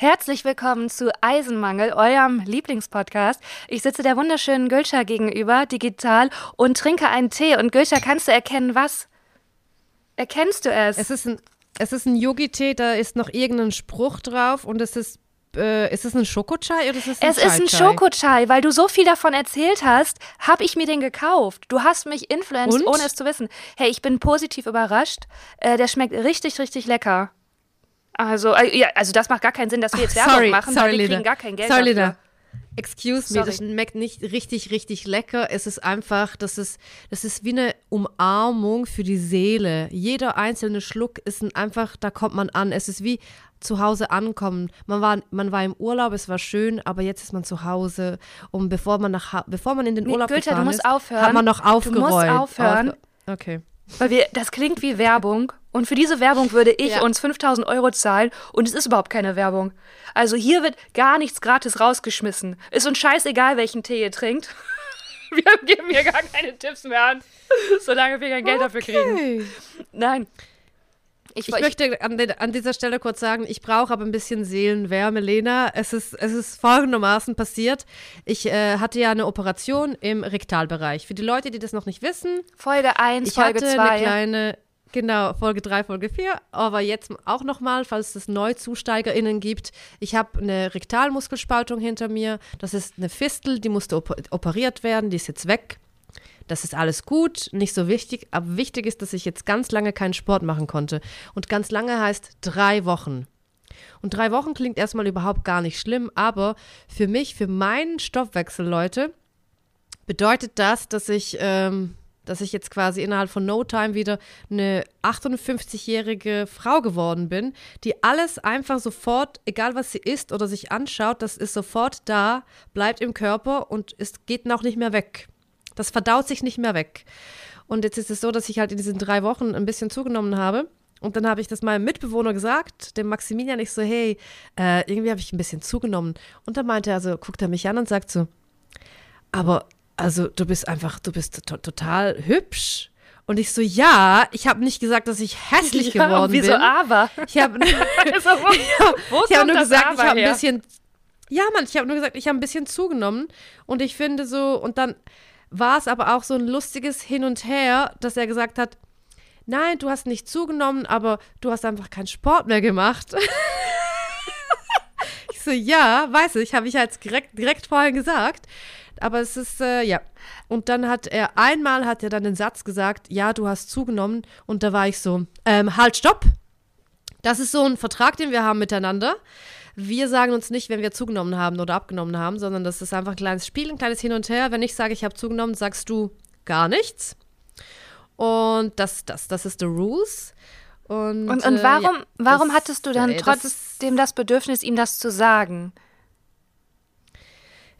Herzlich 0.00 0.44
willkommen 0.44 0.88
zu 0.88 1.10
Eisenmangel, 1.22 1.92
eurem 1.92 2.38
Lieblingspodcast. 2.46 3.40
Ich 3.66 3.82
sitze 3.82 4.04
der 4.04 4.16
wunderschönen 4.16 4.68
Gülscha 4.68 5.02
gegenüber, 5.02 5.66
digital, 5.66 6.30
und 6.56 6.76
trinke 6.76 7.08
einen 7.08 7.30
Tee. 7.30 7.56
Und 7.56 7.72
Gülscha, 7.72 7.98
kannst 7.98 8.28
du 8.28 8.32
erkennen, 8.32 8.76
was? 8.76 9.08
Erkennst 10.14 10.66
du 10.66 10.70
es? 10.70 10.98
Es 10.98 11.10
ist 11.10 11.26
ein, 11.26 11.40
es 11.80 11.92
ist 11.92 12.06
ein 12.06 12.14
Yogi-Tee, 12.14 12.74
da 12.74 12.92
ist 12.92 13.16
noch 13.16 13.28
irgendein 13.28 13.72
Spruch 13.72 14.20
drauf 14.20 14.64
und 14.64 14.80
es 14.80 14.94
ist 14.94 15.18
äh, 15.56 15.92
ist 15.92 16.04
es 16.04 16.14
ein 16.14 16.24
Schokochai 16.24 16.90
oder 16.90 16.98
ist 16.98 17.08
es 17.08 17.20
ein 17.20 17.30
Es 17.30 17.38
ist 17.38 17.60
ein 17.60 17.68
Schokochai, 17.68 18.48
weil 18.48 18.60
du 18.60 18.70
so 18.70 18.86
viel 18.86 19.04
davon 19.04 19.34
erzählt 19.34 19.82
hast, 19.82 20.18
habe 20.38 20.62
ich 20.62 20.76
mir 20.76 20.86
den 20.86 21.00
gekauft. 21.00 21.64
Du 21.66 21.82
hast 21.82 22.06
mich 22.06 22.30
influenced, 22.30 22.86
ohne 22.86 23.04
es 23.04 23.16
zu 23.16 23.24
wissen. 23.24 23.48
Hey, 23.76 23.88
ich 23.88 24.00
bin 24.00 24.20
positiv 24.20 24.66
überrascht. 24.66 25.24
Äh, 25.56 25.76
der 25.76 25.88
schmeckt 25.88 26.14
richtig, 26.14 26.60
richtig 26.60 26.86
lecker. 26.86 27.32
Also, 28.18 28.52
äh, 28.54 28.76
ja, 28.76 28.88
also 28.94 29.12
das 29.12 29.28
macht 29.30 29.40
gar 29.42 29.52
keinen 29.52 29.70
Sinn, 29.70 29.80
dass 29.80 29.92
wir 29.94 30.00
jetzt 30.00 30.16
Werbung 30.16 30.34
sorry, 30.34 30.50
machen, 30.50 30.74
sorry, 30.74 30.86
weil 30.86 30.92
wir 30.92 30.98
Lena. 30.98 31.14
kriegen 31.14 31.24
gar 31.24 31.36
kein 31.36 31.56
Geld 31.56 31.68
Sorry, 31.70 31.94
dafür. 31.94 31.94
Lena. 31.94 32.16
Excuse 32.76 33.32
me, 33.32 33.40
Sorry. 33.40 33.46
das 33.46 33.56
schmeckt 33.56 33.94
nicht 33.96 34.22
richtig, 34.22 34.70
richtig 34.70 35.04
lecker. 35.06 35.48
Es 35.50 35.66
ist 35.66 35.82
einfach, 35.82 36.36
das 36.36 36.58
ist, 36.58 36.78
das 37.10 37.24
ist 37.24 37.42
wie 37.44 37.50
eine 37.50 37.74
Umarmung 37.88 38.86
für 38.86 39.02
die 39.02 39.16
Seele. 39.18 39.88
Jeder 39.90 40.36
einzelne 40.36 40.80
Schluck 40.80 41.18
ist 41.24 41.42
ein 41.42 41.54
einfach, 41.56 41.96
da 41.96 42.10
kommt 42.10 42.34
man 42.36 42.50
an. 42.50 42.70
Es 42.70 42.88
ist 42.88 43.02
wie 43.02 43.18
zu 43.60 43.80
Hause 43.80 44.12
ankommen. 44.12 44.70
Man 44.86 45.00
war, 45.00 45.18
man 45.32 45.50
war 45.50 45.64
im 45.64 45.74
Urlaub, 45.74 46.12
es 46.12 46.28
war 46.28 46.38
schön, 46.38 46.80
aber 46.86 47.02
jetzt 47.02 47.22
ist 47.24 47.32
man 47.32 47.42
zu 47.42 47.64
Hause. 47.64 48.18
Und 48.52 48.68
bevor 48.68 48.98
man 48.98 49.10
nach, 49.10 49.42
bevor 49.48 49.74
man 49.74 49.86
in 49.86 49.96
den 49.96 50.06
Urlaub 50.06 50.28
du 50.28 50.34
gefahren 50.36 50.64
musst 50.64 50.78
ist, 50.78 50.84
aufhören. 50.86 51.22
hat 51.22 51.32
man 51.32 51.44
noch 51.44 51.60
Du 51.60 51.66
musst 51.68 51.86
aufgeräumt. 51.88 52.30
aufhören. 52.38 52.90
Aufge- 52.90 53.32
okay. 53.32 53.60
Weil 53.98 54.10
wir, 54.10 54.26
das 54.32 54.50
klingt 54.50 54.82
wie 54.82 54.98
Werbung. 54.98 55.52
Und 55.72 55.86
für 55.86 55.94
diese 55.94 56.20
Werbung 56.20 56.52
würde 56.52 56.72
ich 56.72 56.92
Ja. 56.92 57.02
uns 57.02 57.20
5000 57.20 57.66
Euro 57.66 57.90
zahlen. 57.90 58.30
Und 58.52 58.68
es 58.68 58.74
ist 58.74 58.86
überhaupt 58.86 59.10
keine 59.10 59.36
Werbung. 59.36 59.72
Also 60.14 60.36
hier 60.36 60.62
wird 60.62 60.76
gar 60.94 61.18
nichts 61.18 61.40
gratis 61.40 61.80
rausgeschmissen. 61.80 62.56
Ist 62.70 62.86
uns 62.86 62.98
scheißegal, 62.98 63.56
welchen 63.56 63.82
Tee 63.82 64.00
ihr 64.02 64.10
trinkt. 64.10 64.54
Wir 65.30 65.44
geben 65.66 65.90
hier 65.90 66.04
gar 66.04 66.22
keine 66.22 66.56
Tipps 66.56 66.84
mehr 66.84 67.04
an, 67.04 67.22
solange 67.84 68.18
wir 68.18 68.30
kein 68.30 68.44
Geld 68.46 68.62
dafür 68.62 68.80
kriegen. 68.80 69.12
Okay. 69.12 69.46
Nein. 69.92 70.26
Ich, 71.34 71.48
Ich 71.48 71.60
möchte 71.60 72.00
an, 72.00 72.16
den, 72.16 72.32
an 72.32 72.52
dieser 72.52 72.72
Stelle 72.72 72.98
kurz 72.98 73.20
sagen, 73.20 73.44
ich 73.46 73.60
brauche 73.60 73.92
aber 73.92 74.04
ein 74.04 74.10
bisschen 74.10 74.44
Seelenwärme, 74.44 75.20
Lena. 75.20 75.70
Es 75.74 75.92
ist, 75.92 76.14
es 76.14 76.32
ist 76.32 76.60
folgendermaßen 76.60 77.34
passiert. 77.34 77.86
Ich 78.24 78.46
äh, 78.46 78.78
hatte 78.78 79.00
ja 79.00 79.10
eine 79.10 79.26
Operation 79.26 79.94
im 80.00 80.24
Rektalbereich. 80.24 81.06
Für 81.06 81.14
die 81.14 81.22
Leute, 81.22 81.50
die 81.50 81.58
das 81.58 81.72
noch 81.72 81.86
nicht 81.86 82.02
wissen, 82.02 82.40
Folge 82.56 82.98
1, 82.98 83.28
ich 83.28 83.34
Folge 83.34 83.60
hatte 83.60 83.74
2. 83.74 83.80
eine 83.80 84.02
kleine, 84.02 84.58
genau, 84.92 85.34
Folge 85.34 85.60
3, 85.60 85.84
Folge 85.84 86.08
4, 86.08 86.40
aber 86.50 86.80
jetzt 86.80 87.12
auch 87.24 87.42
nochmal, 87.42 87.84
falls 87.84 88.14
es 88.14 88.28
NeuzusteigerInnen 88.28 89.40
gibt. 89.40 89.72
Ich 90.00 90.14
habe 90.14 90.40
eine 90.40 90.74
Rektalmuskelspaltung 90.74 91.80
hinter 91.80 92.08
mir. 92.08 92.38
Das 92.58 92.74
ist 92.74 92.94
eine 92.96 93.08
Fistel, 93.08 93.60
die 93.60 93.68
musste 93.68 93.96
op 93.96 94.14
operiert 94.30 94.82
werden, 94.82 95.10
die 95.10 95.16
ist 95.16 95.28
jetzt 95.28 95.46
weg. 95.46 95.78
Das 96.48 96.64
ist 96.64 96.74
alles 96.74 97.04
gut, 97.04 97.48
nicht 97.52 97.74
so 97.74 97.86
wichtig, 97.86 98.26
aber 98.30 98.56
wichtig 98.56 98.86
ist, 98.86 99.02
dass 99.02 99.12
ich 99.12 99.24
jetzt 99.24 99.46
ganz 99.46 99.70
lange 99.70 99.92
keinen 99.92 100.14
Sport 100.14 100.42
machen 100.42 100.66
konnte. 100.66 101.00
Und 101.34 101.48
ganz 101.48 101.70
lange 101.70 102.00
heißt 102.00 102.38
drei 102.40 102.84
Wochen. 102.84 103.26
Und 104.02 104.14
drei 104.14 104.32
Wochen 104.32 104.54
klingt 104.54 104.78
erstmal 104.78 105.06
überhaupt 105.06 105.44
gar 105.44 105.60
nicht 105.60 105.78
schlimm, 105.78 106.10
aber 106.14 106.56
für 106.88 107.06
mich, 107.06 107.34
für 107.34 107.46
meinen 107.46 107.98
Stoffwechsel, 107.98 108.66
Leute, 108.66 109.12
bedeutet 110.06 110.52
das, 110.56 110.88
dass 110.88 111.08
ich, 111.08 111.36
ähm, 111.38 111.94
dass 112.24 112.40
ich 112.40 112.52
jetzt 112.52 112.70
quasi 112.70 113.02
innerhalb 113.02 113.30
von 113.30 113.44
No 113.44 113.64
Time 113.64 113.94
wieder 113.94 114.18
eine 114.50 114.84
58-jährige 115.02 116.46
Frau 116.46 116.80
geworden 116.80 117.28
bin, 117.28 117.54
die 117.84 118.02
alles 118.02 118.38
einfach 118.38 118.78
sofort, 118.78 119.40
egal 119.44 119.74
was 119.74 119.92
sie 119.92 119.98
isst 119.98 120.32
oder 120.32 120.46
sich 120.46 120.72
anschaut, 120.72 121.22
das 121.22 121.36
ist 121.36 121.54
sofort 121.54 122.08
da, 122.08 122.44
bleibt 122.74 123.00
im 123.00 123.14
Körper 123.14 123.70
und 123.70 123.94
es 123.98 124.26
geht 124.26 124.50
auch 124.50 124.62
nicht 124.62 124.78
mehr 124.78 124.92
weg. 124.92 125.28
Das 125.78 125.90
verdaut 125.90 126.26
sich 126.26 126.42
nicht 126.42 126.58
mehr 126.58 126.74
weg. 126.74 127.04
Und 127.66 127.84
jetzt 127.84 127.98
ist 127.98 128.10
es 128.10 128.20
so, 128.20 128.30
dass 128.32 128.48
ich 128.48 128.58
halt 128.58 128.72
in 128.72 128.78
diesen 128.78 128.98
drei 128.98 129.22
Wochen 129.22 129.54
ein 129.54 129.66
bisschen 129.66 129.90
zugenommen 129.90 130.36
habe. 130.36 130.68
Und 131.00 131.16
dann 131.16 131.26
habe 131.28 131.40
ich 131.40 131.46
das 131.46 131.62
meinem 131.62 131.84
Mitbewohner 131.84 132.32
gesagt, 132.32 132.96
dem 132.96 133.06
Maximilian, 133.08 133.60
ich 133.60 133.70
so, 133.70 133.82
hey, 133.82 134.16
äh, 134.58 134.80
irgendwie 134.90 135.10
habe 135.10 135.20
ich 135.20 135.32
ein 135.32 135.36
bisschen 135.36 135.62
zugenommen. 135.62 136.14
Und 136.44 136.56
dann 136.56 136.66
meinte 136.66 136.90
er 136.90 137.00
so, 137.00 137.16
guckt 137.16 137.40
er 137.42 137.48
mich 137.48 137.68
an 137.68 137.78
und 137.78 137.88
sagt 137.88 138.10
so, 138.10 138.26
aber 139.30 139.66
also 139.96 140.28
du 140.28 140.46
bist 140.46 140.66
einfach, 140.66 140.98
du 140.98 141.12
bist 141.12 141.46
to 141.46 141.56
total 141.58 142.16
hübsch. 142.26 142.90
Und 143.26 143.38
ich 143.38 143.52
so, 143.52 143.60
ja, 143.60 144.26
ich 144.32 144.46
habe 144.46 144.64
nicht 144.64 144.80
gesagt, 144.80 145.06
dass 145.06 145.20
ich 145.20 145.36
hässlich 145.52 145.92
Ja, 145.94 146.06
geworden 146.06 146.32
wieso 146.32 146.52
bin. 146.52 146.60
aber? 146.60 147.10
Ich 147.26 147.36
habe 147.36 147.58
Also, 148.14 148.30
kommt 149.10 149.46
nur 149.46 149.56
gesagt, 149.56 149.92
ich 149.92 150.00
aber 150.00 150.08
habe 150.08 150.20
ein 150.20 150.32
bisschen. 150.32 150.62
Ja, 151.28 151.42
Mann, 151.52 151.64
ich 151.64 151.76
habe 151.76 151.86
nur 151.86 151.96
gesagt, 151.96 152.16
ich 152.16 152.26
habe 152.26 152.38
ein 152.38 152.40
bisschen 152.40 152.64
zugenommen. 152.64 153.28
Und 153.66 153.82
ich 153.82 153.94
finde 153.96 154.26
so, 154.26 154.58
und 154.58 154.78
dann 154.78 154.94
war 155.50 155.78
es 155.78 155.88
aber 155.88 156.14
auch 156.14 156.22
so 156.22 156.34
ein 156.34 156.46
lustiges 156.46 157.02
Hin 157.02 157.24
und 157.24 157.44
Her, 157.44 157.94
dass 158.00 158.16
er 158.16 158.26
gesagt 158.26 158.58
hat, 158.58 158.78
nein, 159.46 159.78
du 159.78 159.90
hast 159.90 160.06
nicht 160.06 160.28
zugenommen, 160.28 160.86
aber 160.86 161.18
du 161.40 161.50
hast 161.50 161.64
einfach 161.64 161.90
keinen 161.90 162.06
Sport 162.06 162.46
mehr 162.46 162.60
gemacht. 162.60 163.14
ich 165.32 165.40
so, 165.40 165.50
ja, 165.50 166.08
weiß 166.10 166.36
ich, 166.36 166.54
habe 166.54 166.68
ich 166.68 166.74
jetzt 166.74 167.04
direkt, 167.04 167.36
direkt 167.36 167.66
vorher 167.66 167.92
gesagt. 167.92 168.46
Aber 169.00 169.20
es 169.20 169.36
ist, 169.36 169.60
äh, 169.60 169.82
ja. 169.82 170.00
Und 170.48 170.68
dann 170.68 170.88
hat 170.88 171.06
er, 171.06 171.38
einmal 171.38 171.86
hat 171.86 172.02
er 172.02 172.10
dann 172.10 172.24
den 172.24 172.34
Satz 172.34 172.64
gesagt, 172.64 173.06
ja, 173.10 173.32
du 173.32 173.46
hast 173.46 173.70
zugenommen. 173.70 174.22
Und 174.46 174.62
da 174.62 174.72
war 174.72 174.88
ich 174.88 174.98
so, 174.98 175.26
ähm, 175.44 175.76
halt, 175.76 175.96
stopp. 175.96 176.24
Das 177.22 177.40
ist 177.40 177.52
so 177.52 177.64
ein 177.64 177.76
Vertrag, 177.76 178.16
den 178.16 178.30
wir 178.30 178.44
haben 178.44 178.58
miteinander. 178.58 179.16
Wir 179.80 180.08
sagen 180.08 180.32
uns 180.32 180.50
nicht, 180.50 180.70
wenn 180.70 180.80
wir 180.82 180.90
zugenommen 180.90 181.36
haben 181.36 181.60
oder 181.60 181.74
abgenommen 181.74 182.16
haben, 182.18 182.40
sondern 182.40 182.64
das 182.64 182.82
ist 182.82 182.92
einfach 182.92 183.12
ein 183.12 183.16
kleines 183.16 183.46
Spiel, 183.46 183.70
ein 183.70 183.78
kleines 183.78 184.00
Hin 184.00 184.12
und 184.12 184.28
Her. 184.28 184.50
Wenn 184.50 184.60
ich 184.60 184.74
sage, 184.74 184.92
ich 184.92 185.04
habe 185.04 185.14
zugenommen, 185.14 185.54
sagst 185.54 185.88
du 185.88 186.10
gar 186.44 186.66
nichts. 186.66 187.14
Und 188.16 188.72
das, 188.74 189.04
das, 189.04 189.28
das 189.28 189.46
ist 189.46 189.60
the 189.60 189.66
rules. 189.66 190.34
Und, 190.88 191.28
Und, 191.28 191.46
und 191.46 191.58
äh, 191.58 191.62
warum, 191.62 191.84
ja, 191.96 192.04
warum 192.18 192.48
das- 192.48 192.56
hattest 192.56 192.86
du 192.86 192.92
dann 192.92 193.10
ey, 193.10 193.16
das 193.18 193.24
trotzdem 193.24 193.96
das 193.96 194.14
Bedürfnis, 194.14 194.64
ihm 194.64 194.74
das 194.74 194.98
zu 194.98 195.12
sagen? 195.12 195.72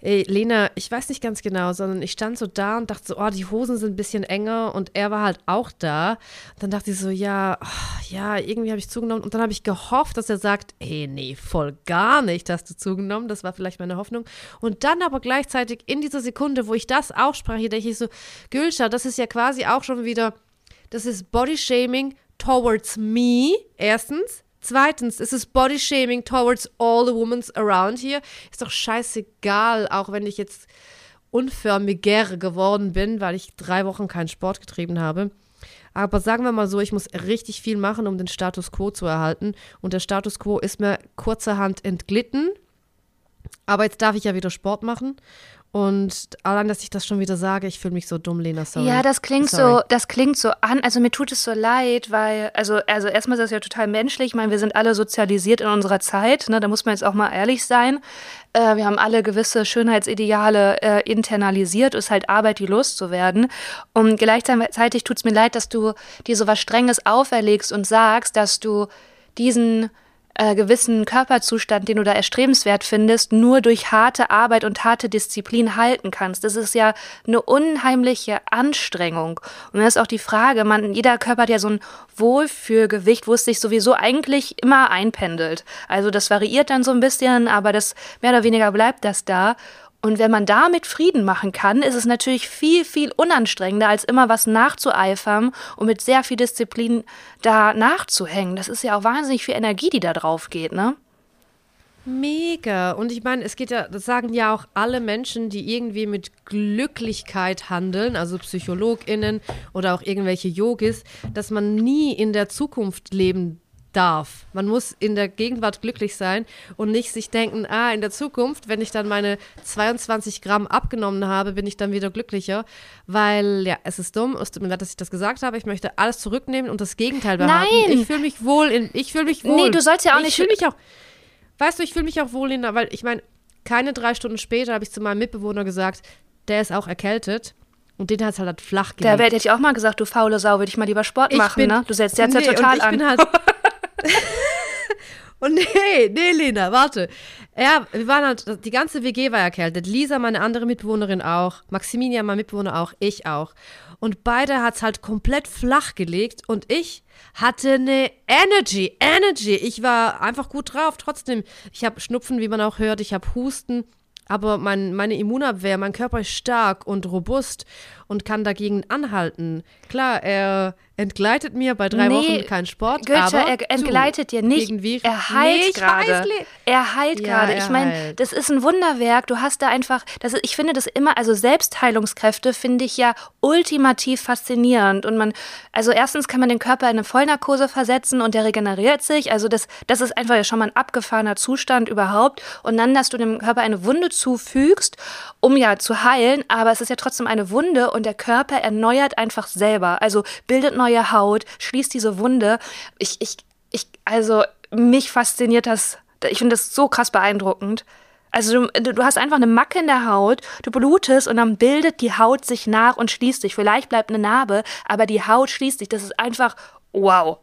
Ey, 0.01 0.23
Lena, 0.29 0.71
ich 0.77 0.89
weiß 0.89 1.09
nicht 1.09 1.21
ganz 1.21 1.43
genau, 1.43 1.73
sondern 1.73 2.03
ich 2.03 2.13
stand 2.13 2.39
so 2.39 2.47
da 2.47 2.79
und 2.79 2.89
dachte 2.89 3.05
so, 3.09 3.19
oh, 3.19 3.31
die 3.31 3.47
Hosen 3.47 3.79
sind 3.79 3.95
ein 3.95 3.97
bisschen 3.97 4.23
enger 4.23 4.73
und 4.75 4.93
er 4.95 5.11
war 5.11 5.25
halt 5.25 5.41
auch 5.47 5.73
da. 5.73 6.13
Und 6.55 6.63
dann 6.63 6.71
dachte 6.71 6.93
ich 6.93 6.99
so, 7.01 7.11
ja, 7.11 7.59
oh, 7.61 8.03
ja, 8.09 8.39
irgendwie 8.39 8.71
habe 8.71 8.79
ich 8.79 8.89
zugenommen. 8.89 9.25
Und 9.25 9.35
dann 9.35 9.43
habe 9.43 9.51
ich 9.51 9.65
gehofft, 9.65 10.17
dass 10.17 10.31
er 10.31 10.39
sagt, 10.39 10.75
ey, 10.79 11.09
nee, 11.09 11.35
voll 11.35 11.77
gar 11.85 12.23
nicht 12.23 12.49
hast 12.49 12.71
du 12.71 12.77
zugenommen. 12.77 13.27
Das 13.27 13.43
war 13.43 13.53
vielleicht 13.53 13.81
meine 13.81 13.97
Hoffnung. 13.97 14.25
Und 14.61 14.85
dann 14.85 15.03
aber 15.03 15.19
gleichzeitig 15.19 15.83
in 15.87 16.01
dieser 16.01 16.21
Sekunde, 16.21 16.69
wo 16.69 16.75
ich 16.75 16.87
das 16.87 17.11
ausspreche, 17.11 17.69
denke 17.69 17.89
ich 17.89 17.99
so, 17.99 18.07
Gülscha, 18.51 18.89
das 18.89 19.05
ist 19.05 19.19
ja 19.19 19.27
quasi 19.27 19.67
auch 19.67 19.83
schon 19.83 20.05
wieder, 20.05 20.35
das 20.91 21.07
ist 21.07 21.33
Bodyshaming 21.33 22.15
towards 22.39 22.97
me, 22.97 23.57
erstens. 23.77 24.45
Zweitens, 24.61 25.21
es 25.21 25.33
ist 25.33 25.53
Bodyshaming 25.53 26.25
towards 26.25 26.69
all 26.79 27.07
the 27.07 27.15
women 27.15 27.43
around 27.55 27.99
here. 27.99 28.21
Ist 28.51 28.63
doch 28.63 28.71
scheißegal, 28.71 29.89
auch 29.89 30.11
wenn 30.11 30.27
ich 30.27 30.37
jetzt 30.37 30.67
unförmiger 31.31 32.37
geworden 32.37 32.93
bin, 32.93 33.21
weil 33.21 33.35
ich 33.35 33.55
drei 33.57 33.85
Wochen 33.85 34.09
keinen 34.09 34.29
Sport 34.29 34.61
getrieben 34.61 34.99
habe. 34.99 35.31
Aber 35.95 36.21
sagen 36.21 36.45
wir 36.45 36.53
mal 36.53 36.69
so, 36.69 36.81
ich 36.81 36.93
muss 36.93 37.09
richtig 37.27 37.63
viel 37.63 37.77
machen, 37.77 38.07
um 38.07 38.19
den 38.19 38.29
Status 38.29 38.71
quo 38.71 38.91
zu 38.91 39.07
erhalten. 39.07 39.55
Und 39.81 39.93
der 39.93 40.01
Status 40.01 40.39
quo 40.39 40.59
ist 40.59 40.81
mir 40.81 40.99
kurzerhand 41.17 41.85
entglitten. 41.85 42.51
Aber 43.67 43.85
jetzt 43.85 44.01
darf 44.01 44.17
ich 44.17 44.25
ja 44.25 44.35
wieder 44.35 44.51
Sport 44.51 44.83
machen. 44.83 45.17
Und 45.71 46.39
allein, 46.45 46.67
dass 46.67 46.83
ich 46.83 46.89
das 46.89 47.05
schon 47.05 47.21
wieder 47.21 47.37
sage, 47.37 47.67
ich 47.67 47.79
fühle 47.79 47.93
mich 47.93 48.09
so 48.09 48.17
dumm, 48.17 48.41
Lena, 48.41 48.65
sorry. 48.65 48.87
Ja, 48.87 49.03
das 49.03 49.21
klingt 49.21 49.51
Sorry. 49.51 49.75
so, 49.75 49.83
das 49.89 50.09
klingt 50.09 50.39
so 50.39 50.51
an, 50.63 50.81
also 50.81 50.99
mir 50.99 51.11
tut 51.11 51.31
es 51.31 51.45
so 51.45 51.53
leid, 51.53 52.11
weil, 52.11 52.51
also, 52.55 52.77
also 52.87 53.09
erstmal 53.09 53.37
ist 53.37 53.43
das 53.43 53.51
ja 53.51 53.61
total 53.61 53.87
menschlich. 53.87 54.29
Ich 54.29 54.35
meine, 54.35 54.51
wir 54.51 54.59
sind 54.59 54.75
alle 54.75 54.95
sozialisiert 54.95 55.61
in 55.61 55.67
unserer 55.67 56.01
Zeit, 56.01 56.49
ne? 56.49 56.61
Da 56.61 56.69
muss 56.69 56.87
man 56.87 56.95
jetzt 56.95 57.05
auch 57.05 57.13
mal 57.13 57.31
ehrlich 57.31 57.67
sein. 57.67 58.01
Äh, 58.55 58.77
wir 58.77 58.87
haben 58.87 58.99
alle 58.99 59.23
gewisse 59.23 59.67
Schönheitsideale 59.67 60.81
äh, 60.81 61.03
internalisiert, 61.11 61.95
ist 61.95 62.11
halt 62.11 62.31
Arbeit, 62.31 62.61
die 62.61 62.67
loszuwerden. 62.67 63.49
Und 63.93 64.19
gleichzeitig 64.19 65.05
tut 65.05 65.19
es 65.19 65.25
mir 65.25 65.33
leid, 65.35 65.55
dass 65.55 65.69
du 65.69 65.93
dir 66.27 66.37
so 66.37 66.47
was 66.47 66.59
Strenges 66.59 67.05
auferlegst 67.05 67.73
und 67.73 67.87
sagst, 67.87 68.37
dass 68.37 68.59
du 68.59 68.87
diesen 69.37 69.91
äh, 70.39 70.55
gewissen 70.55 71.05
Körperzustand, 71.05 71.89
den 71.89 71.97
du 71.97 72.05
da 72.05 72.13
erstrebenswert 72.13 72.85
findest, 72.85 73.33
nur 73.33 73.61
durch 73.61 73.93
harte 73.93 74.31
Arbeit 74.31 74.65
und 74.65 74.85
harte 74.85 75.09
Disziplin 75.09 75.77
halten 75.77 76.11
kannst. 76.11 76.45
Das 76.45 76.57
ist 76.57 76.75
ja 76.75 76.95
eine 77.27 77.43
unheimliche 77.43 78.41
Anstrengung. 78.51 79.41
Und 79.73 79.81
dann 79.81 79.87
ist 79.87 79.99
auch 79.99 80.07
die 80.07 80.19
Frage, 80.19 80.65
man, 80.65 80.95
jeder 80.95 81.19
Körper 81.19 81.43
hat 81.43 81.49
ja 81.51 81.59
so 81.59 81.69
ein 81.69 81.81
Wohlfühlgewicht, 82.17 83.27
wo 83.27 83.35
es 83.35 83.45
sich 83.45 83.61
sowieso 83.61 83.95
eigentlich 83.95 84.63
immer 84.63 84.91
einpendelt. 84.91 85.65
Also 85.89 86.11
das 86.11 86.31
variiert 86.31 86.71
dann 86.71 86.85
so 86.85 86.93
ein 86.93 87.01
bisschen, 87.01 87.49
aber 87.49 87.73
das 87.73 87.95
mehr 88.23 88.31
oder 88.31 88.45
weniger 88.45 88.71
bleibt 88.73 89.05
das 89.05 89.25
da. 89.25 89.57
Und 90.01 90.21
wenn 90.21 90.31
man 90.31 90.47
damit 90.47 90.87
Frieden 90.87 91.25
machen 91.25 91.51
kann, 91.51 91.83
ist 91.83 91.97
es 91.97 92.07
natürlich 92.07 92.49
viel, 92.49 92.85
viel 92.85 93.13
unanstrengender, 93.17 93.89
als 93.89 94.05
immer 94.05 94.29
was 94.29 94.47
nachzueifern 94.47 95.53
und 95.77 95.87
mit 95.87 96.01
sehr 96.01 96.23
viel 96.23 96.37
Disziplin 96.37 97.03
da 97.43 97.75
nachzuhängen. 97.75 98.55
Das 98.55 98.69
ist 98.69 98.85
ja 98.85 98.97
auch 98.97 99.03
wahnsinnig 99.03 99.45
viel 99.45 99.57
Energie, 99.57 99.91
die 99.91 100.01
da 100.01 100.13
drauf 100.13 100.51
geht, 100.51 100.73
ne? 100.73 100.95
Mega. 102.05 102.93
Und 102.93 103.13
ich 103.13 103.23
meine, 103.23 103.45
es 103.45 103.55
geht 103.57 103.71
ja, 103.71 103.87
das 103.87 104.05
sagen 104.05 104.33
ja 104.33 104.55
auch 104.55 104.67
alle 104.73 105.01
Menschen, 105.01 105.51
die 105.51 105.75
irgendwie 105.75 106.07
mit 106.07 106.47
Glücklichkeit 106.47 107.69
handeln, 107.69 108.17
also 108.17 108.39
PsychologInnen 108.39 109.41
oder 109.75 109.95
auch 109.95 110.03
irgendwelche 110.03 110.49
Yogis, 110.49 111.05
dass 111.35 111.51
man 111.51 111.75
nie 111.75 112.15
in 112.15 112.33
der 112.33 112.49
Zukunft 112.49 113.13
leben 113.13 113.61
darf. 113.99 114.47
Man 114.53 114.67
muss 114.67 114.95
in 114.99 115.15
der 115.17 115.29
Gegenwart 115.29 115.83
glücklich 115.83 116.17
sein 116.17 116.47
und 116.77 116.91
nicht 116.91 117.13
sich 117.13 117.31
denken, 117.31 117.67
ah, 117.67 117.93
in 117.93 118.01
der 118.01 118.11
Zukunft, 118.11 118.69
wenn 118.69 118.81
ich 118.81 118.91
dann 118.93 119.09
meine 119.09 119.37
22 119.65 120.41
Gramm 120.41 120.67
abgenommen 120.67 121.27
habe, 121.27 121.53
bin 121.53 121.67
ich 121.67 121.77
dann 121.77 121.93
wieder 121.93 122.11
glücklicher. 122.11 122.65
Weil, 123.07 123.67
ja, 123.67 123.77
es 123.85 123.99
ist 123.99 124.15
dumm, 124.17 124.37
es 124.37 124.51
tut 124.51 124.63
mir 124.63 124.69
leid, 124.69 124.81
dass 124.81 124.91
ich 124.91 124.97
das 124.97 125.11
gesagt 125.11 125.43
habe. 125.43 125.57
Ich 125.59 125.67
möchte 125.67 125.99
alles 125.99 126.19
zurücknehmen 126.21 126.71
und 126.71 126.81
das 126.81 126.97
Gegenteil 126.97 127.39
behaupten. 127.39 127.67
Nein! 127.87 127.99
Ich 127.99 128.07
fühle 128.07 128.21
mich 128.21 128.45
wohl 128.45 128.69
in, 128.69 128.91
ich 128.93 129.13
fühle 129.13 129.25
mich 129.25 129.45
wohl. 129.45 129.57
Nee, 129.57 129.71
du 129.71 129.81
sollst 129.83 130.05
ja 130.05 130.15
auch 130.15 130.19
ich 130.21 130.27
nicht. 130.27 130.37
fühle 130.37 130.49
mich 130.49 130.65
auch, 130.67 130.75
weißt 131.59 131.79
du, 131.79 131.83
ich 131.83 131.93
fühle 131.93 132.05
mich 132.05 132.21
auch 132.23 132.33
wohl 132.33 132.53
in, 132.53 132.63
der- 132.63 132.75
weil 132.75 132.89
ich 132.93 133.03
meine, 133.03 133.23
keine 133.65 133.93
drei 133.93 134.15
Stunden 134.15 134.39
später 134.39 134.73
habe 134.75 134.85
ich 134.85 134.91
zu 134.93 135.01
meinem 135.01 135.19
Mitbewohner 135.19 135.65
gesagt, 135.65 136.03
der 136.47 136.61
ist 136.61 136.73
auch 136.73 136.87
erkältet. 136.87 137.55
Und 137.99 138.11
den 138.11 138.25
hat 138.25 138.35
es 138.35 138.39
halt 138.39 138.61
flach 138.61 138.95
gelegt. 138.95 139.19
Da 139.19 139.25
hätte 139.25 139.35
ich 139.35 139.51
auch 139.51 139.59
mal 139.59 139.73
gesagt, 139.73 139.99
du 139.99 140.05
faule 140.07 140.39
Sau, 140.39 140.61
würde 140.61 140.69
ich 140.71 140.77
mal 140.77 140.85
lieber 140.85 141.03
Sport 141.03 141.33
Ich 141.33 141.39
machen, 141.39 141.57
bin- 141.61 141.69
ne? 141.69 141.85
Du 141.89 141.93
setzt 141.95 142.17
jetzt 142.17 142.33
Nee, 142.35 142.45
ja 142.47 142.53
total 142.53 142.77
ich 142.77 142.83
an. 142.85 142.97
Bin 142.97 143.05
halt 143.09 143.21
und 145.41 145.55
nee, 145.55 146.09
nee, 146.11 146.33
Lena, 146.33 146.73
warte. 146.73 147.09
Ja, 147.57 147.87
wir 147.93 148.07
waren 148.07 148.25
halt, 148.25 148.65
die 148.65 148.71
ganze 148.71 149.03
WG 149.03 149.33
war 149.33 149.41
erkältet. 149.41 149.87
Lisa, 149.87 150.19
meine 150.19 150.41
andere 150.41 150.67
Mitbewohnerin 150.67 151.23
auch. 151.23 151.63
Maximilian, 151.71 152.25
mein 152.25 152.37
Mitbewohner 152.37 152.81
auch. 152.81 152.93
Ich 153.01 153.27
auch. 153.27 153.55
Und 154.01 154.23
beide 154.23 154.63
hat 154.63 154.77
es 154.77 154.83
halt 154.83 155.03
komplett 155.03 155.49
flach 155.49 155.97
gelegt 155.97 156.43
und 156.47 156.71
ich 156.71 157.03
hatte 157.35 157.73
eine 157.73 158.13
Energy, 158.29 158.97
Energy. 159.01 159.57
Ich 159.57 159.83
war 159.83 160.21
einfach 160.21 160.49
gut 160.49 160.73
drauf. 160.73 160.97
Trotzdem, 160.99 161.43
ich 161.73 161.85
habe 161.85 162.01
Schnupfen, 162.01 162.41
wie 162.41 162.49
man 162.49 162.61
auch 162.61 162.79
hört. 162.79 163.01
Ich 163.01 163.13
habe 163.13 163.35
Husten. 163.35 163.85
Aber 164.29 164.59
mein, 164.59 164.95
meine 164.95 165.17
Immunabwehr, 165.17 165.79
mein 165.79 165.93
Körper 165.93 166.21
ist 166.21 166.31
stark 166.31 166.87
und 166.87 167.11
robust 167.11 167.65
und 168.09 168.25
kann 168.25 168.43
dagegen 168.43 168.83
anhalten. 168.89 169.63
Klar, 169.89 170.23
er 170.25 170.75
entgleitet 170.97 171.55
mir 171.55 171.77
bei 171.77 171.89
drei 171.89 172.09
Nee, 172.09 172.15
Wochen 172.15 172.47
kein 172.47 172.67
Sport, 172.67 173.07
Goethe, 173.07 173.21
aber 173.23 173.39
er 173.43 173.71
entgleitet 173.71 174.33
dir 174.33 174.43
nicht. 174.43 174.83
Virus- 174.83 175.05
Er 175.05 175.29
heilt 175.31 175.67
Nee, 175.67 175.71
gerade. 175.73 176.29
Er 176.65 176.97
heilt 176.97 177.21
Ja, 177.21 177.27
gerade. 177.37 177.53
er 177.53 177.59
Ich 177.65 177.69
meine, 177.71 178.15
das 178.15 178.33
ist 178.33 178.51
ein 178.51 178.65
Wunderwerk. 178.65 179.29
Du 179.29 179.37
hast 179.41 179.63
da 179.63 179.69
einfach, 179.69 180.05
das 180.19 180.33
ist, 180.33 180.41
ich 180.43 180.57
finde 180.57 180.73
das 180.73 180.87
immer, 180.89 181.17
also 181.17 181.35
Selbstheilungskräfte 181.35 182.53
finde 182.53 182.85
ich 182.85 182.97
ja 182.97 183.15
ultimativ 183.41 184.23
faszinierend. 184.23 185.07
Und 185.07 185.17
man, 185.17 185.33
also 185.71 185.93
erstens 185.93 186.27
kann 186.27 186.41
man 186.41 186.49
den 186.49 186.59
Körper 186.59 186.87
in 186.87 186.97
eine 186.97 187.05
Vollnarkose 187.05 187.69
versetzen 187.69 188.21
und 188.21 188.35
der 188.35 188.45
regeneriert 188.45 189.03
sich. 189.03 189.31
Also 189.31 189.47
das, 189.49 189.69
das 189.87 190.01
ist 190.01 190.17
einfach 190.19 190.35
ja 190.35 190.43
schon 190.45 190.59
mal 190.59 190.67
ein 190.69 190.77
abgefahrener 190.77 191.37
Zustand 191.37 191.89
überhaupt. 191.89 192.43
Und 192.65 192.77
dann, 192.77 192.93
dass 192.95 193.09
du 193.09 193.17
dem 193.19 193.39
Körper 193.39 193.61
eine 193.61 193.85
Wunde 193.85 194.09
zufügst, 194.09 194.97
um 195.41 195.57
ja 195.57 195.79
zu 195.79 196.03
heilen, 196.03 196.43
aber 196.49 196.73
es 196.73 196.81
ist 196.81 196.89
ja 196.89 196.97
trotzdem 196.97 197.29
eine 197.29 197.51
Wunde 197.51 197.93
und 197.99 198.07
der 198.07 198.15
Körper 198.15 198.57
erneuert 198.57 199.19
einfach 199.19 199.47
selber. 199.47 200.01
Also 200.01 200.25
bildet 200.47 200.77
neue 200.77 201.13
Haut, 201.13 201.45
schließt 201.59 201.93
diese 201.93 202.19
Wunde. 202.19 202.59
Ich, 202.99 203.17
ich, 203.21 203.37
ich, 203.71 203.87
also 204.05 204.45
mich 204.71 205.11
fasziniert 205.11 205.67
das. 205.67 205.99
Ich 206.31 206.39
finde 206.39 206.55
das 206.55 206.75
so 206.75 206.89
krass 206.89 207.11
beeindruckend. 207.11 207.85
Also 208.31 208.67
du, 208.67 208.93
du 208.95 209.03
hast 209.03 209.19
einfach 209.19 209.37
eine 209.37 209.47
Macke 209.47 209.79
in 209.81 209.87
der 209.87 210.07
Haut, 210.07 210.43
du 210.63 210.71
blutest 210.71 211.29
und 211.29 211.37
dann 211.37 211.57
bildet 211.57 212.01
die 212.01 212.13
Haut 212.13 212.45
sich 212.45 212.67
nach 212.67 212.97
und 212.97 213.11
schließt 213.11 213.41
sich. 213.41 213.55
Vielleicht 213.55 213.89
bleibt 213.89 214.11
eine 214.11 214.19
Narbe, 214.19 214.63
aber 214.87 215.07
die 215.07 215.23
Haut 215.23 215.51
schließt 215.51 215.79
sich. 215.79 215.89
Das 215.89 216.03
ist 216.03 216.19
einfach 216.19 216.57
wow. 216.93 217.39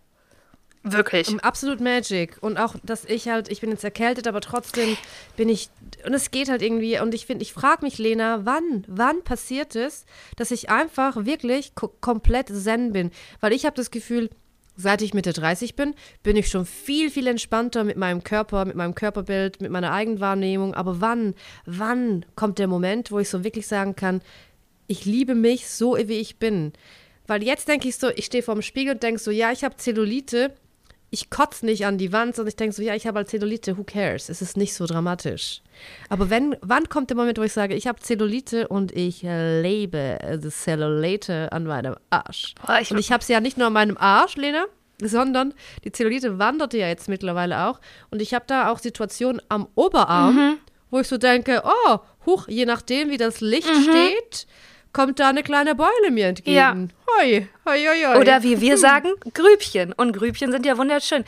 Wirklich. 0.85 1.43
Absolut 1.43 1.81
Magic. 1.81 2.37
Und 2.41 2.57
auch, 2.57 2.75
dass 2.83 3.05
ich 3.05 3.27
halt, 3.27 3.49
ich 3.49 3.59
bin 3.59 3.71
jetzt 3.71 3.83
erkältet, 3.83 4.27
aber 4.27 4.39
trotzdem 4.39 4.95
bin 5.35 5.49
ich, 5.49 5.69
und 6.05 6.13
es 6.13 6.29
geht 6.29 6.47
halt 6.47 6.61
irgendwie, 6.61 6.99
und 6.99 7.13
ich 7.15 7.25
finde, 7.25 7.41
ich 7.41 7.53
frage 7.53 7.83
mich, 7.83 7.97
Lena, 7.97 8.45
wann, 8.45 8.85
wann 8.87 9.23
passiert 9.23 9.75
es, 9.75 10.05
dass 10.35 10.51
ich 10.51 10.69
einfach 10.69 11.25
wirklich 11.25 11.73
ko 11.73 11.91
komplett 12.01 12.49
zen 12.49 12.93
bin? 12.93 13.09
Weil 13.39 13.53
ich 13.53 13.65
habe 13.65 13.75
das 13.75 13.89
Gefühl, 13.89 14.29
seit 14.77 15.01
ich 15.01 15.15
Mitte 15.15 15.33
30 15.33 15.75
bin, 15.75 15.95
bin 16.21 16.35
ich 16.35 16.49
schon 16.49 16.67
viel, 16.67 17.09
viel 17.09 17.25
entspannter 17.25 17.83
mit 17.83 17.97
meinem 17.97 18.23
Körper, 18.23 18.65
mit 18.65 18.75
meinem 18.75 18.93
Körperbild, 18.93 19.61
mit 19.61 19.71
meiner 19.71 19.91
Eigenwahrnehmung. 19.91 20.75
Aber 20.75 21.01
wann, 21.01 21.33
wann 21.65 22.25
kommt 22.35 22.59
der 22.59 22.67
Moment, 22.67 23.11
wo 23.11 23.17
ich 23.17 23.29
so 23.29 23.43
wirklich 23.43 23.67
sagen 23.67 23.95
kann, 23.95 24.21
ich 24.85 25.05
liebe 25.05 25.33
mich 25.33 25.67
so, 25.67 25.97
wie 25.97 26.19
ich 26.19 26.37
bin? 26.37 26.73
Weil 27.25 27.41
jetzt 27.41 27.67
denke 27.67 27.87
ich 27.87 27.95
so, 27.95 28.09
ich 28.09 28.25
stehe 28.25 28.43
vorm 28.43 28.61
Spiegel 28.61 28.93
und 28.93 29.03
denke 29.03 29.19
so, 29.19 29.31
ja, 29.31 29.51
ich 29.51 29.63
habe 29.63 29.77
Zellulite, 29.77 30.53
ich 31.15 31.29
kotze 31.29 31.65
nicht 31.65 31.85
an 31.85 31.97
die 31.97 32.11
Wand, 32.11 32.35
sondern 32.35 32.49
ich 32.49 32.57
denke 32.57 32.75
so, 32.75 32.81
ja, 32.81 32.93
ich 32.93 33.07
habe 33.07 33.19
halt 33.19 33.29
Zellulite, 33.29 33.77
who 33.77 33.83
cares? 33.85 34.27
Es 34.27 34.41
ist 34.41 34.57
nicht 34.57 34.73
so 34.73 34.85
dramatisch. 34.85 35.61
Aber 36.09 36.29
wenn, 36.29 36.57
wann 36.61 36.89
kommt 36.89 37.09
der 37.09 37.15
Moment, 37.17 37.37
wo 37.37 37.43
ich 37.43 37.53
sage, 37.53 37.73
ich 37.73 37.87
habe 37.87 37.99
Zellulite 38.01 38.67
und 38.67 38.91
ich 38.91 39.23
äh, 39.23 39.61
lebe 39.61 40.19
die 40.43 40.49
Zellulite 40.49 41.51
an 41.53 41.63
meinem 41.65 41.95
Arsch? 42.09 42.53
Boah, 42.65 42.79
ich- 42.81 42.91
und 42.91 42.97
ich 42.97 43.11
habe 43.13 43.23
sie 43.23 43.31
ja 43.33 43.39
nicht 43.39 43.57
nur 43.57 43.67
an 43.67 43.73
meinem 43.73 43.97
Arsch, 43.97 44.35
Lena, 44.35 44.65
sondern 45.01 45.53
die 45.83 45.91
Zellulite 45.91 46.37
wanderte 46.37 46.77
ja 46.77 46.87
jetzt 46.87 47.07
mittlerweile 47.09 47.65
auch. 47.67 47.79
Und 48.11 48.21
ich 48.21 48.33
habe 48.33 48.45
da 48.47 48.69
auch 48.71 48.79
Situationen 48.79 49.41
am 49.49 49.67
Oberarm, 49.75 50.35
Mhm. 50.35 50.57
wo 50.91 50.99
ich 50.99 51.07
so 51.07 51.17
denke, 51.17 51.63
oh, 51.65 51.97
huch, 52.25 52.47
je 52.49 52.65
nachdem, 52.65 53.09
wie 53.09 53.17
das 53.17 53.39
Licht 53.41 53.67
Mhm. 53.73 53.83
steht, 53.83 54.47
kommt 54.95 55.19
da 55.19 55.29
eine 55.29 55.43
kleine 55.43 55.75
Beule 55.75 56.09
mir 56.09 56.27
entgegen. 56.27 56.55
Ja. 56.55 56.73
Hoi, 57.19 57.47
hoi, 57.65 57.85
hoi, 57.85 58.05
hoi. 58.05 58.19
Oder 58.19 58.41
wie 58.43 58.61
wir 58.61 58.77
sagen, 58.77 59.09
Grübchen. 59.33 59.91
Und 59.93 60.13
Grübchen 60.13 60.51
sind 60.51 60.65
ja 60.65 60.77
wunderschön. 60.77 61.25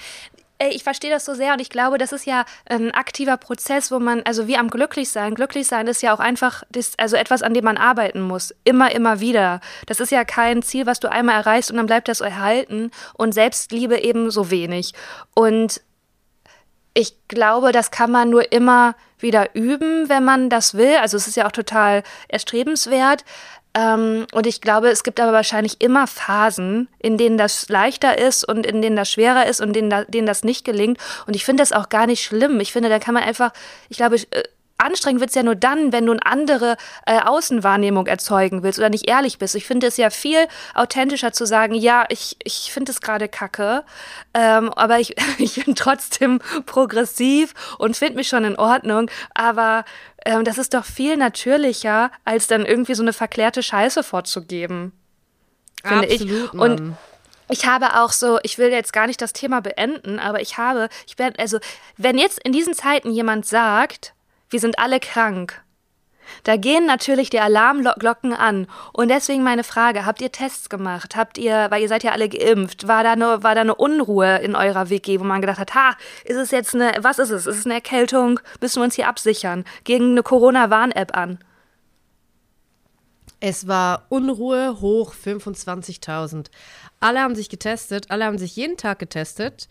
Ich 0.72 0.84
verstehe 0.84 1.12
das 1.12 1.26
so 1.26 1.36
sehr 1.36 1.54
und 1.54 1.60
ich 1.60 1.70
glaube, 1.70 2.00
das 2.00 2.14
ist 2.14 2.26
ja 2.26 2.46
ein 2.66 2.92
aktiver 2.92 3.38
Prozess, 3.38 3.92
wo 3.92 4.00
man, 4.00 4.24
also 4.24 4.48
wie 4.48 4.58
am 4.58 4.72
Glücklichsein. 4.72 5.36
Glücklichsein 5.36 5.86
ist 5.86 6.02
ja 6.02 6.16
auch 6.16 6.20
einfach, 6.20 6.64
das, 6.72 6.94
also 6.98 7.16
etwas, 7.16 7.44
an 7.44 7.54
dem 7.54 7.66
man 7.66 7.78
arbeiten 7.78 8.22
muss. 8.22 8.56
Immer, 8.64 8.92
immer 8.92 9.20
wieder. 9.20 9.60
Das 9.86 10.00
ist 10.00 10.12
ja 10.12 10.24
kein 10.24 10.64
Ziel, 10.64 10.88
was 10.88 11.00
du 11.00 11.12
einmal 11.12 11.36
erreichst 11.36 11.70
und 11.70 11.78
dann 11.78 11.86
bleibt 11.86 12.08
das 12.08 12.22
erhalten. 12.22 12.90
Und 13.14 13.34
Selbstliebe 13.34 14.02
ebenso 14.02 14.50
wenig. 14.50 14.94
Und 15.36 15.82
ich 16.96 17.14
glaube, 17.28 17.72
das 17.72 17.92
kann 17.92 18.10
man 18.10 18.32
nur 18.32 18.52
immer 18.52 18.96
wieder 19.20 19.56
üben, 19.56 20.10
wenn 20.10 20.24
man 20.24 20.50
das 20.50 20.74
will. 20.74 20.96
Also 20.98 21.18
es 21.18 21.28
ist 21.28 21.38
ja 21.38 21.46
auch 21.46 21.52
total 21.52 22.04
erstrebenswert. 22.28 23.24
Ähm, 23.78 24.26
und 24.32 24.48
ich 24.48 24.62
glaube, 24.62 24.90
es 24.90 25.04
gibt 25.04 25.20
aber 25.20 25.34
wahrscheinlich 25.34 25.82
immer 25.82 26.08
Phasen, 26.08 26.88
in 26.98 27.18
denen 27.18 27.38
das 27.38 27.70
leichter 27.70 28.18
ist 28.18 28.44
und 28.44 28.66
in 28.66 28.82
denen 28.82 28.96
das 28.96 29.12
schwerer 29.12 29.46
ist 29.46 29.62
und 29.62 29.74
denen, 29.74 30.06
denen 30.08 30.26
das 30.26 30.44
nicht 30.44 30.66
gelingt. 30.66 31.00
Und 31.28 31.36
ich 31.36 31.46
finde 31.46 31.62
das 31.62 31.74
auch 31.74 31.90
gar 31.90 32.08
nicht 32.08 32.24
schlimm. 32.24 32.60
Ich 32.60 32.72
finde, 32.72 32.90
da 32.90 32.98
kann 32.98 33.14
man 33.14 33.24
einfach, 33.24 33.52
ich 33.90 33.98
glaube, 33.98 34.16
äh, 34.16 34.44
anstrengend 34.78 35.22
wird 35.22 35.30
es 35.30 35.36
ja 35.36 35.44
nur 35.44 35.56
dann, 35.56 35.92
wenn 35.92 36.06
du 36.06 36.14
eine 36.14 36.26
andere 36.26 36.78
äh, 37.06 37.20
Außenwahrnehmung 37.20 38.08
erzeugen 38.08 38.64
willst 38.64 38.80
oder 38.80 38.90
nicht 38.90 39.08
ehrlich 39.08 39.38
bist. 39.38 39.56
Ich 39.56 39.66
finde 39.66 39.88
es 39.88 39.98
ja 39.98 40.10
viel 40.10 40.48
authentischer 40.74 41.32
zu 41.34 41.46
sagen, 41.46 41.74
ja, 41.74 42.06
ich, 42.10 42.38
ich 42.44 42.72
finde 42.72 42.92
es 42.92 43.02
gerade 43.02 43.28
kacke, 43.28 43.84
ähm, 44.34 44.72
aber 44.74 45.00
ich, 45.00 45.16
ich 45.38 45.64
bin 45.64 45.76
trotzdem 45.76 46.40
progressiv 46.66 47.54
und 47.78 47.98
finde 47.98 48.16
mich 48.16 48.28
schon 48.28 48.44
in 48.44 48.58
Ordnung. 48.58 49.10
Aber 49.34 49.86
ähm, 50.26 50.44
das 50.44 50.58
ist 50.58 50.74
doch 50.74 50.86
viel 50.86 51.18
natürlicher, 51.18 52.12
als 52.26 52.48
dann 52.48 52.66
irgendwie 52.66 52.96
so 52.96 53.04
eine 53.04 53.14
verklärte 53.14 53.64
Scheiße 53.64 54.04
vorzugeben. 54.04 54.94
Finde 55.84 56.08
ich. 56.08 56.22
Absolut, 56.22 56.54
Und 56.54 56.80
Mann. 56.80 56.98
ich 57.50 57.66
habe 57.66 58.02
auch 58.02 58.12
so, 58.12 58.40
ich 58.44 58.58
will 58.58 58.70
jetzt 58.70 58.94
gar 58.94 59.08
nicht 59.08 59.22
das 59.22 59.34
Thema 59.34 59.62
beenden, 59.62 60.20
aber 60.20 60.42
ich 60.42 60.58
habe, 60.58 60.90
ich 61.08 61.16
bin, 61.16 61.34
also, 61.38 61.60
wenn 61.96 62.18
jetzt 62.18 62.40
in 62.44 62.52
diesen 62.52 62.74
Zeiten 62.74 63.12
jemand 63.12 63.46
sagt, 63.46 64.14
wir 64.50 64.60
sind 64.60 64.80
alle 64.80 65.00
krank, 65.00 65.62
da 66.44 66.58
gehen 66.58 66.86
natürlich 66.86 67.30
die 67.30 67.40
Alarmglocken 67.40 68.34
an. 68.34 68.68
Und 68.94 69.10
deswegen 69.10 69.44
meine 69.44 69.64
Frage, 69.64 70.06
habt 70.06 70.22
ihr 70.22 70.32
Tests 70.32 70.70
gemacht? 70.70 71.16
Habt 71.16 71.38
ihr, 71.38 71.68
weil 71.70 71.82
ihr 71.82 71.88
seid 71.88 72.04
ja 72.04 72.12
alle 72.12 72.30
geimpft, 72.30 72.88
war 72.88 73.04
da 73.04 73.14
eine, 73.14 73.44
war 73.44 73.56
da 73.56 73.62
eine 73.62 73.76
Unruhe 73.76 74.38
in 74.38 74.56
eurer 74.56 74.90
WG, 74.90 75.20
wo 75.20 75.24
man 75.24 75.42
gedacht 75.42 75.60
hat, 75.60 75.76
ha, 75.76 75.96
ist 76.26 76.38
es 76.38 76.52
jetzt 76.52 76.76
eine, 76.76 76.94
was 77.02 77.20
ist 77.20 77.30
es? 77.30 77.46
Ist 77.46 77.58
es 77.58 77.66
eine 77.66 77.76
Erkältung? 77.76 78.40
Müssen 78.62 78.80
wir 78.80 78.84
uns 78.84 78.96
hier 78.96 79.08
absichern? 79.08 79.64
Gegen 79.84 80.12
eine 80.12 80.24
Corona-Warn-App 80.24 81.16
an? 81.16 81.40
Es 83.40 83.68
war 83.68 84.06
Unruhe 84.10 84.82
hoch 84.82 85.14
25.000. 85.14 86.48
Alle 87.00 87.22
haben 87.22 87.36
sich 87.36 87.50
getestet, 87.50 88.10
alle 88.10 88.26
haben 88.26 88.40
sich 88.40 88.56
jeden 88.56 88.78
Tag 88.78 88.98
getestet. 88.98 89.68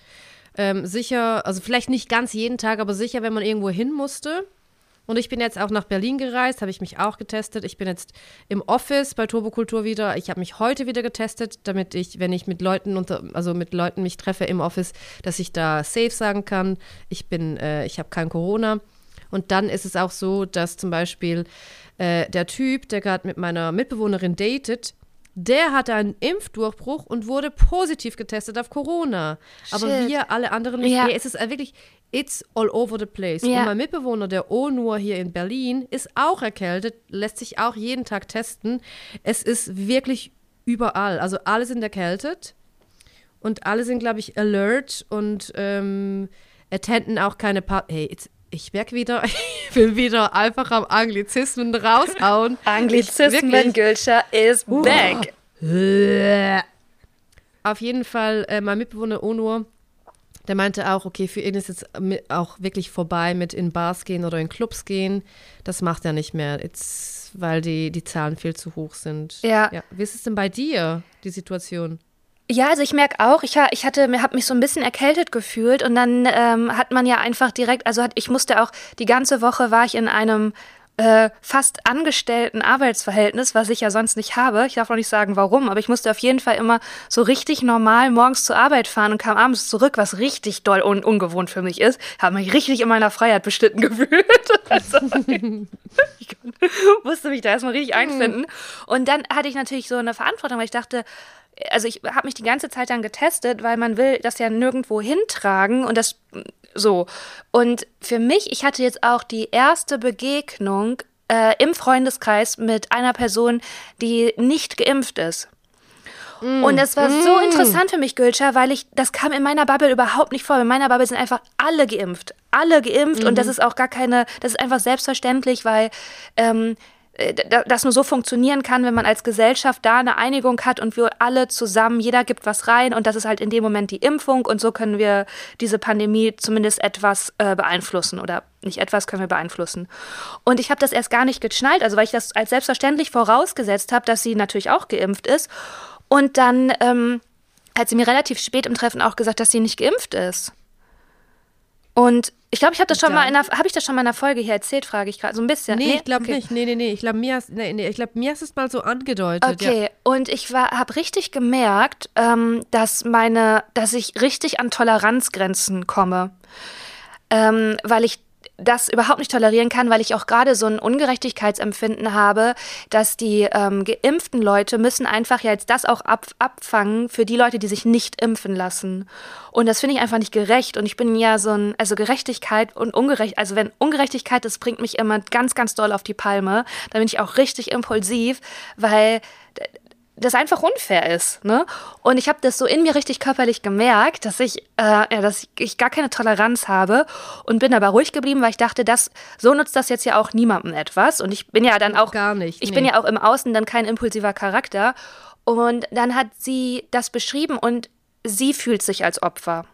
Ähm, 0.56 0.86
sicher, 0.86 1.44
also 1.44 1.60
vielleicht 1.60 1.90
nicht 1.90 2.08
ganz 2.08 2.32
jeden 2.32 2.58
Tag, 2.58 2.78
aber 2.78 2.94
sicher, 2.94 3.22
wenn 3.22 3.32
man 3.32 3.42
irgendwo 3.42 3.68
hin 3.68 3.92
musste. 3.92 4.46
Und 5.06 5.18
ich 5.18 5.28
bin 5.28 5.40
jetzt 5.40 5.58
auch 5.58 5.70
nach 5.70 5.84
Berlin 5.84 6.18
gereist, 6.18 6.60
habe 6.60 6.70
ich 6.70 6.80
mich 6.80 6.98
auch 6.98 7.16
getestet. 7.16 7.64
Ich 7.64 7.76
bin 7.76 7.86
jetzt 7.86 8.12
im 8.48 8.62
Office 8.66 9.14
bei 9.14 9.26
Turbokultur 9.26 9.84
wieder. 9.84 10.16
Ich 10.16 10.30
habe 10.30 10.40
mich 10.40 10.58
heute 10.58 10.86
wieder 10.86 11.02
getestet, 11.02 11.60
damit 11.64 11.94
ich, 11.94 12.18
wenn 12.18 12.32
ich 12.32 12.46
mit 12.46 12.60
Leuten 12.60 12.96
unter, 12.96 13.22
also 13.32 13.54
mit 13.54 13.72
Leuten 13.72 14.02
mich 14.02 14.16
treffe 14.16 14.44
im 14.44 14.60
Office, 14.60 14.92
dass 15.22 15.38
ich 15.38 15.52
da 15.52 15.84
safe 15.84 16.10
sagen 16.10 16.44
kann, 16.44 16.76
ich 17.08 17.28
bin, 17.28 17.56
äh, 17.56 17.86
ich 17.86 17.98
habe 17.98 18.08
kein 18.08 18.28
Corona. 18.28 18.80
Und 19.30 19.50
dann 19.50 19.68
ist 19.68 19.84
es 19.84 19.96
auch 19.96 20.10
so, 20.10 20.44
dass 20.44 20.76
zum 20.76 20.90
Beispiel 20.90 21.44
äh, 21.98 22.28
der 22.30 22.46
Typ, 22.46 22.88
der 22.88 23.00
gerade 23.00 23.26
mit 23.26 23.36
meiner 23.36 23.72
Mitbewohnerin 23.72 24.36
datet, 24.36 24.94
der 25.38 25.72
hatte 25.72 25.94
einen 25.94 26.16
Impfdurchbruch 26.20 27.04
und 27.04 27.26
wurde 27.26 27.50
positiv 27.50 28.16
getestet 28.16 28.58
auf 28.58 28.70
Corona. 28.70 29.38
Aber 29.70 29.86
Shit. 29.86 30.08
wir 30.08 30.30
alle 30.30 30.50
anderen 30.50 30.80
nicht. 30.80 30.94
Ja. 30.94 31.06
Nee, 31.06 31.14
es 31.14 31.26
ist 31.26 31.38
äh, 31.38 31.50
wirklich, 31.50 31.74
it's 32.16 32.42
all 32.54 32.70
over 32.70 32.98
the 32.98 33.06
place. 33.06 33.42
Ja. 33.42 33.60
Und 33.60 33.64
mein 33.66 33.76
Mitbewohner, 33.76 34.26
der 34.26 34.50
Onur 34.50 34.96
hier 34.96 35.16
in 35.16 35.32
Berlin, 35.32 35.86
ist 35.90 36.08
auch 36.14 36.40
erkältet, 36.40 36.94
lässt 37.08 37.36
sich 37.36 37.58
auch 37.58 37.76
jeden 37.76 38.04
Tag 38.06 38.26
testen. 38.28 38.80
Es 39.22 39.42
ist 39.42 39.86
wirklich 39.86 40.32
überall. 40.64 41.18
Also 41.18 41.36
alle 41.44 41.66
sind 41.66 41.82
erkältet 41.82 42.54
und 43.40 43.66
alle 43.66 43.84
sind, 43.84 43.98
glaube 43.98 44.20
ich, 44.20 44.38
alert 44.38 45.04
und 45.10 45.52
ähm, 45.56 46.30
attenden 46.70 47.18
auch 47.18 47.36
keine 47.36 47.60
Part. 47.60 47.92
Hey, 47.92 48.08
jetzt, 48.10 48.30
ich 48.50 48.72
merke 48.72 48.96
wieder, 48.96 49.22
ich 49.24 49.76
will 49.76 49.96
wieder 49.96 50.34
einfach 50.34 50.70
am 50.70 50.86
Anglizismen 50.88 51.74
raushauen. 51.74 52.56
Anglizismen, 52.64 53.74
Gülscher 53.74 54.24
is 54.32 54.64
back. 54.64 55.34
Auf 57.62 57.80
jeden 57.80 58.04
Fall, 58.04 58.46
äh, 58.48 58.62
mein 58.62 58.78
Mitbewohner 58.78 59.22
Onur, 59.22 59.66
der 60.48 60.54
meinte 60.54 60.90
auch, 60.90 61.04
okay, 61.04 61.28
für 61.28 61.40
ihn 61.40 61.54
ist 61.54 61.68
jetzt 61.68 61.86
auch 62.28 62.56
wirklich 62.60 62.90
vorbei 62.90 63.34
mit 63.34 63.54
in 63.54 63.72
Bars 63.72 64.04
gehen 64.04 64.24
oder 64.24 64.38
in 64.38 64.48
Clubs 64.48 64.84
gehen. 64.84 65.22
Das 65.64 65.82
macht 65.82 66.04
er 66.04 66.12
nicht 66.12 66.34
mehr, 66.34 66.60
jetzt, 66.62 67.30
weil 67.34 67.60
die, 67.60 67.90
die 67.90 68.04
Zahlen 68.04 68.36
viel 68.36 68.54
zu 68.54 68.76
hoch 68.76 68.94
sind. 68.94 69.40
Ja. 69.42 69.70
ja. 69.72 69.82
Wie 69.90 70.02
ist 70.02 70.14
es 70.14 70.22
denn 70.22 70.34
bei 70.34 70.48
dir, 70.48 71.02
die 71.24 71.30
Situation? 71.30 71.98
Ja, 72.48 72.68
also 72.68 72.82
ich 72.82 72.92
merke 72.92 73.16
auch, 73.18 73.42
ich, 73.42 73.58
ha- 73.58 73.66
ich 73.72 73.84
hatte, 73.84 74.06
mir 74.06 74.22
habe 74.22 74.36
mich 74.36 74.46
so 74.46 74.54
ein 74.54 74.60
bisschen 74.60 74.84
erkältet 74.84 75.32
gefühlt 75.32 75.82
und 75.82 75.96
dann 75.96 76.28
ähm, 76.32 76.76
hat 76.76 76.92
man 76.92 77.04
ja 77.04 77.16
einfach 77.18 77.50
direkt, 77.50 77.88
also 77.88 78.02
hat, 78.02 78.12
ich 78.14 78.30
musste 78.30 78.62
auch 78.62 78.70
die 79.00 79.04
ganze 79.04 79.40
Woche 79.40 79.72
war 79.72 79.84
ich 79.84 79.96
in 79.96 80.06
einem 80.06 80.52
äh, 80.98 81.30
fast 81.42 81.86
angestellten 81.86 82.62
Arbeitsverhältnis, 82.62 83.54
was 83.54 83.68
ich 83.68 83.80
ja 83.80 83.90
sonst 83.90 84.16
nicht 84.16 84.36
habe. 84.36 84.66
Ich 84.66 84.74
darf 84.74 84.90
auch 84.90 84.94
nicht 84.94 85.08
sagen, 85.08 85.36
warum, 85.36 85.68
aber 85.68 85.78
ich 85.78 85.88
musste 85.88 86.10
auf 86.10 86.18
jeden 86.18 86.40
Fall 86.40 86.56
immer 86.56 86.80
so 87.08 87.22
richtig 87.22 87.62
normal 87.62 88.10
morgens 88.10 88.44
zur 88.44 88.56
Arbeit 88.56 88.88
fahren 88.88 89.12
und 89.12 89.18
kam 89.18 89.36
abends 89.36 89.68
zurück, 89.68 89.98
was 89.98 90.18
richtig 90.18 90.62
doll 90.62 90.80
und 90.80 91.04
ungewohnt 91.04 91.50
für 91.50 91.62
mich 91.62 91.80
ist. 91.80 92.00
Habe 92.18 92.36
mich 92.36 92.54
richtig 92.54 92.80
in 92.80 92.88
meiner 92.88 93.10
Freiheit 93.10 93.42
beschnitten 93.42 93.80
gefühlt. 93.82 94.26
Also, 94.70 94.98
ich 96.18 96.36
musste 97.04 97.28
mich 97.28 97.42
da 97.42 97.50
erstmal 97.50 97.72
richtig 97.72 97.94
einfinden. 97.94 98.46
Und 98.86 99.06
dann 99.06 99.22
hatte 99.30 99.48
ich 99.48 99.54
natürlich 99.54 99.88
so 99.88 99.96
eine 99.96 100.14
Verantwortung, 100.14 100.58
weil 100.58 100.64
ich 100.64 100.70
dachte, 100.70 101.04
also 101.70 101.88
ich 101.88 102.00
habe 102.04 102.26
mich 102.26 102.34
die 102.34 102.42
ganze 102.42 102.68
Zeit 102.68 102.90
dann 102.90 103.02
getestet, 103.02 103.62
weil 103.62 103.76
man 103.76 103.96
will 103.96 104.18
das 104.22 104.38
ja 104.38 104.50
nirgendwo 104.50 105.00
hintragen 105.00 105.84
und 105.84 105.96
das 105.96 106.16
so. 106.76 107.06
Und 107.50 107.86
für 108.00 108.18
mich, 108.18 108.52
ich 108.52 108.64
hatte 108.64 108.82
jetzt 108.82 109.02
auch 109.02 109.22
die 109.22 109.48
erste 109.50 109.98
Begegnung 109.98 111.02
äh, 111.28 111.54
im 111.62 111.74
Freundeskreis 111.74 112.58
mit 112.58 112.92
einer 112.92 113.12
Person, 113.12 113.60
die 114.00 114.32
nicht 114.36 114.76
geimpft 114.76 115.18
ist. 115.18 115.48
Und 116.40 116.76
das 116.76 116.96
war 116.96 117.08
so 117.10 117.38
interessant 117.38 117.90
für 117.90 117.98
mich, 117.98 118.14
Gülscha, 118.14 118.54
weil 118.54 118.70
ich, 118.70 118.86
das 118.94 119.12
kam 119.12 119.32
in 119.32 119.42
meiner 119.42 119.64
Bubble 119.64 119.90
überhaupt 119.90 120.32
nicht 120.32 120.44
vor. 120.44 120.60
In 120.60 120.66
meiner 120.66 120.88
Bubble 120.88 121.06
sind 121.06 121.16
einfach 121.16 121.40
alle 121.56 121.86
geimpft. 121.86 122.34
Alle 122.50 122.82
geimpft. 122.82 123.24
Und 123.24 123.38
das 123.38 123.46
ist 123.46 123.62
auch 123.62 123.74
gar 123.74 123.88
keine, 123.88 124.26
das 124.40 124.52
ist 124.52 124.60
einfach 124.60 124.80
selbstverständlich, 124.80 125.64
weil 125.64 125.90
ähm, 126.36 126.72
äh, 126.72 126.76
das 127.66 127.84
nur 127.84 127.92
so 127.92 128.02
funktionieren 128.02 128.62
kann, 128.62 128.84
wenn 128.84 128.94
man 128.94 129.06
als 129.06 129.24
Gesellschaft 129.24 129.84
da 129.84 129.98
eine 129.98 130.18
Einigung 130.18 130.60
hat 130.62 130.80
und 130.80 130.96
wir 130.96 131.10
alle 131.18 131.48
zusammen, 131.48 132.00
jeder 132.00 132.24
gibt 132.24 132.44
was 132.44 132.68
rein 132.68 132.92
und 132.92 133.06
das 133.06 133.16
ist 133.16 133.24
halt 133.24 133.40
in 133.40 133.50
dem 133.50 133.62
Moment 133.62 133.90
die 133.90 133.96
Impfung 133.96 134.44
und 134.44 134.60
so 134.60 134.72
können 134.72 134.98
wir 134.98 135.26
diese 135.60 135.78
Pandemie 135.78 136.34
zumindest 136.36 136.82
etwas 136.82 137.32
äh, 137.38 137.56
beeinflussen 137.56 138.20
oder 138.20 138.42
nicht 138.62 138.78
etwas 138.78 139.06
können 139.06 139.22
wir 139.22 139.28
beeinflussen. 139.28 139.88
Und 140.44 140.60
ich 140.60 140.70
habe 140.70 140.80
das 140.80 140.92
erst 140.92 141.10
gar 141.10 141.24
nicht 141.24 141.40
geschnallt, 141.40 141.82
also 141.82 141.96
weil 141.96 142.04
ich 142.04 142.10
das 142.10 142.32
als 142.32 142.50
selbstverständlich 142.50 143.10
vorausgesetzt 143.10 143.92
habe, 143.92 144.04
dass 144.04 144.22
sie 144.22 144.34
natürlich 144.34 144.70
auch 144.70 144.88
geimpft 144.88 145.26
ist. 145.26 145.48
Und 146.08 146.36
dann 146.36 146.72
ähm, 146.80 147.20
hat 147.78 147.88
sie 147.88 147.96
mir 147.96 148.06
relativ 148.06 148.38
spät 148.38 148.66
im 148.66 148.74
Treffen 148.74 149.00
auch 149.00 149.16
gesagt, 149.16 149.40
dass 149.40 149.50
sie 149.50 149.60
nicht 149.60 149.78
geimpft 149.78 150.14
ist. 150.14 150.52
Und 151.98 152.34
ich 152.50 152.58
glaube, 152.60 152.74
ich 152.74 152.80
habe 152.80 152.88
das 152.88 153.00
schon 153.00 153.08
Dann- 153.08 153.14
mal 153.22 153.28
in 153.28 153.34
einer, 153.34 153.48
habe 153.48 153.66
ich 153.66 153.72
das 153.72 153.82
schon 153.82 153.94
mal 153.94 154.02
in 154.02 154.06
einer 154.06 154.14
Folge 154.14 154.42
hier 154.42 154.52
erzählt, 154.52 154.84
frage 154.84 155.08
ich 155.08 155.18
gerade 155.18 155.34
so 155.34 155.40
ein 155.40 155.46
bisschen. 155.46 155.78
Nee, 155.78 155.94
ich 155.96 156.04
glaube 156.04 156.24
Okay. 156.24 156.34
nicht. 156.36 156.50
Nee, 156.50 156.66
nee, 156.66 156.74
nee. 156.74 156.92
Ich 156.92 157.00
glaube, 157.00 157.18
mir, 157.18 157.36
hast- 157.36 157.48
nee, 157.50 157.72
nee, 157.72 157.88
ich 157.88 157.96
mir 158.14 158.30
hast 158.32 158.42
es 158.42 158.54
mal 158.54 158.70
so 158.70 158.82
angedeutet. 158.82 159.62
Ja. 159.62 159.70
Okay, 159.70 159.90
und 160.04 160.28
ich 160.28 160.52
habe 160.52 160.94
richtig 160.94 161.32
gemerkt, 161.32 162.10
ähm, 162.14 162.64
dass 162.70 163.04
meine, 163.06 163.64
dass 163.72 163.94
ich 163.94 164.20
richtig 164.20 164.60
an 164.60 164.70
Toleranzgrenzen 164.70 165.86
komme, 165.86 166.32
ähm, 167.30 167.78
weil 167.82 168.04
ich 168.04 168.20
das 168.58 168.88
überhaupt 168.88 169.18
nicht 169.18 169.30
tolerieren 169.30 169.68
kann, 169.68 169.90
weil 169.90 170.00
ich 170.00 170.14
auch 170.14 170.26
gerade 170.26 170.54
so 170.54 170.66
ein 170.66 170.78
Ungerechtigkeitsempfinden 170.78 172.14
habe, 172.14 172.54
dass 172.90 173.16
die 173.16 173.48
ähm, 173.52 173.84
geimpften 173.84 174.40
Leute 174.40 174.78
müssen 174.78 175.06
einfach 175.06 175.42
ja 175.42 175.52
jetzt 175.52 175.70
das 175.70 175.84
auch 175.84 176.00
ab, 176.00 176.26
abfangen 176.38 177.08
für 177.08 177.26
die 177.26 177.36
Leute, 177.36 177.58
die 177.58 177.66
sich 177.66 177.84
nicht 177.84 178.20
impfen 178.22 178.56
lassen. 178.56 179.08
Und 179.52 179.66
das 179.66 179.80
finde 179.80 179.96
ich 179.96 180.02
einfach 180.02 180.18
nicht 180.18 180.32
gerecht. 180.32 180.76
Und 180.76 180.86
ich 180.86 180.96
bin 180.96 181.16
ja 181.16 181.38
so 181.38 181.50
ein, 181.50 181.74
also 181.78 181.94
Gerechtigkeit 181.94 182.74
und 182.76 182.94
Ungerecht, 182.94 183.38
also 183.38 183.56
wenn 183.56 183.72
Ungerechtigkeit, 183.78 184.44
das 184.44 184.58
bringt 184.58 184.80
mich 184.80 184.98
immer 184.98 185.20
ganz, 185.20 185.54
ganz 185.54 185.74
doll 185.74 185.92
auf 185.92 186.02
die 186.02 186.14
Palme, 186.14 186.64
dann 186.90 187.00
bin 187.00 187.06
ich 187.06 187.20
auch 187.20 187.36
richtig 187.36 187.72
impulsiv, 187.72 188.40
weil 188.76 189.20
das 190.16 190.34
einfach 190.34 190.62
unfair 190.62 191.10
ist. 191.10 191.44
Ne? 191.44 191.66
Und 192.02 192.16
ich 192.16 192.28
habe 192.28 192.38
das 192.40 192.56
so 192.58 192.66
in 192.66 192.82
mir 192.82 192.94
richtig 192.94 193.20
körperlich 193.20 193.62
gemerkt, 193.62 194.24
dass 194.24 194.40
ich, 194.40 194.62
äh, 194.76 194.82
ja, 194.82 195.20
dass 195.20 195.46
ich 195.58 195.76
gar 195.76 195.90
keine 195.90 196.10
Toleranz 196.10 196.68
habe 196.68 197.06
und 197.44 197.58
bin 197.58 197.74
aber 197.74 197.88
ruhig 197.88 198.12
geblieben, 198.12 198.40
weil 198.40 198.50
ich 198.50 198.56
dachte, 198.56 198.84
das, 198.84 199.10
so 199.38 199.52
nutzt 199.54 199.76
das 199.76 199.88
jetzt 199.88 200.04
ja 200.04 200.18
auch 200.18 200.32
niemandem 200.32 200.72
etwas. 200.72 201.20
Und 201.20 201.32
ich 201.32 201.48
bin 201.48 201.64
ja 201.64 201.78
dann 201.78 201.96
auch 201.96 202.12
Gar 202.12 202.34
nicht, 202.34 202.62
Ich 202.62 202.70
nee. 202.70 202.76
bin 202.76 202.84
ja 202.86 202.98
auch 202.98 203.04
im 203.04 203.18
Außen 203.18 203.52
dann 203.52 203.66
kein 203.66 203.84
impulsiver 203.84 204.32
Charakter. 204.32 204.94
Und 205.44 205.86
dann 205.90 206.14
hat 206.14 206.28
sie 206.38 206.88
das 206.90 207.10
beschrieben 207.10 207.58
und 207.58 207.90
sie 208.24 208.54
fühlt 208.54 208.82
sich 208.82 209.04
als 209.04 209.22
Opfer. 209.22 209.66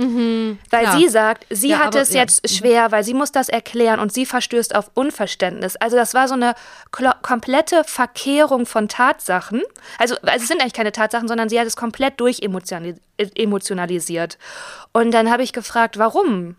Weil 0.00 0.06
Mhm, 0.06 0.58
klar. 0.70 0.98
sie 0.98 1.08
sagt, 1.08 1.46
sie 1.50 1.68
Ja, 1.68 1.78
hat 1.80 1.88
aber- 1.88 2.00
es 2.00 2.12
ja. 2.12 2.20
jetzt 2.22 2.48
schwer, 2.48 2.90
weil 2.90 3.04
sie 3.04 3.14
muss 3.14 3.32
das 3.32 3.48
erklären 3.48 4.00
und 4.00 4.12
sie 4.12 4.24
verstößt 4.24 4.74
auf 4.74 4.90
Unverständnis. 4.94 5.76
Also 5.76 5.96
das 5.96 6.14
war 6.14 6.26
so 6.28 6.34
eine 6.34 6.54
komplette 7.22 7.84
Verkehrung 7.84 8.66
von 8.66 8.88
Tatsachen. 8.88 9.62
Also, 9.98 10.16
also 10.22 10.42
es 10.42 10.48
sind 10.48 10.60
eigentlich 10.60 10.72
keine 10.72 10.92
Tatsachen, 10.92 11.28
sondern 11.28 11.48
sie 11.48 11.60
hat 11.60 11.66
es 11.66 11.76
komplett 11.76 12.18
durchemotionalisiert. 12.20 14.38
Und 14.92 15.10
dann 15.12 15.30
habe 15.30 15.42
ich 15.42 15.52
gefragt, 15.52 15.98
warum? 15.98 16.56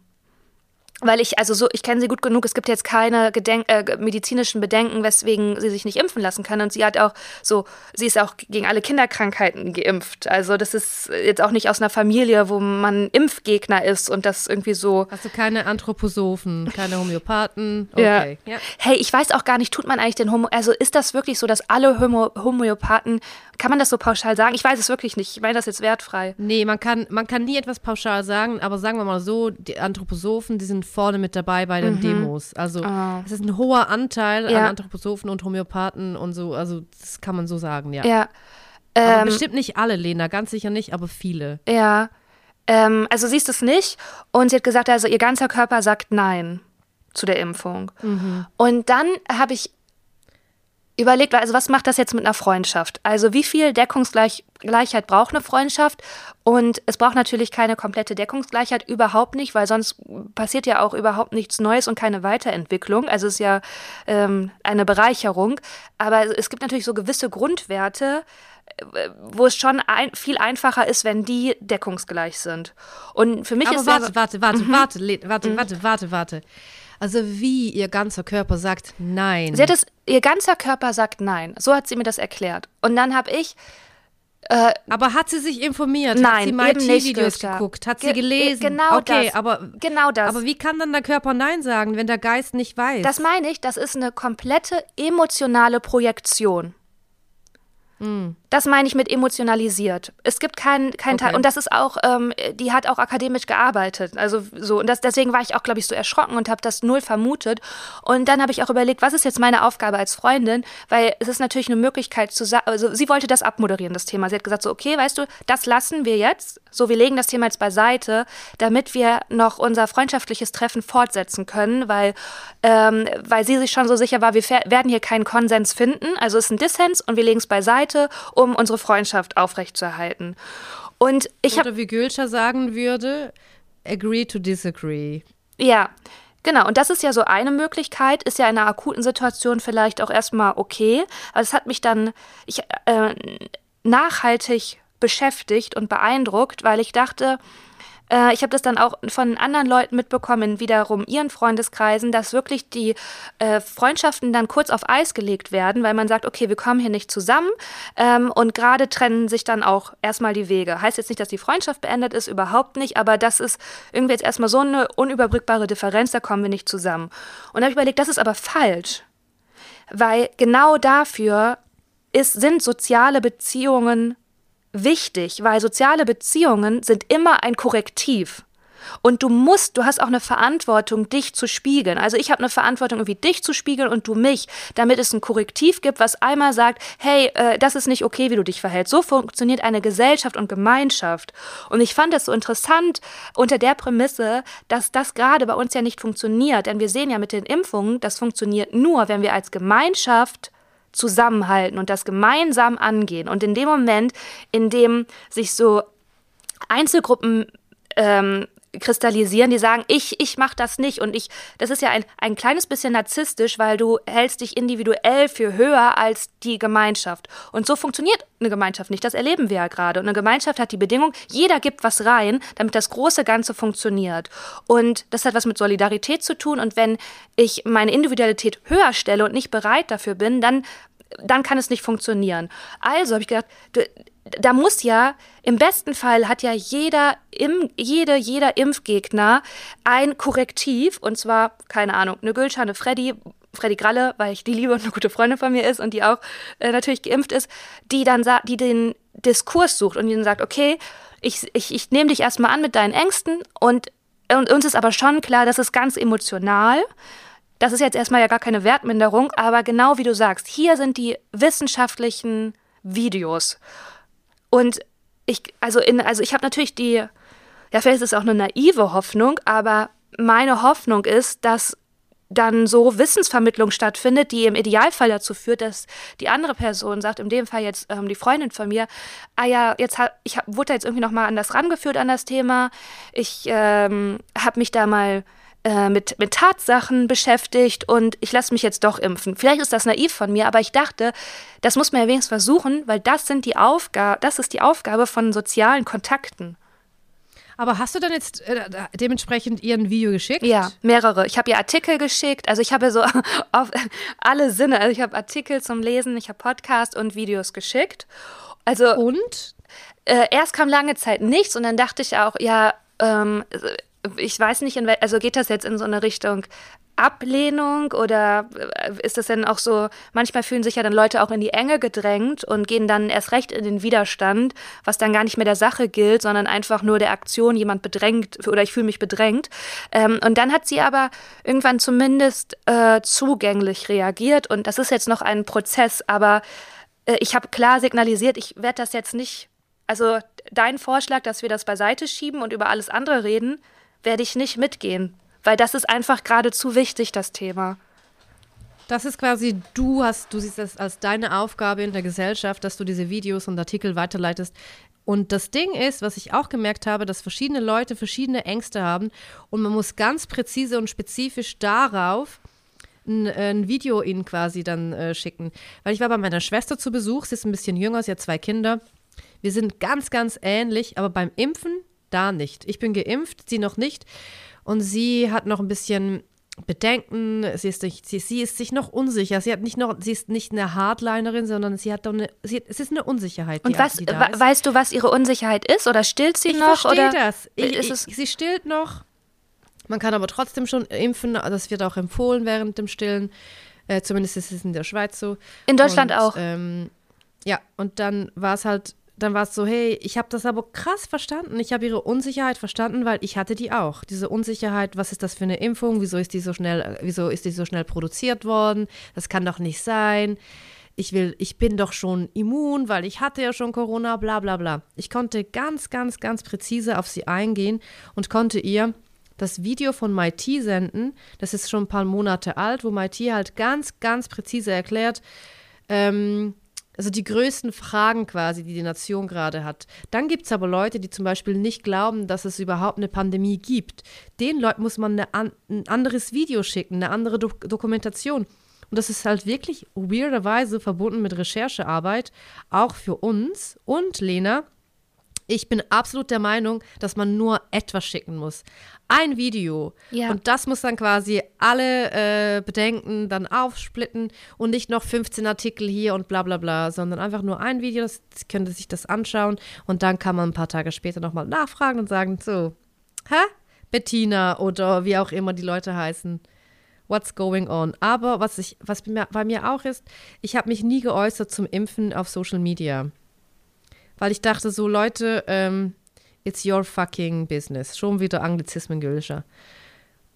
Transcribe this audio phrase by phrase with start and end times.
[1.01, 3.98] Weil ich, also so, ich kenne sie gut genug, es gibt jetzt keine Gedenk äh,
[3.98, 6.62] medizinischen Bedenken, weswegen sie sich nicht impfen lassen kann.
[6.62, 10.29] Und sie hat auch so, sie ist auch gegen alle Kinderkrankheiten geimpft.
[10.29, 14.48] Also das ist jetzt auch nicht aus einer Familie, wo man Impfgegner ist und das
[14.48, 15.08] irgendwie so.
[15.10, 17.89] Hast du keine Anthroposophen, keine Homöopathen?
[18.01, 18.38] Okay.
[18.46, 18.58] Ja.
[18.77, 21.39] Hey, ich weiß auch gar nicht, tut man eigentlich den Homo, also ist das wirklich
[21.39, 23.20] so, dass alle Homo Homöopathen,
[23.62, 24.56] kann man das so pauschal sagen?
[24.56, 25.38] Ich weiß es wirklich nicht.
[25.38, 26.34] Ich meine das jetzt wertfrei.
[26.39, 29.77] Nee, man kann, man kann nie etwas pauschal sagen, aber sagen wir mal so, die
[29.80, 32.56] Anthroposophen, die sind vorne mit dabei bei den Demos.
[32.56, 32.84] Also
[33.24, 34.68] es ist ein hoher Anteil an Ja.
[34.68, 38.03] Anthroposophen und Homöopathen und so, also das kann man so sagen, ja.
[38.03, 38.30] Ja.
[38.98, 41.60] aber Ähm, bestimmt nicht alle, Lena, ganz sicher nicht, aber viele.
[41.70, 42.10] Ja.
[42.65, 44.00] Ähm, also sie ist es nicht.
[44.32, 46.62] Und sie hat gesagt, also ihr ganzer Körper sagt Nein
[47.13, 47.91] zu der Impfung.
[48.58, 49.70] Und dann habe ich
[51.01, 53.00] überlegt, also was macht das jetzt mit einer Freundschaft?
[53.03, 56.01] Also wie viel Deckungsgleichheit braucht eine Freundschaft?
[56.43, 59.96] Und es braucht natürlich keine komplette Deckungsgleichheit, überhaupt nicht, weil sonst
[60.36, 63.08] passiert ja auch überhaupt nichts Neues und keine Weiterentwicklung.
[63.08, 63.62] Also es ist ja
[64.08, 65.60] ähm, eine Bereicherung.
[65.98, 68.24] Aber es gibt natürlich so gewisse Grundwerte,
[68.77, 72.74] äh, wo es schon ein, viel einfacher ist, wenn die deckungsgleich sind.
[73.13, 74.72] Und für mich Aber ist warte, warte, warte, Mhm.
[74.72, 76.41] warte, Le- warte, warte, warte, warte.
[77.01, 79.55] Also wie ihr ganzer Körper sagt nein.
[79.55, 81.55] Sie hat es, ihr ganzer Körper sagt nein.
[81.58, 82.70] So hat sie mir das erklärt.
[82.81, 83.55] Und dann habe ich,
[84.88, 86.15] aber hat sie sich informiert?
[86.17, 87.88] hat Nein, sie eben nicht, Videos geguckt?
[87.88, 88.60] Hat Ge- sie gelesen?
[88.62, 89.36] genau okay, das.
[89.36, 90.29] aber Genau das.
[90.29, 93.01] Aber wie kann dann der Körper nein sagen, wenn der Geist nicht weiß?
[93.03, 96.75] das meine ich, das ist eine komplette emotionale Projektion.
[98.50, 100.12] Das meine ich mit emotionalisiert.
[100.24, 101.25] Es gibt keinen kein Okay.
[101.25, 101.36] Teil.
[101.36, 104.17] Und das ist auch, ähm, die hat auch akademisch gearbeitet.
[104.17, 104.79] Also so.
[104.79, 107.62] Und das, deswegen war ich auch, glaube ich, so erschrocken und habe das null vermutet.
[108.01, 110.65] Und dann habe ich auch überlegt, was ist jetzt meine Aufgabe als Freundin?
[110.89, 114.29] Weil es ist natürlich eine Möglichkeit zu sagen, also sie wollte das abmoderieren, das Thema.
[114.29, 116.60] Sie hat gesagt, so, okay, weißt du, das lassen wir jetzt.
[116.72, 118.25] So, wir legen das Thema jetzt beiseite,
[118.58, 122.15] damit wir noch unser freundschaftliches Treffen fortsetzen können, weil,
[122.63, 126.08] ähm, weil sie sich schon so sicher war, wir werden hier keinen Konsens finden.
[126.20, 127.90] Also es ist ein Dissens und wir legen es beiseite,
[128.33, 130.36] um unsere Freundschaft aufrechtzuerhalten.
[130.98, 133.33] Und ich habe Oder wie Gülscher sagen würde,
[133.88, 135.21] agree to disagree.
[135.57, 135.89] Ja,
[136.43, 136.67] genau.
[136.67, 140.10] Und das ist ja so eine Möglichkeit, ist ja in einer akuten Situation vielleicht auch
[140.10, 141.03] erstmal okay.
[141.33, 142.12] Aber es hat mich dann
[142.45, 143.15] ich, äh,
[143.83, 147.39] nachhaltig beschäftigt und beeindruckt, weil ich dachte,
[148.12, 152.70] äh, ich habe das dann auch von anderen Leuten mitbekommen, wiederum ihren Freundeskreisen, dass wirklich
[152.70, 152.96] die
[153.39, 156.89] äh, Freundschaften dann kurz auf Eis gelegt werden, weil man sagt, okay, wir kommen hier
[156.89, 157.50] nicht zusammen
[157.96, 160.82] ähm, und gerade trennen sich dann auch erstmal die Wege.
[160.82, 163.60] Heißt jetzt nicht, dass die Freundschaft beendet ist, überhaupt nicht, aber das ist
[163.94, 167.10] irgendwie jetzt erstmal so eine unüberbrückbare Differenz, da kommen wir nicht zusammen.
[167.53, 169.03] Und da habe ich überlegt, das ist aber falsch,
[169.89, 171.58] weil genau dafür
[172.12, 174.15] ist, sind soziale Beziehungen
[174.73, 178.43] wichtig, weil soziale Beziehungen sind immer ein Korrektiv.
[179.01, 181.97] Und du musst, du hast auch eine Verantwortung, dich zu spiegeln.
[181.97, 185.21] Also ich habe eine Verantwortung, irgendwie dich zu spiegeln und du mich, damit es ein
[185.21, 188.91] Korrektiv gibt, was einmal sagt, hey, äh, das ist nicht okay, wie du dich verhältst.
[188.91, 191.33] So funktioniert eine Gesellschaft und Gemeinschaft.
[191.69, 193.01] Und ich fand das so interessant
[193.35, 196.65] unter der Prämisse, dass das gerade bei uns ja nicht funktioniert.
[196.65, 200.51] Denn wir sehen ja mit den Impfungen, das funktioniert nur, wenn wir als Gemeinschaft
[200.91, 203.27] zusammenhalten und das gemeinsam angehen.
[203.27, 204.13] Und in dem Moment,
[204.51, 205.83] in dem sich so
[206.67, 207.51] Einzelgruppen
[207.95, 208.48] ähm,
[208.79, 210.99] kristallisieren, die sagen, ich, ich mache das nicht.
[210.99, 215.27] Und ich, das ist ja ein, ein kleines bisschen narzisstisch, weil du hältst dich individuell
[215.27, 217.27] für höher als die Gemeinschaft.
[217.51, 219.03] Und so funktioniert eine Gemeinschaft nicht.
[219.03, 219.99] Das erleben wir ja gerade.
[219.99, 224.29] Und eine Gemeinschaft hat die Bedingung, jeder gibt was rein, damit das große Ganze funktioniert.
[224.67, 226.59] Und das hat was mit Solidarität zu tun.
[226.59, 226.97] Und wenn
[227.35, 230.63] ich meine Individualität höher stelle und nicht bereit dafür bin, dann
[231.23, 232.47] dann kann es nicht funktionieren.
[232.79, 233.45] Also habe ich gedacht,
[234.39, 239.44] da muss ja, im besten Fall hat ja jeder, im, jede, jeder Impfgegner
[239.84, 243.13] ein Korrektiv, und zwar, keine Ahnung, eine Gülscha, eine Freddy,
[243.54, 246.04] Freddy Gralle, weil ich die liebe und eine gute Freundin von mir ist und die
[246.04, 246.20] auch
[246.60, 247.50] äh, natürlich geimpft ist,
[247.91, 250.78] die dann die den Diskurs sucht und dann sagt, okay,
[251.22, 253.91] ich, ich, ich nehme dich erstmal an mit deinen Ängsten und,
[254.32, 256.82] und uns ist aber schon klar, das ist ganz emotional.
[257.60, 260.98] Das ist jetzt erstmal ja gar keine Wertminderung, aber genau wie du sagst, hier sind
[260.98, 263.60] die wissenschaftlichen Videos.
[264.51, 264.81] Und
[265.25, 267.09] ich, also in, also ich habe natürlich die, ja,
[267.71, 271.75] vielleicht ist es auch eine naive Hoffnung, aber meine Hoffnung ist, dass
[272.29, 275.85] dann so Wissensvermittlung stattfindet, die im Idealfall dazu führt, dass
[276.19, 278.87] die andere Person sagt, in dem Fall jetzt ähm, die Freundin von mir,
[279.35, 282.07] ah ja, jetzt hab, ich hab, wurde da jetzt irgendwie noch mal anders rangeführt an
[282.07, 282.71] das Thema.
[283.11, 285.23] Ich ähm, habe mich da mal
[285.63, 289.36] äh, mit, mit Tatsachen beschäftigt und ich lasse mich jetzt doch impfen.
[289.36, 291.13] Vielleicht ist das naiv von mir, aber ich dachte,
[291.62, 295.08] das muss man ja wenigstens versuchen, weil das sind die Aufgabe, das ist die Aufgabe
[295.08, 296.58] von sozialen Kontakten.
[297.58, 300.43] Aber hast du dann jetzt äh, dementsprechend ihr ein Video geschickt?
[300.43, 301.28] Ja, mehrere.
[301.28, 302.50] Ich habe ihr Artikel geschickt.
[302.50, 303.04] Also ich habe so
[303.52, 303.69] auf
[304.17, 304.80] alle Sinne.
[304.80, 308.08] Also ich habe Artikel zum Lesen, ich habe Podcast und Videos geschickt.
[308.65, 309.54] Also Und?
[310.06, 313.43] äh, erst kam lange Zeit nichts und dann dachte ich auch, ja, ähm,
[314.17, 316.45] ich weiß nicht, in also geht das jetzt in so eine Richtung
[316.95, 321.31] Ablehnung oder äh, ist das denn auch so, manchmal fühlen sich ja dann Leute auch
[321.31, 325.23] in die Enge gedrängt und gehen dann erst recht in den Widerstand, was dann gar
[325.23, 328.85] nicht mehr der Sache gilt, sondern einfach nur der Aktion jemand bedrängt oder ich fühle
[328.85, 329.49] mich bedrängt.
[329.91, 331.09] Ähm, und dann hat sie aber
[331.43, 336.41] irgendwann zumindest äh, zugänglich reagiert und das ist jetzt noch ein Prozess, aber
[337.05, 339.47] äh, ich habe klar signalisiert, ich werde das jetzt nicht
[339.87, 340.19] also
[340.51, 343.59] dein Vorschlag, dass wir das beiseite schieben und über alles andere reden,
[344.03, 347.77] werde ich nicht mitgehen, weil das ist einfach gerade zu wichtig, das Thema.
[348.87, 352.75] Das ist quasi, du hast, du siehst das als deine Aufgabe in der Gesellschaft, dass
[352.75, 354.53] du diese Videos und Artikel weiterleitest.
[355.05, 359.09] Und das Ding ist, was ich auch gemerkt habe, dass verschiedene Leute verschiedene Ängste haben
[359.49, 362.39] und man muss ganz präzise und spezifisch darauf
[363.07, 365.51] ein, ein Video ihnen quasi dann äh, schicken.
[365.83, 368.19] Weil ich war bei meiner Schwester zu Besuch, sie ist ein bisschen jünger, sie hat
[368.19, 368.79] zwei Kinder.
[369.41, 371.81] Wir sind ganz, ganz ähnlich, aber beim Impfen
[372.13, 372.65] da nicht.
[372.67, 374.06] Ich bin geimpft, sie noch nicht.
[374.63, 376.24] Und sie hat noch ein bisschen
[376.67, 379.41] Bedenken, sie ist, nicht, sie, sie ist sich noch unsicher.
[379.41, 382.62] Sie hat nicht noch, sie ist nicht eine Hardlinerin, sondern sie hat doch eine, sie,
[382.67, 383.65] es ist eine Unsicherheit.
[383.65, 384.08] Und was, ist.
[384.08, 385.88] weißt du, was ihre Unsicherheit ist?
[385.88, 386.78] Oder stillt sie ich noch?
[386.78, 387.50] verstehe oder das.
[387.56, 389.04] Ich, ich, sie stillt noch.
[389.88, 391.34] Man kann aber trotzdem schon impfen.
[391.34, 393.32] Das wird auch empfohlen während dem Stillen.
[393.88, 395.38] Äh, zumindest ist es in der Schweiz so.
[395.65, 396.36] In Deutschland Und, auch.
[396.38, 396.91] Ähm,
[397.45, 400.71] ja, und dann war es halt, dann war es so, hey, ich habe das aber
[400.71, 401.60] krass verstanden.
[401.60, 404.03] Ich habe ihre Unsicherheit verstanden, weil ich hatte die auch.
[404.03, 406.01] Diese Unsicherheit, was ist das für eine Impfung?
[406.01, 408.88] Wieso ist die so schnell, wieso ist die so schnell produziert worden?
[409.13, 410.38] Das kann doch nicht sein.
[410.95, 414.57] Ich will, ich bin doch schon immun, weil ich hatte ja schon Corona, bla bla
[414.57, 414.81] bla.
[414.95, 417.79] Ich konnte ganz, ganz, ganz präzise auf sie eingehen
[418.15, 418.93] und konnte ihr
[419.38, 421.13] das Video von MIT senden.
[421.39, 425.21] Das ist schon ein paar Monate alt, wo MIT halt ganz, ganz präzise erklärt,
[425.89, 426.53] ähm,
[427.01, 429.87] also die größten Fragen quasi, die die Nation gerade hat.
[430.11, 433.57] Dann gibt es aber Leute, die zum Beispiel nicht glauben, dass es überhaupt eine Pandemie
[433.57, 434.03] gibt.
[434.39, 438.41] Den Leuten muss man eine, ein anderes Video schicken, eine andere Do Dokumentation.
[438.43, 442.31] Und das ist halt wirklich weirderweise verbunden mit Recherchearbeit,
[442.69, 443.79] auch für uns.
[443.83, 444.65] Und Lena,
[445.51, 448.63] ich bin absolut der Meinung, dass man nur etwas schicken muss.
[449.07, 449.93] Ein Video.
[450.09, 450.31] Ja.
[450.31, 455.89] Und das muss dann quasi alle äh, Bedenken dann aufsplitten und nicht noch 15 Artikel
[455.89, 459.57] hier und bla bla bla, sondern einfach nur ein Video, das könnte sich das anschauen
[459.85, 462.73] und dann kann man ein paar Tage später nochmal nachfragen und sagen, so,
[463.29, 463.35] hä?
[463.91, 466.39] Bettina oder wie auch immer die Leute heißen.
[467.09, 467.93] What's going on?
[467.99, 470.05] Aber was ich, was bei mir auch ist,
[470.39, 473.11] ich habe mich nie geäußert zum Impfen auf Social Media
[474.21, 475.95] weil ich dachte so, Leute, ähm,
[476.43, 477.97] it's your fucking business.
[477.97, 479.43] Schon wieder Anglizismen Gülscher.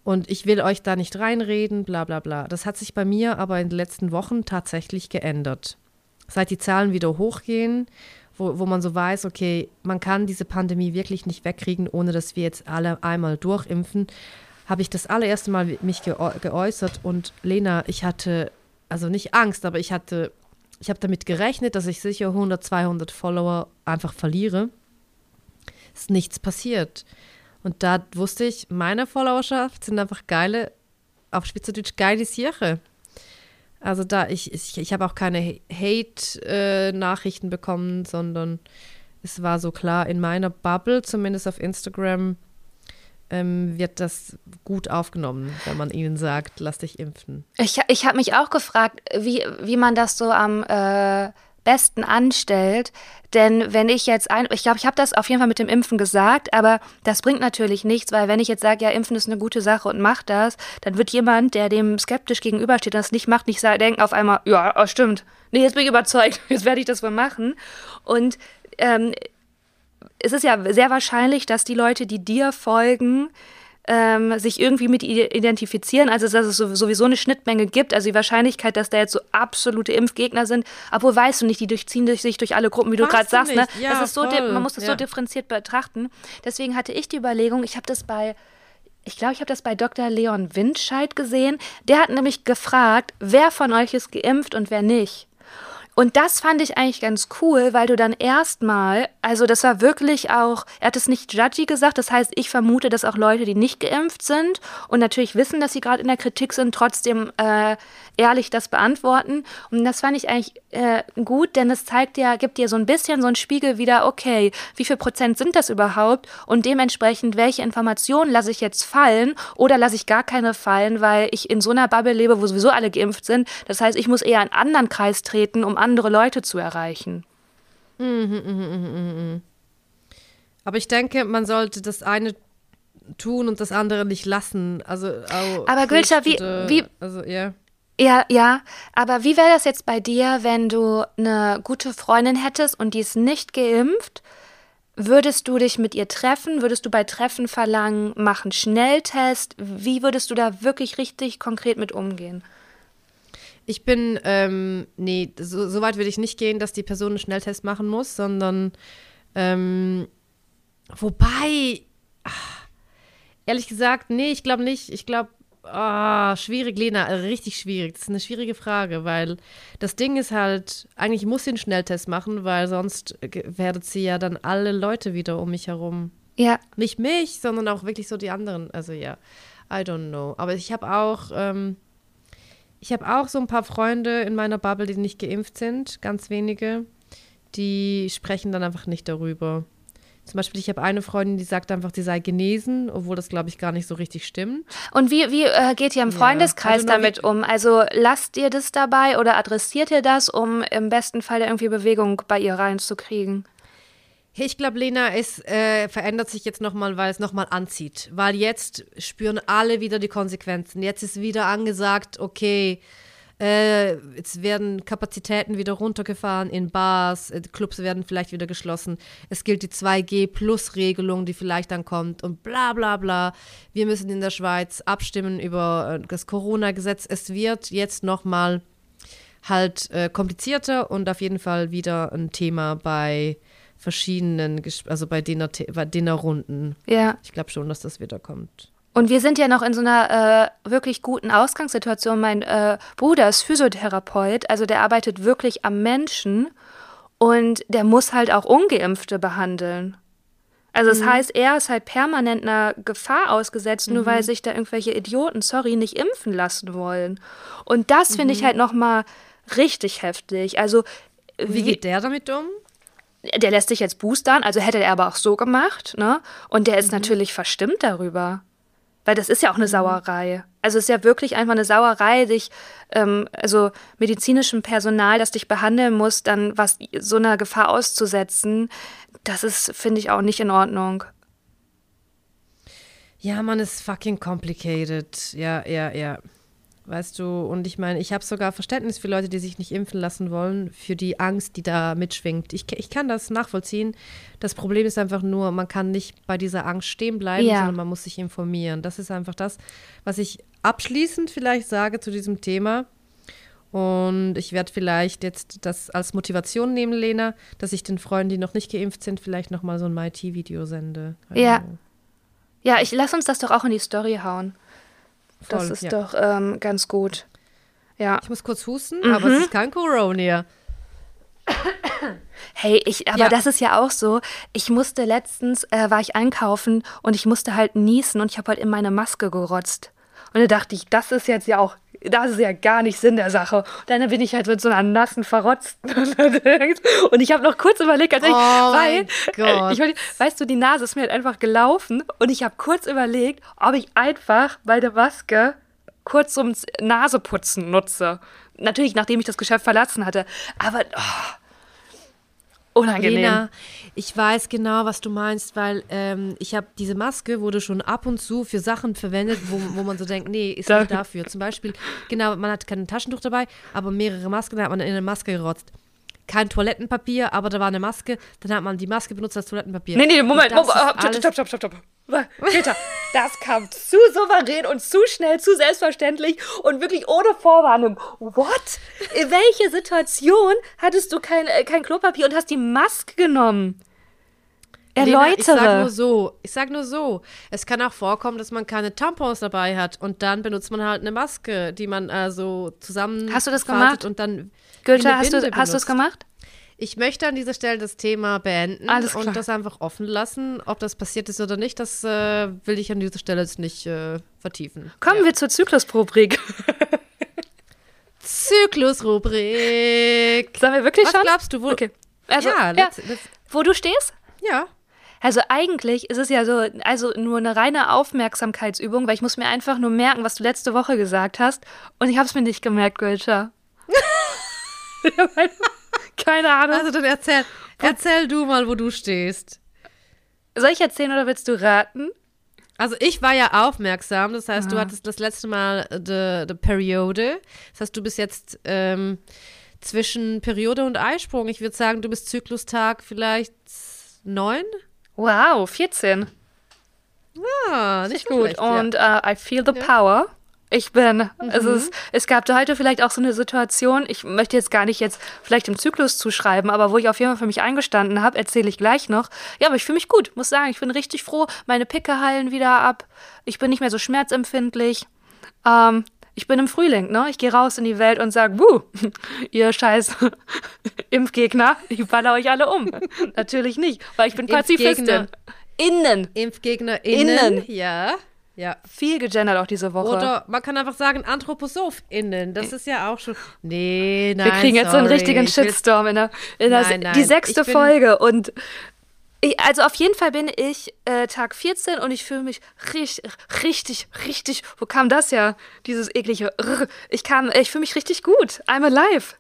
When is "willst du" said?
431.25-431.59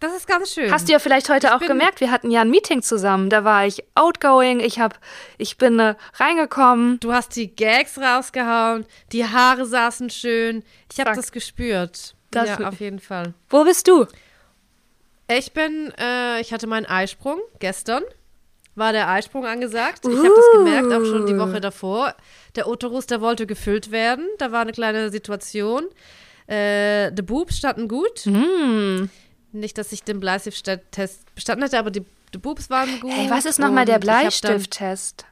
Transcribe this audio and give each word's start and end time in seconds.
Das 0.00 0.14
ist 0.14 0.28
ganz 0.28 0.52
schön. 0.52 0.70
Hast 0.72 0.88
du 0.88 0.92
ja 0.92 1.00
vielleicht 1.00 1.28
heute 1.28 1.48
Ich 1.48 1.52
auch 1.52 1.58
gemerkt, 1.60 2.00
wir 2.00 2.12
hatten 2.12 2.30
ja 2.30 2.42
ein 2.42 2.50
Meeting 2.50 2.82
zusammen. 2.82 3.30
Da 3.30 3.42
war 3.42 3.66
ich 3.66 3.82
outgoing, 3.96 4.60
ich 4.60 4.78
hab, 4.78 4.98
ich 5.38 5.58
bin 5.58 5.80
äh, 5.80 5.96
reingekommen. 6.14 7.00
Du 7.00 7.12
hast 7.12 7.34
die 7.34 7.48
Gags 7.54 7.98
rausgehauen, 7.98 8.86
die 9.10 9.26
Haare 9.26 9.66
saßen 9.66 10.08
schön. 10.10 10.62
Ich 10.92 11.00
habe 11.00 11.14
das 11.16 11.32
gespürt. 11.32 12.14
Das- 12.30 12.48
ja, 12.48 12.68
auf 12.68 12.78
jeden 12.78 13.00
Fall. 13.00 13.34
Wo 13.48 13.64
bist 13.64 13.88
du? 13.88 14.06
Ich 15.30 15.52
bin, 15.52 15.92
äh, 15.98 16.40
ich 16.40 16.52
hatte 16.52 16.66
meinen 16.66 16.86
Eisprung 16.86 17.38
gestern. 17.58 18.02
War 18.74 18.92
der 18.92 19.08
Eisprung 19.08 19.44
angesagt. 19.44 20.06
Ich 20.06 20.16
habe 20.16 20.32
das 20.34 20.44
gemerkt, 20.52 20.92
auch 20.92 21.04
schon 21.04 21.26
die 21.26 21.36
Woche 21.36 21.60
davor. 21.60 22.14
Der 22.54 22.68
Uterus, 22.68 23.06
der 23.06 23.20
wollte 23.20 23.46
gefüllt 23.46 23.90
werden. 23.90 24.26
Da 24.38 24.52
war 24.52 24.60
eine 24.60 24.72
kleine 24.72 25.10
Situation. 25.10 25.84
Äh, 26.46 27.12
die 27.12 27.22
Boobs 27.22 27.58
standen 27.58 27.88
gut. 27.88 28.20
Hm. 28.20 29.10
Nicht, 29.52 29.78
dass 29.78 29.92
ich 29.92 30.04
den 30.04 30.20
Bleistift-Test 30.20 31.34
bestanden 31.34 31.64
hätte, 31.64 31.78
aber 31.78 31.90
die, 31.90 32.04
die 32.32 32.38
Boobs 32.38 32.70
waren 32.70 33.00
gut. 33.00 33.12
Hey, 33.12 33.28
was 33.28 33.44
ist 33.46 33.58
nochmal 33.58 33.84
der 33.84 33.98
Bleistifttest? 33.98 35.26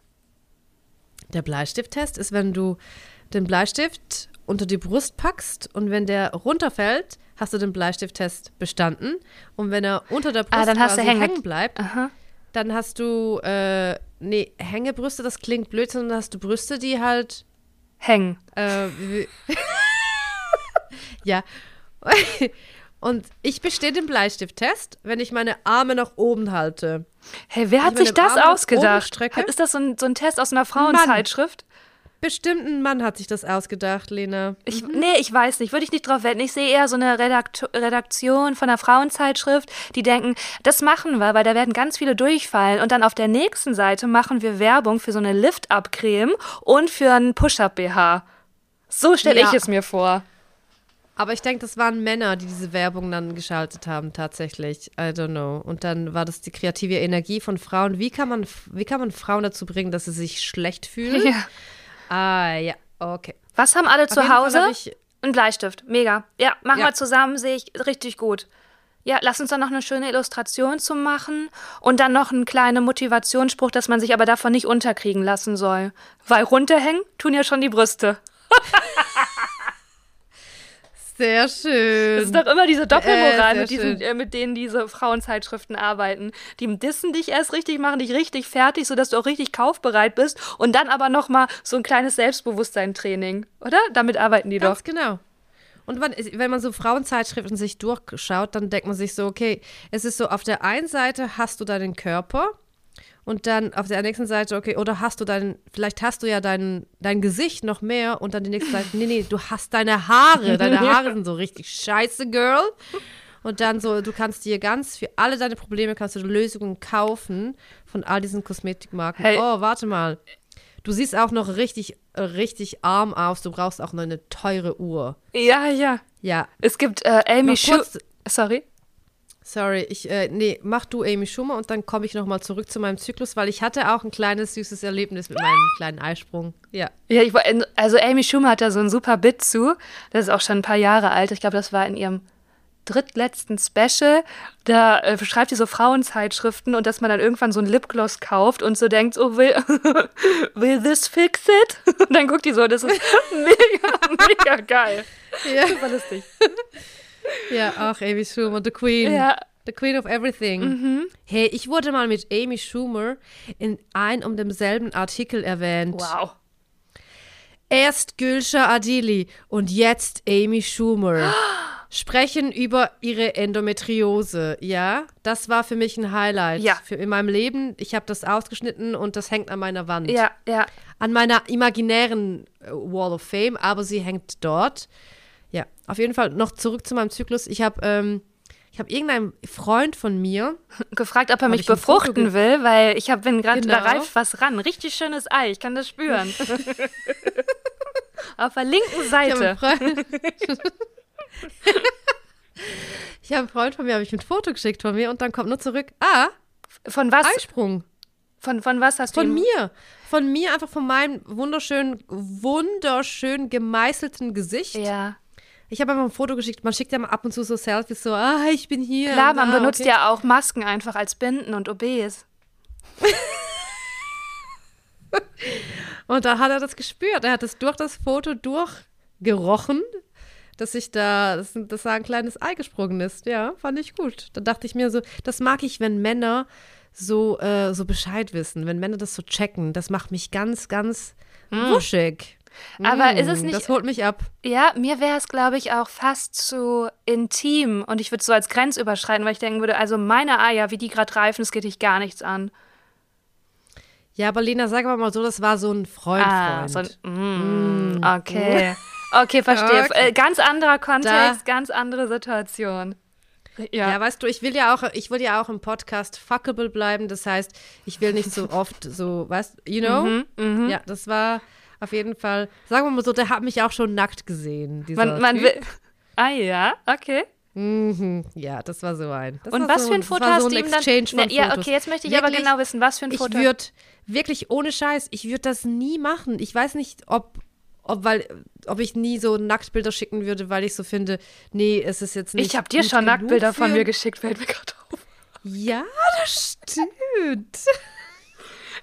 Der 1.32 1.42
Bleistifttest 1.42 2.18
ist, 2.18 2.32
wenn 2.32 2.52
du 2.52 2.76
den 3.32 3.44
Bleistift 3.44 4.28
unter 4.44 4.66
die 4.66 4.76
Brust 4.76 5.16
packst 5.16 5.70
und 5.74 5.90
wenn 5.90 6.06
der 6.06 6.32
runterfällt, 6.32 7.18
hast 7.37 7.53
du 7.53 7.59
den 7.59 7.72
Bleistifttest 7.72 8.59
bestanden. 8.59 9.16
Und 9.57 9.70
wenn 9.70 9.85
er 9.85 10.03
unter 10.11 10.33
der 10.33 10.42
Brust 10.42 10.55
Ah, 10.55 10.64
dann 10.66 10.79
hast 10.81 10.96
du 10.96 11.03
hängen 11.03 11.42
bleibt, 11.42 11.79
Aha. 11.79 12.11
dann 12.53 12.72
hast 12.72 12.99
du, 12.99 13.38
äh, 13.42 13.99
nee, 14.20 14.53
Hängebrüste, 14.59 15.22
das 15.22 15.38
klingt 15.38 15.70
blöd, 15.70 15.90
sondern 15.90 16.11
dann 16.11 16.18
hast 16.18 16.35
du 16.35 16.38
Brüste, 16.38 16.79
die 16.79 17.01
halt, 17.01 17.44
Hängen. 17.99 18.38
äh, 18.57 18.88
ja. 21.25 21.42
Und 23.01 23.27
ich 23.42 23.61
bestehe 23.61 23.92
den 23.92 24.07
Bleistifttest, 24.07 24.99
wenn 25.03 25.20
ich 25.20 25.31
meine 25.33 25.57
Arme 25.64 25.94
nach 25.94 26.12
oben 26.16 26.51
halte. 26.51 27.05
Hey, 27.49 27.70
wer 27.70 27.85
hat 27.85 27.99
sich 27.99 28.14
das 28.14 28.37
Arm 28.37 28.53
ausgedacht? 28.53 29.20
Ist 29.46 29.61
das 29.61 29.72
so 29.72 29.79
ein, 29.79 29.99
so 29.99 30.07
ein 30.07 30.14
Test 30.14 30.40
aus 30.40 30.53
einer 30.53 30.64
Frauenzeitschrift? 30.64 31.64
Bestimmt 32.20 32.66
ein 32.66 32.83
Mann 32.83 33.02
hat 33.02 33.18
sich 33.18 33.26
das 33.26 33.44
ausgedacht, 33.44 34.11
Lena. 34.11 34.57
Ich, 34.64 34.83
nee, 34.87 35.18
ich 35.20 35.31
weiß 35.33 35.61
nicht, 35.61 35.72
würde 35.72 35.85
ich 35.85 35.92
nicht 35.92 36.09
drauf 36.09 36.22
wetten. 36.22 36.40
Ich 36.40 36.52
sehe 36.52 36.68
eher 36.70 36.88
so 36.88 36.96
eine 36.96 37.18
Redakt 37.18 37.68
Redaktion 37.74 38.55
von 38.57 38.68
einer 38.68 38.79
Frauenzeitschrift, 38.79 39.70
die 39.94 40.02
denken, 40.02 40.35
das 40.62 40.81
machen 40.81 41.18
wir, 41.18 41.35
weil 41.35 41.44
da 41.44 41.55
werden 41.55 41.74
ganz 41.74 41.98
viele 41.98 42.16
durchfallen. 42.16 42.81
Und 42.81 42.90
dann 42.90 43.02
auf 43.02 43.14
der 43.14 43.29
nächsten 43.29 43.74
Seite 43.74 44.07
machen 44.07 44.40
wir 44.40 44.59
Werbung 44.59 44.98
für 44.98 45.12
so 45.12 45.18
eine 45.18 45.35
Lift-Up-Creme 45.35 46.33
und 46.62 46.88
für 46.90 47.12
einen 47.12 47.35
Push-Up-BH. 47.35 48.24
So 48.88 49.16
stelle 49.16 49.40
Ja. 49.40 49.48
ich 49.48 49.55
es 49.55 49.68
mir 49.68 49.83
vor. 49.83 50.22
Aber 51.18 51.33
ich 51.33 51.40
denke, 51.40 51.61
das 51.61 51.76
waren 51.79 52.02
Männer, 52.02 52.37
die 52.37 52.44
diese 52.46 52.72
Werbung 52.74 53.11
dann 53.11 53.35
geschaltet 53.35 53.87
haben, 53.87 54.12
tatsächlich. 54.12 54.90
I 54.98 55.12
don't 55.12 55.29
know. 55.29 55.62
Und 55.64 55.83
dann 55.83 56.12
war 56.12 56.24
das 56.26 56.42
die 56.42 56.50
kreative 56.50 56.94
Energie 56.96 57.40
von 57.40 57.57
Frauen. 57.57 57.98
Wie 57.98 58.11
kann 58.11 58.29
man, 58.29 58.46
wie 58.70 58.85
kann 58.85 59.00
man 59.00 59.11
Frauen 59.12 59.42
dazu 59.42 59.64
bringen, 59.64 59.90
dass 59.90 60.05
sie 60.05 60.12
sich 60.12 60.42
schlecht 60.42 60.85
fühlen? 60.87 61.26
Ja. 61.26 61.46
Ah, 62.08 62.54
ja, 62.56 62.74
okay. 62.98 63.34
Was 63.54 63.74
haben 63.76 63.88
alle 63.88 64.04
Auf 64.04 64.10
zu 64.10 64.28
Hause? 64.28 64.60
hab 64.62 64.74
Ein 65.22 65.32
Bleistift. 65.32 65.84
Mega. 65.86 66.24
Ja, 66.38 66.54
machen 66.62 66.80
Ja. 66.80 66.86
wir 66.86 66.94
zusammen, 66.94 67.38
sehe 67.38 67.56
ich 67.56 67.72
richtig 67.86 68.16
gut. 68.16 68.46
Ja, 69.04 69.18
lass 69.22 69.40
uns 69.40 69.50
dann 69.50 69.60
noch 69.60 69.68
eine 69.68 69.82
schöne 69.82 70.08
Illustration 70.08 70.78
zu 70.80 70.94
machen 70.94 71.48
und 71.80 72.00
dann 72.00 72.12
noch 72.12 72.32
einen 72.32 72.44
kleinen 72.44 72.84
Motivationsspruch, 72.84 73.70
dass 73.70 73.88
man 73.88 74.00
sich 74.00 74.12
aber 74.12 74.24
davon 74.24 74.52
nicht 74.52 74.66
unterkriegen 74.66 75.22
lassen 75.22 75.56
soll. 75.56 75.92
Weil 76.26 76.42
runterhängen 76.44 77.02
tun 77.16 77.32
ja 77.32 77.44
schon 77.44 77.60
die 77.60 77.68
Brüste. 77.68 78.18
sehr 81.16 81.48
schön. 81.48 82.16
Das 82.16 82.24
ist 82.26 82.35
doch 82.35 82.46
immer 82.46 82.66
diese 82.66 82.87
Doppelmoral, 82.87 83.57
Äh, 83.57 83.61
mit, 83.61 83.70
diesen, 83.70 84.00
äh, 84.00 84.14
mit 84.14 84.35
denen 84.35 84.55
diese 84.55 84.88
Frauenzeitschriften 84.88 85.76
arbeiten. 85.76 86.33
Die 86.61 86.79
dissen 86.79 87.12
dich 87.12 87.29
erst 87.29 87.52
richtig, 87.52 87.79
machen 87.79 87.98
dich 87.98 88.12
richtig 88.12 88.46
fertig, 88.46 88.87
sodass 88.87 89.11
du 89.11 89.18
auch 89.18 89.26
richtig 89.26 89.52
kaufbereit 89.52 90.14
bist 90.14 90.38
und 90.59 90.74
dann 90.74 90.88
aber 90.88 91.09
noch 91.09 91.29
mal 91.29 91.46
so 91.62 91.76
ein 91.76 91.83
kleines 91.83 92.16
Selbstbewusstsein-Training, 92.16 93.46
oder? 93.61 93.79
Damit 93.92 94.16
arbeiten 94.16 94.50
die 94.50 94.59
doch. 94.59 94.68
Ganz 94.68 94.85
genau. 94.85 95.18
Und 95.87 96.00
wenn, 96.00 96.12
wenn 96.38 96.50
man 96.50 96.61
so 96.61 96.72
Frauenzeitschriften 96.72 97.57
sich 97.57 97.79
durchschaut, 97.79 98.55
dann 98.55 98.70
denkt 98.70 98.87
man 98.87 98.96
sich 98.96 99.14
so, 99.14 99.26
okay, 99.26 99.61
es 99.92 100.05
ist 100.05 100.18
so, 100.18 100.29
auf 100.29 100.42
der 100.42 100.64
einen 100.64 100.88
Seite 100.88 101.38
hast 101.38 101.61
du 101.61 101.64
deinen 101.64 101.94
Körper 101.94 102.50
und 103.26 103.46
dann 103.46 103.74
auf 103.74 103.88
der 103.88 104.00
nächsten 104.00 104.26
Seite, 104.26 104.56
okay, 104.56 104.76
oder 104.76 105.00
hast 105.00 105.20
du 105.20 105.24
dein, 105.26 105.58
vielleicht 105.70 106.00
hast 106.00 106.22
du 106.22 106.26
ja 106.28 106.40
dein, 106.40 106.86
dein 107.00 107.20
Gesicht 107.20 107.64
noch 107.64 107.82
mehr 107.82 108.22
und 108.22 108.32
dann 108.32 108.44
die 108.44 108.50
nächste 108.50 108.70
Seite, 108.72 108.96
nee, 108.96 109.04
nee, 109.06 109.26
du 109.28 109.38
hast 109.38 109.74
deine 109.74 110.08
Haare, 110.08 110.56
deine 110.58 110.80
Haare 110.80 111.12
sind 111.12 111.26
so 111.26 111.34
richtig 111.34 111.68
scheiße, 111.68 112.30
Girl. 112.30 112.62
Und 113.42 113.60
dann 113.60 113.80
so, 113.80 114.00
du 114.00 114.12
kannst 114.12 114.44
dir 114.44 114.58
ganz, 114.58 114.96
für 114.96 115.08
alle 115.16 115.36
deine 115.38 115.54
Probleme 115.56 115.94
kannst 115.94 116.16
du 116.16 116.20
Lösungen 116.20 116.80
kaufen 116.80 117.56
von 117.84 118.02
all 118.02 118.20
diesen 118.20 118.42
Kosmetikmarken. 118.42 119.24
Hey. 119.24 119.36
Oh, 119.38 119.60
warte 119.60 119.86
mal. 119.86 120.18
Du 120.82 120.92
siehst 120.92 121.14
auch 121.16 121.30
noch 121.32 121.56
richtig, 121.56 121.96
richtig 122.16 122.84
arm 122.84 123.12
aus. 123.14 123.42
Du 123.42 123.50
brauchst 123.50 123.80
auch 123.82 123.92
noch 123.92 124.02
eine 124.04 124.20
teure 124.30 124.80
Uhr. 124.80 125.16
Ja, 125.32 125.66
ja. 125.68 126.00
Ja, 126.22 126.48
Es 126.60 126.78
gibt 126.78 127.04
äh, 127.04 127.22
Amy 127.28 127.50
Noch 127.52 127.56
Schu... 127.56 127.72
kurz- 127.76 127.98
Sorry? 128.28 128.64
Sorry, 129.46 129.87
ich, 129.88 130.11
äh, 130.11 130.28
nee, 130.28 130.59
mach 130.62 130.85
du 130.85 131.04
Amy 131.04 131.26
Schumer 131.26 131.56
und 131.56 131.70
dann 131.70 131.87
komme 131.87 132.04
ich 132.04 132.14
nochmal 132.14 132.40
zurück 132.40 132.68
zu 132.68 132.80
meinem 132.80 132.98
Zyklus, 132.98 133.37
weil 133.37 133.48
ich 133.48 133.62
hatte 133.62 133.94
auch 133.94 134.02
ein 134.02 134.11
kleines 134.11 134.54
süßes 134.54 134.82
Erlebnis 134.82 135.28
mit 135.28 135.38
meinem 135.38 135.70
kleinen 135.76 135.98
Eisprung. 136.00 136.52
Ja. 136.72 136.90
Ja, 137.09 137.22
ich, 137.22 137.32
also 137.76 137.98
Amy 137.98 138.24
Schumer 138.24 138.50
hat 138.50 138.61
da 138.61 138.70
so 138.70 138.80
ein 138.80 138.90
super 138.90 139.16
Bit 139.16 139.42
zu. 139.42 139.74
Das 140.11 140.24
ist 140.24 140.30
auch 140.30 140.40
schon 140.40 140.59
ein 140.59 140.62
paar 140.62 140.76
Jahre 140.76 141.12
alt. 141.12 141.30
Ich 141.30 141.40
glaube, 141.40 141.56
das 141.56 141.72
war 141.72 141.87
in 141.87 141.96
ihrem 141.96 142.22
drittletzten 142.87 143.59
Special. 143.59 144.24
Da 144.64 144.98
äh, 145.00 145.16
beschreibt 145.16 145.50
sie 145.50 145.56
so 145.56 145.66
Frauenzeitschriften 145.66 146.74
und 146.74 146.87
dass 146.87 147.00
man 147.00 147.11
dann 147.11 147.20
irgendwann 147.20 147.52
so 147.52 147.61
ein 147.61 147.66
Lipgloss 147.66 148.18
kauft 148.18 148.62
und 148.62 148.76
so 148.76 148.88
denkt, 148.88 149.16
oh, 149.16 149.37
will, 149.37 149.54
will 150.54 150.82
this 150.82 151.06
fix 151.06 151.42
it? 151.46 152.00
Und 152.00 152.14
dann 152.14 152.26
guckt 152.26 152.44
die 152.44 152.52
so, 152.52 152.66
das 152.66 152.82
ist 152.82 153.00
mega, 153.32 154.24
mega 154.28 154.56
geil. 154.56 155.04
Ja, 155.54 155.68
Super 155.68 155.88
lustig. 155.88 156.24
ja 157.54 157.72
ach, 157.76 158.00
Amy 158.02 158.24
Schumer, 158.24 158.60
the 158.64 158.70
Queen. 158.70 159.12
Ja, 159.12 159.36
The 159.66 159.72
Queen 159.72 159.98
of 159.98 160.04
Everything. 160.06 161.06
Hey, 161.24 161.46
ich 161.46 161.66
wurde 161.68 161.90
mal 161.90 162.06
mit 162.06 162.26
Amy 162.32 162.56
Schumer 162.56 163.16
in 163.58 163.78
ein 163.92 164.22
um 164.24 164.36
demselben 164.36 164.94
Artikel 164.94 165.42
erwähnt. 165.42 166.00
wow. 166.00 166.36
Erst 167.68 168.16
Gülşah 168.16 168.68
Adili 168.68 169.26
und 169.48 169.70
jetzt 169.72 170.22
Amy 170.28 170.62
Schumer 170.62 171.34
sprechen 171.90 172.52
über 172.52 172.92
ihre 173.00 173.34
Endometriose. 173.34 174.56
Ja, 174.60 175.04
das 175.24 175.48
war 175.48 175.64
für 175.64 175.74
mich 175.74 175.96
ein 175.96 176.12
Highlight 176.12 176.62
Ja. 176.62 176.78
für 176.84 176.94
in 176.94 177.08
meinem 177.08 177.28
Leben. 177.28 177.74
Ich 177.78 177.94
habe 177.96 178.06
das 178.06 178.22
ausgeschnitten 178.22 178.94
und 178.94 179.16
das 179.16 179.32
hängt 179.32 179.50
an 179.50 179.58
meiner 179.58 179.88
Wand. 179.88 180.08
Ja, 180.10 180.30
ja. 180.46 180.66
An 181.00 181.12
meiner 181.12 181.42
imaginären 181.48 182.44
äh, 182.60 182.70
Wall 182.70 183.12
of 183.12 183.22
Fame, 183.22 183.56
aber 183.56 183.82
sie 183.82 183.98
hängt 183.98 184.44
dort. 184.44 184.88
Ja, 185.50 185.64
auf 185.87 185.98
jeden 185.98 186.14
Fall 186.14 186.30
noch 186.30 186.52
zurück 186.52 186.87
zu 186.87 186.94
meinem 186.94 187.11
Zyklus. 187.11 187.46
Ich 187.46 187.62
habe 187.62 187.80
ähm, 187.82 188.22
ich 188.72 188.78
habe 188.78 188.90
irgendeinen 188.90 189.32
Freund 189.48 189.96
von 189.96 190.20
mir, 190.20 190.59
Gefragt, 190.90 191.30
ob 191.30 191.40
er 191.40 191.48
mich 191.48 191.64
befruchten 191.64 192.35
will, 192.35 192.62
weil 192.62 192.98
ich 192.98 193.11
hab, 193.11 193.22
bin 193.22 193.40
gerade, 193.40 193.62
da 193.62 193.78
Genau. 193.78 193.88
reift 193.88 194.14
was 194.14 194.42
ran. 194.42 194.59
Richtig 194.59 194.94
schönes 194.94 195.24
Ei, 195.30 195.50
ich 195.50 195.61
kann 195.61 195.74
das 195.74 195.88
spüren. 195.88 196.32
Auf 198.37 198.52
der 198.54 198.64
linken 198.64 199.09
Seite. 199.09 199.56
ich 203.22 203.30
habe 203.30 203.38
einen 203.40 203.48
Freund 203.48 203.74
von 203.74 203.87
mir, 203.87 203.94
habe 203.94 204.02
ich 204.02 204.12
ein 204.12 204.20
Foto 204.20 204.52
geschickt 204.52 204.82
von 204.82 204.94
mir 204.94 205.11
und 205.11 205.20
dann 205.22 205.32
kommt 205.32 205.48
nur 205.48 205.59
zurück, 205.59 205.87
ah, 206.00 206.28
Von 206.88 207.11
was? 207.12 207.26
Eisprung. 207.35 207.85
Von, 208.40 208.62
von 208.62 208.80
was 208.80 208.98
hast 208.98 209.16
du 209.16 209.20
Von 209.22 209.32
mir. 209.32 209.70
Von 210.09 210.30
mir, 210.32 210.52
einfach 210.52 210.68
von 210.68 210.87
meinem 210.87 211.20
wunderschönen, 211.24 212.04
wunderschön 212.09 213.48
gemeißelten 213.50 214.35
Gesicht. 214.35 214.74
Ja. 214.74 215.16
Ich 215.68 215.81
habe 215.81 215.92
einfach 215.92 216.05
ein 216.05 216.11
Foto 216.11 216.37
geschickt. 216.37 216.62
Man 216.64 216.72
schickt 216.72 216.92
ja 216.92 216.98
mal 216.98 217.09
ab 217.09 217.24
und 217.24 217.33
zu 217.33 217.42
so 217.42 217.57
Selfies, 217.57 218.02
so, 218.02 218.12
ah, 218.12 218.46
ich 218.52 218.68
bin 218.68 218.83
hier. 218.83 219.12
Klar, 219.12 219.35
man 219.35 219.50
ah, 219.50 219.59
benutzt 219.59 219.81
okay. 219.81 219.88
ja 219.90 220.09
auch 220.11 220.22
Masken 220.22 220.62
einfach 220.62 220.94
als 220.94 221.14
Binden 221.14 221.55
und 221.55 221.68
OBs. 221.68 222.26
Und 226.07 226.24
da 226.24 226.38
hat 226.38 226.50
er 226.50 226.61
das 226.61 226.76
gespürt. 226.76 227.24
Er 227.24 227.33
hat 227.33 227.42
es 227.42 227.59
durch 227.59 227.76
das 227.76 227.96
Foto 227.96 228.35
durchgerochen, 228.35 229.83
dass 230.57 230.74
ich 230.74 230.90
da, 230.90 231.37
dass, 231.37 231.52
dass 231.55 231.83
da 231.83 231.92
ein 231.92 232.02
kleines 232.02 232.40
Ei 232.40 232.55
gesprungen 232.55 233.00
ist. 233.00 233.26
Ja, 233.26 233.55
fand 233.57 233.79
ich 233.79 233.94
gut. 233.94 234.29
Da 234.33 234.40
dachte 234.40 234.66
ich 234.66 234.74
mir 234.74 234.90
so, 234.90 235.00
das 235.24 235.40
mag 235.40 235.62
ich, 235.62 235.81
wenn 235.81 236.00
Männer 236.00 236.46
so, 236.92 237.38
äh, 237.40 237.74
so 237.74 237.84
Bescheid 237.84 238.32
wissen, 238.32 238.66
wenn 238.66 238.78
Männer 238.78 238.97
das 238.97 239.14
so 239.14 239.22
checken. 239.22 239.72
Das 239.72 239.90
macht 239.90 240.11
mich 240.11 240.30
ganz, 240.30 240.68
ganz 240.68 241.14
wuschig. 241.51 242.36
Aber 242.82 243.12
Mm, 243.12 243.16
ist 243.18 243.28
es 243.28 243.42
nicht- 243.42 243.54
Das 243.54 243.68
holt 243.68 243.84
mich 243.84 244.04
ab. 244.04 244.20
Ja, 244.44 244.72
mir 244.76 245.00
wäre 245.00 245.16
es, 245.16 245.28
glaube 245.28 245.57
ich, 245.57 245.72
auch 245.72 245.88
fast 245.88 246.34
zu 246.34 246.88
intim 247.04 247.84
und 247.86 248.00
ich 248.00 248.11
würde 248.11 248.20
es 248.20 248.26
so 248.26 248.32
als 248.32 248.48
Grenz 248.48 248.76
überschreiten, 248.76 249.24
weil 249.24 249.32
ich 249.32 249.38
denken 249.38 249.61
würde, 249.61 249.76
also 249.76 249.96
meine 249.98 250.40
Eier, 250.40 250.70
wie 250.70 250.78
die 250.78 250.88
gerade 250.88 251.14
reifen, 251.16 251.42
das 251.42 251.52
geht 251.52 251.64
dich 251.64 251.78
gar 251.78 251.98
nichts 251.98 252.22
an. 252.22 252.50
Ja, 254.14 254.28
aber 254.28 254.40
Lena, 254.40 254.66
sag 254.68 254.84
aber 254.86 254.96
mal 254.96 255.12
so, 255.12 255.22
das 255.22 255.42
war 255.42 255.59
so 255.59 255.70
ein 255.72 255.84
Freund. 255.84 256.26
Ah, 256.26 256.66
Freund. 256.68 256.98
so 257.04 257.11
ein, 257.11 257.96
mm, 257.98 258.04
okay. 258.04 258.74
Okay, 259.12 259.42
verstehe. 259.42 259.84
Okay. 259.90 260.09
Äh, 260.09 260.12
ganz 260.12 260.38
anderer 260.38 260.78
Kontext, 260.78 261.07
Da- 261.46 261.52
ganz 261.52 261.70
andere 261.70 262.09
Situation. 262.09 262.94
Ja. 263.72 263.88
ja. 263.90 264.00
weißt 264.00 264.22
du, 264.22 264.26
ich 264.26 264.42
will 264.42 264.54
ja 264.54 264.74
auch, 264.74 264.82
ich 264.92 265.11
will 265.11 265.22
ja 265.22 265.40
auch 265.40 265.48
im 265.48 265.61
Podcast 265.61 266.18
fuckable 266.18 266.68
bleiben. 266.68 267.09
Das 267.09 267.24
heißt, 267.24 267.52
ich 267.86 268.00
will 268.02 268.12
nicht 268.12 268.30
so 268.30 268.50
oft 268.50 268.84
so, 268.84 269.26
weißt 269.30 269.62
you 269.66 269.80
know? 269.80 270.02
Mhm, 270.02 270.26
mh. 270.36 270.68
Ja, 270.70 270.80
das 270.84 271.07
war 271.09 271.40
auf 271.81 271.93
jeden 271.93 272.16
Fall, 272.16 272.49
sagen 272.68 272.87
wir 272.87 272.91
mal 272.91 273.05
so, 273.05 273.12
der 273.12 273.29
hat 273.29 273.43
mich 273.43 273.62
auch 273.62 273.72
schon 273.72 273.95
nackt 273.95 274.27
gesehen. 274.27 274.85
man, 274.89 275.20
man 275.20 275.41
will, 275.41 275.61
ah 276.16 276.31
ja, 276.31 276.74
okay. 276.87 277.24
Mhm, 277.55 278.24
ja, 278.35 278.62
das 278.62 278.83
war 278.83 278.97
so 278.97 279.11
ein. 279.11 279.41
Und 279.51 279.66
was 279.66 279.85
so, 279.85 279.89
für 279.89 279.95
ein 279.95 280.03
Foto 280.03 280.27
hast 280.27 280.43
so 280.43 280.49
du 280.51 280.59
ihm 280.59 280.70
dann? 280.70 280.83
Ne, 280.85 281.33
ja, 281.33 281.57
okay, 281.57 281.70
jetzt 281.70 281.89
möchte 281.89 282.07
ich 282.07 282.12
wirklich, 282.12 282.37
aber 282.37 282.45
genau 282.45 282.59
wissen, 282.59 282.83
was 282.83 282.99
für 282.99 283.07
ein 283.07 283.12
Foto. 283.12 283.39
Ich 283.39 283.45
würde 283.45 283.64
wirklich 284.07 284.51
ohne 284.51 284.72
Scheiß, 284.72 285.09
ich 285.11 285.24
würde 285.24 285.41
das 285.41 285.64
nie 285.64 285.99
machen. 285.99 286.39
Ich 286.39 286.55
weiß 286.55 286.74
nicht, 286.74 287.05
ob 287.07 287.39
ob, 287.89 288.05
weil, 288.05 288.27
ob 288.66 288.81
ich 288.81 288.97
nie 288.97 289.18
so 289.18 289.37
Nacktbilder 289.37 289.93
schicken 289.93 290.27
würde, 290.27 290.51
weil 290.51 290.64
ich 290.64 290.74
so 290.74 290.83
finde, 290.83 291.18
nee, 291.53 291.81
es 291.81 292.03
ist 292.03 292.14
jetzt 292.14 292.35
nicht. 292.35 292.47
Ich 292.47 292.57
habe 292.57 292.68
dir 292.68 292.83
schon 292.83 293.05
Nacktbilder 293.05 293.55
von 293.55 293.72
mir 293.72 293.85
geschickt, 293.85 294.18
fällt 294.18 294.39
mir 294.39 294.47
gerade 294.47 294.72
auf. 294.91 294.99
Ja, 295.45 295.85
das 296.20 296.59
stimmt. 296.62 297.59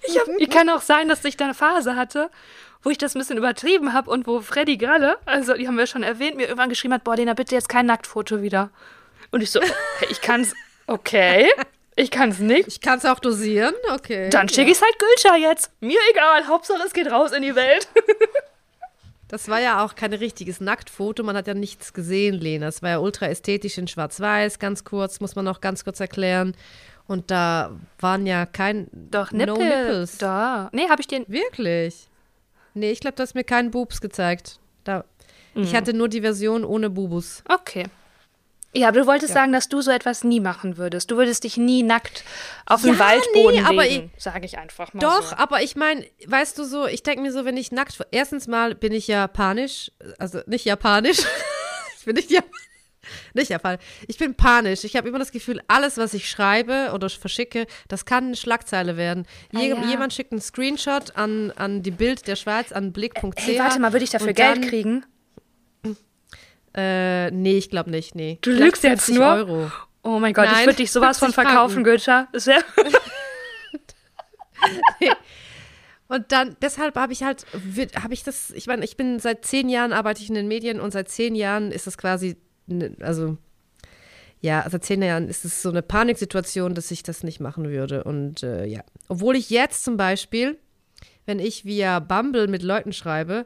Ich, 0.05 0.17
hab, 0.17 0.27
ich 0.37 0.49
kann 0.49 0.69
auch 0.69 0.81
sein, 0.81 1.07
dass 1.07 1.23
ich 1.25 1.37
da 1.37 1.45
eine 1.45 1.53
Phase 1.53 1.95
hatte, 1.95 2.29
wo 2.83 2.89
ich 2.89 2.97
das 2.97 3.15
ein 3.15 3.19
bisschen 3.19 3.37
übertrieben 3.37 3.93
habe 3.93 4.11
und 4.11 4.27
wo 4.27 4.41
Freddy 4.41 4.77
gerade, 4.77 5.17
also 5.25 5.53
die 5.53 5.67
haben 5.67 5.77
wir 5.77 5.87
schon 5.87 6.03
erwähnt, 6.03 6.35
mir 6.35 6.43
irgendwann 6.43 6.69
geschrieben 6.69 6.93
hat, 6.93 7.03
boah, 7.03 7.15
Lena, 7.15 7.33
bitte 7.33 7.55
jetzt 7.55 7.69
kein 7.69 7.85
Nacktfoto 7.85 8.41
wieder. 8.41 8.69
Und 9.31 9.41
ich 9.41 9.51
so, 9.51 9.59
okay, 9.59 10.07
ich 10.09 10.21
kann's, 10.21 10.53
okay, 10.85 11.49
ich 11.95 12.11
kann's 12.11 12.39
nicht. 12.39 12.67
Ich 12.67 12.81
kann's 12.81 13.05
auch 13.05 13.19
dosieren, 13.19 13.73
okay. 13.93 14.29
Dann 14.29 14.49
schicke 14.49 14.63
ja. 14.63 14.71
ich's 14.71 14.81
halt 14.81 14.95
Gülscha 14.99 15.37
jetzt. 15.37 15.71
Mir 15.79 15.99
egal, 16.11 16.47
Hauptsache 16.47 16.83
es 16.85 16.93
geht 16.93 17.09
raus 17.09 17.31
in 17.31 17.41
die 17.41 17.55
Welt. 17.55 17.87
Das 19.29 19.49
war 19.49 19.59
ja 19.59 19.83
auch 19.83 19.95
kein 19.95 20.13
richtiges 20.13 20.61
Nacktfoto, 20.61 21.23
man 21.23 21.35
hat 21.35 21.47
ja 21.47 21.55
nichts 21.55 21.93
gesehen, 21.93 22.35
Lena. 22.35 22.67
Es 22.67 22.83
war 22.83 22.91
ja 22.91 22.99
ultra 22.99 23.25
ästhetisch 23.25 23.79
in 23.79 23.87
Schwarz-Weiß, 23.87 24.59
ganz 24.59 24.83
kurz, 24.83 25.21
muss 25.21 25.35
man 25.35 25.43
noch 25.43 25.59
ganz 25.59 25.83
kurz 25.83 25.99
erklären. 25.99 26.53
Und 27.07 27.31
da 27.31 27.71
waren 27.99 28.27
ja 28.27 28.45
kein 28.45 28.89
Doch, 28.91 29.31
Nippel. 29.31 29.55
No 29.55 29.63
Nipples. 29.63 30.19
Da. 30.19 30.69
Nee, 30.71 30.87
habe 30.87 31.01
ich 31.01 31.07
den. 31.07 31.25
Wirklich? 31.27 32.09
Nee, 32.73 32.91
ich 32.91 32.99
glaube, 32.99 33.15
du 33.15 33.23
hast 33.23 33.35
mir 33.35 33.43
keinen 33.43 33.71
Boobs 33.71 34.01
gezeigt. 34.01 34.59
Da. 34.83 35.05
Mhm. 35.53 35.63
Ich 35.63 35.75
hatte 35.75 35.93
nur 35.93 36.09
die 36.09 36.21
Version 36.21 36.63
ohne 36.63 36.89
Bubus. 36.89 37.43
Okay. 37.47 37.85
Ja, 38.75 38.87
aber 38.87 39.01
du 39.01 39.07
wolltest 39.07 39.29
ja. 39.29 39.41
sagen, 39.41 39.53
dass 39.53 39.69
du 39.69 39.81
so 39.81 39.91
etwas 39.91 40.23
nie 40.23 40.39
machen 40.39 40.77
würdest. 40.77 41.11
Du 41.11 41.17
würdest 41.17 41.43
dich 41.43 41.57
nie 41.57 41.83
nackt 41.83 42.23
auf 42.65 42.81
den 42.81 42.93
ja, 42.93 42.99
Waldboden 42.99 43.61
nee, 43.61 43.67
aber 43.67 43.83
legen, 43.83 44.11
sage 44.17 44.45
ich 44.45 44.57
einfach 44.57 44.93
mal 44.93 44.99
Doch, 44.99 45.29
so. 45.29 45.35
aber 45.35 45.61
ich 45.61 45.75
meine, 45.75 46.05
weißt 46.25 46.57
du 46.57 46.63
so, 46.63 46.87
ich 46.87 47.03
denke 47.03 47.21
mir 47.21 47.31
so, 47.31 47.45
wenn 47.45 47.55
ich 47.55 47.71
nackt, 47.71 47.99
erstens 48.09 48.47
mal 48.47 48.73
bin 48.73 48.91
ich 48.91 49.07
japanisch, 49.07 49.91
also 50.17 50.39
nicht 50.47 50.65
japanisch, 50.65 51.19
ich 51.99 52.05
bin 52.05 52.15
nicht 52.15 52.31
japanisch. 52.31 52.72
Nicht 53.33 53.49
japanisch. 53.49 53.81
Ich 54.07 54.17
bin 54.17 54.35
panisch. 54.35 54.83
Ich 54.83 54.95
habe 54.95 55.07
immer 55.07 55.19
das 55.19 55.31
Gefühl, 55.31 55.61
alles, 55.67 55.97
was 55.97 56.13
ich 56.13 56.29
schreibe 56.29 56.91
oder 56.93 57.09
verschicke, 57.09 57.67
das 57.87 58.05
kann 58.05 58.25
eine 58.25 58.35
Schlagzeile 58.35 58.97
werden. 58.97 59.25
Ah, 59.53 59.59
Je 59.59 59.69
ja. 59.69 59.83
Jemand 59.83 60.13
schickt 60.13 60.31
einen 60.31 60.41
Screenshot 60.41 61.15
an, 61.15 61.51
an 61.51 61.83
die 61.83 61.91
Bild 61.91 62.27
der 62.27 62.35
Schweiz, 62.35 62.71
an 62.71 62.93
blick.ch. 62.93 63.37
Hey, 63.37 63.59
warte 63.59 63.79
mal, 63.79 63.93
würde 63.93 64.05
ich 64.05 64.11
dafür 64.11 64.33
Geld 64.33 64.67
kriegen? 64.67 65.05
Äh, 66.75 67.29
nee, 67.31 67.57
ich 67.57 67.69
glaube 67.69 67.91
nicht, 67.91 68.15
nee. 68.15 68.39
Du 68.41 68.49
lügst 68.49 68.83
jetzt 68.83 69.09
nur? 69.09 69.25
Euro. 69.25 69.71
Oh 70.01 70.19
mein 70.19 70.33
Gott, 70.33 70.45
Nein, 70.45 70.61
ich 70.61 70.65
würde 70.65 70.77
dich 70.77 70.91
sowas 70.91 71.19
von 71.19 71.31
verkaufen, 71.31 71.83
Güter. 71.83 72.27
Sehr. 72.33 72.63
Und 76.13 76.31
dann, 76.31 76.55
deshalb 76.61 76.95
habe 76.95 77.11
ich 77.11 77.23
halt, 77.23 77.45
habe 77.99 78.13
ich 78.13 78.23
das, 78.23 78.51
ich 78.51 78.67
meine, 78.67 78.85
ich 78.85 78.97
bin 78.97 79.17
seit 79.19 79.45
zehn 79.45 79.67
Jahren 79.67 79.93
arbeite 79.93 80.21
ich 80.21 80.29
in 80.29 80.35
den 80.35 80.47
Medien 80.47 80.79
und 80.79 80.91
seit 80.91 81.09
zehn 81.09 81.33
Jahren 81.33 81.71
ist 81.71 81.87
das 81.87 81.97
quasi, 81.97 82.37
also 82.99 83.37
ja, 84.41 84.65
seit 84.69 84.83
zehn 84.83 85.01
Jahren 85.01 85.29
ist 85.29 85.45
es 85.45 85.61
so 85.61 85.69
eine 85.69 85.81
Paniksituation, 85.81 86.75
dass 86.75 86.91
ich 86.91 87.01
das 87.01 87.23
nicht 87.23 87.39
machen 87.39 87.69
würde. 87.69 88.03
Und 88.03 88.43
äh, 88.43 88.65
ja, 88.65 88.81
obwohl 89.07 89.37
ich 89.37 89.49
jetzt 89.49 89.85
zum 89.85 89.95
Beispiel, 89.95 90.57
wenn 91.25 91.39
ich 91.39 91.63
via 91.63 91.99
Bumble 91.99 92.47
mit 92.47 92.61
Leuten 92.61 92.91
schreibe, 92.91 93.45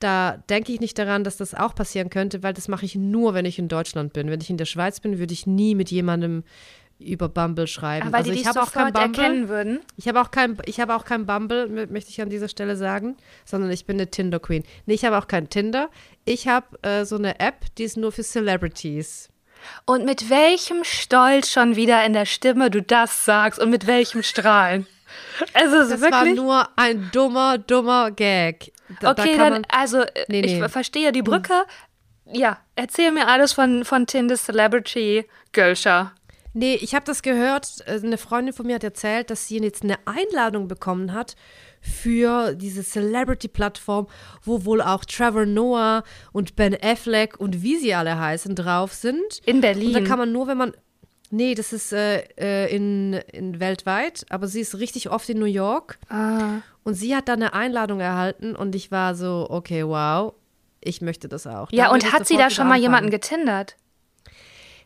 da 0.00 0.36
denke 0.50 0.72
ich 0.72 0.80
nicht 0.80 0.98
daran, 0.98 1.22
dass 1.22 1.36
das 1.36 1.54
auch 1.54 1.74
passieren 1.74 2.10
könnte, 2.10 2.42
weil 2.42 2.52
das 2.52 2.66
mache 2.68 2.84
ich 2.84 2.96
nur, 2.96 3.34
wenn 3.34 3.44
ich 3.46 3.58
in 3.58 3.68
Deutschland 3.68 4.12
bin. 4.12 4.28
Wenn 4.28 4.40
ich 4.40 4.50
in 4.50 4.58
der 4.58 4.64
Schweiz 4.64 4.98
bin, 4.98 5.18
würde 5.18 5.32
ich 5.32 5.46
nie 5.46 5.74
mit 5.74 5.92
jemandem 5.92 6.42
über 6.98 7.28
Bumble 7.28 7.66
schreiben. 7.66 8.06
Aber 8.06 8.18
also 8.18 8.32
die 8.32 8.40
ich 8.40 8.46
habe 8.46 8.62
auch 8.62 8.72
kein 8.72 8.92
Bumble. 8.92 9.22
erkennen 9.22 9.48
würden. 9.48 9.80
Ich 9.96 10.08
habe 10.08 10.20
auch 10.20 10.30
kein, 10.30 10.56
ich 10.64 10.80
habe 10.80 10.94
auch 10.94 11.04
kein 11.04 11.26
Bumble, 11.26 11.68
möchte 11.90 12.10
ich 12.10 12.20
an 12.20 12.30
dieser 12.30 12.48
Stelle 12.48 12.76
sagen, 12.76 13.16
sondern 13.44 13.70
ich 13.70 13.84
bin 13.84 13.96
eine 13.96 14.10
Tinder 14.10 14.40
Queen. 14.40 14.64
Nee, 14.86 14.94
ich 14.94 15.04
habe 15.04 15.18
auch 15.18 15.28
kein 15.28 15.50
Tinder. 15.50 15.90
Ich 16.24 16.48
habe 16.48 16.66
äh, 16.82 17.04
so 17.04 17.16
eine 17.16 17.38
App, 17.40 17.66
die 17.76 17.84
ist 17.84 17.96
nur 17.96 18.12
für 18.12 18.22
Celebrities. 18.22 19.28
Und 19.84 20.04
mit 20.04 20.30
welchem 20.30 20.84
Stolz 20.84 21.50
schon 21.50 21.76
wieder 21.76 22.04
in 22.04 22.12
der 22.12 22.26
Stimme 22.26 22.70
du 22.70 22.82
das 22.82 23.24
sagst 23.24 23.58
und 23.58 23.70
mit 23.70 23.86
welchem 23.86 24.22
Strahlen. 24.22 24.86
Also 25.54 25.78
das 25.78 26.00
wirklich? 26.00 26.12
war 26.12 26.24
nur 26.26 26.68
ein 26.76 27.10
dummer, 27.12 27.58
dummer 27.58 28.10
Gag. 28.10 28.72
Da, 29.00 29.12
okay, 29.12 29.36
da 29.36 29.50
dann, 29.50 29.66
also 29.68 30.04
nee, 30.28 30.40
nee. 30.40 30.62
ich 30.62 30.70
verstehe 30.70 31.12
die 31.12 31.22
Brücke. 31.22 31.64
Ja, 32.32 32.58
erzähl 32.74 33.12
mir 33.12 33.28
alles 33.28 33.52
von, 33.52 33.84
von 33.84 34.06
Tinder 34.06 34.36
Celebrity 34.36 35.26
Gölscher. 35.52 36.12
Nee, 36.56 36.76
ich 36.76 36.94
habe 36.94 37.04
das 37.04 37.20
gehört. 37.20 37.84
Äh, 37.86 38.00
eine 38.02 38.16
Freundin 38.16 38.54
von 38.54 38.66
mir 38.66 38.76
hat 38.76 38.84
erzählt, 38.84 39.28
dass 39.28 39.46
sie 39.46 39.58
jetzt 39.58 39.82
eine 39.82 39.98
Einladung 40.06 40.68
bekommen 40.68 41.12
hat 41.12 41.36
für 41.82 42.54
diese 42.54 42.82
Celebrity-Plattform, 42.82 44.06
wo 44.42 44.64
wohl 44.64 44.80
auch 44.80 45.04
Trevor 45.04 45.44
Noah 45.44 46.02
und 46.32 46.56
Ben 46.56 46.74
Affleck 46.80 47.38
und 47.38 47.62
wie 47.62 47.76
sie 47.76 47.92
alle 47.92 48.18
heißen 48.18 48.54
drauf 48.54 48.94
sind. 48.94 49.40
In 49.44 49.60
Berlin. 49.60 49.88
Und 49.88 50.02
da 50.02 50.08
kann 50.08 50.18
man 50.18 50.32
nur, 50.32 50.46
wenn 50.48 50.56
man 50.56 50.72
Nee, 51.28 51.56
das 51.56 51.72
ist 51.72 51.92
äh, 51.92 52.20
äh, 52.38 52.74
in, 52.74 53.14
in 53.32 53.58
weltweit, 53.58 54.24
aber 54.30 54.46
sie 54.46 54.60
ist 54.60 54.78
richtig 54.78 55.10
oft 55.10 55.28
in 55.28 55.40
New 55.40 55.44
York. 55.44 55.98
Ah. 56.08 56.60
Und 56.84 56.94
sie 56.94 57.16
hat 57.16 57.28
dann 57.28 57.42
eine 57.42 57.52
Einladung 57.52 57.98
erhalten 57.98 58.54
und 58.54 58.76
ich 58.76 58.92
war 58.92 59.16
so, 59.16 59.48
okay, 59.50 59.84
wow, 59.84 60.34
ich 60.80 61.02
möchte 61.02 61.28
das 61.28 61.48
auch. 61.48 61.70
Ja, 61.72 61.90
und 61.90 62.12
hat 62.12 62.28
sie 62.28 62.36
da 62.36 62.48
schon 62.48 62.68
mal 62.68 62.78
jemanden 62.78 63.10
getindert? 63.10 63.74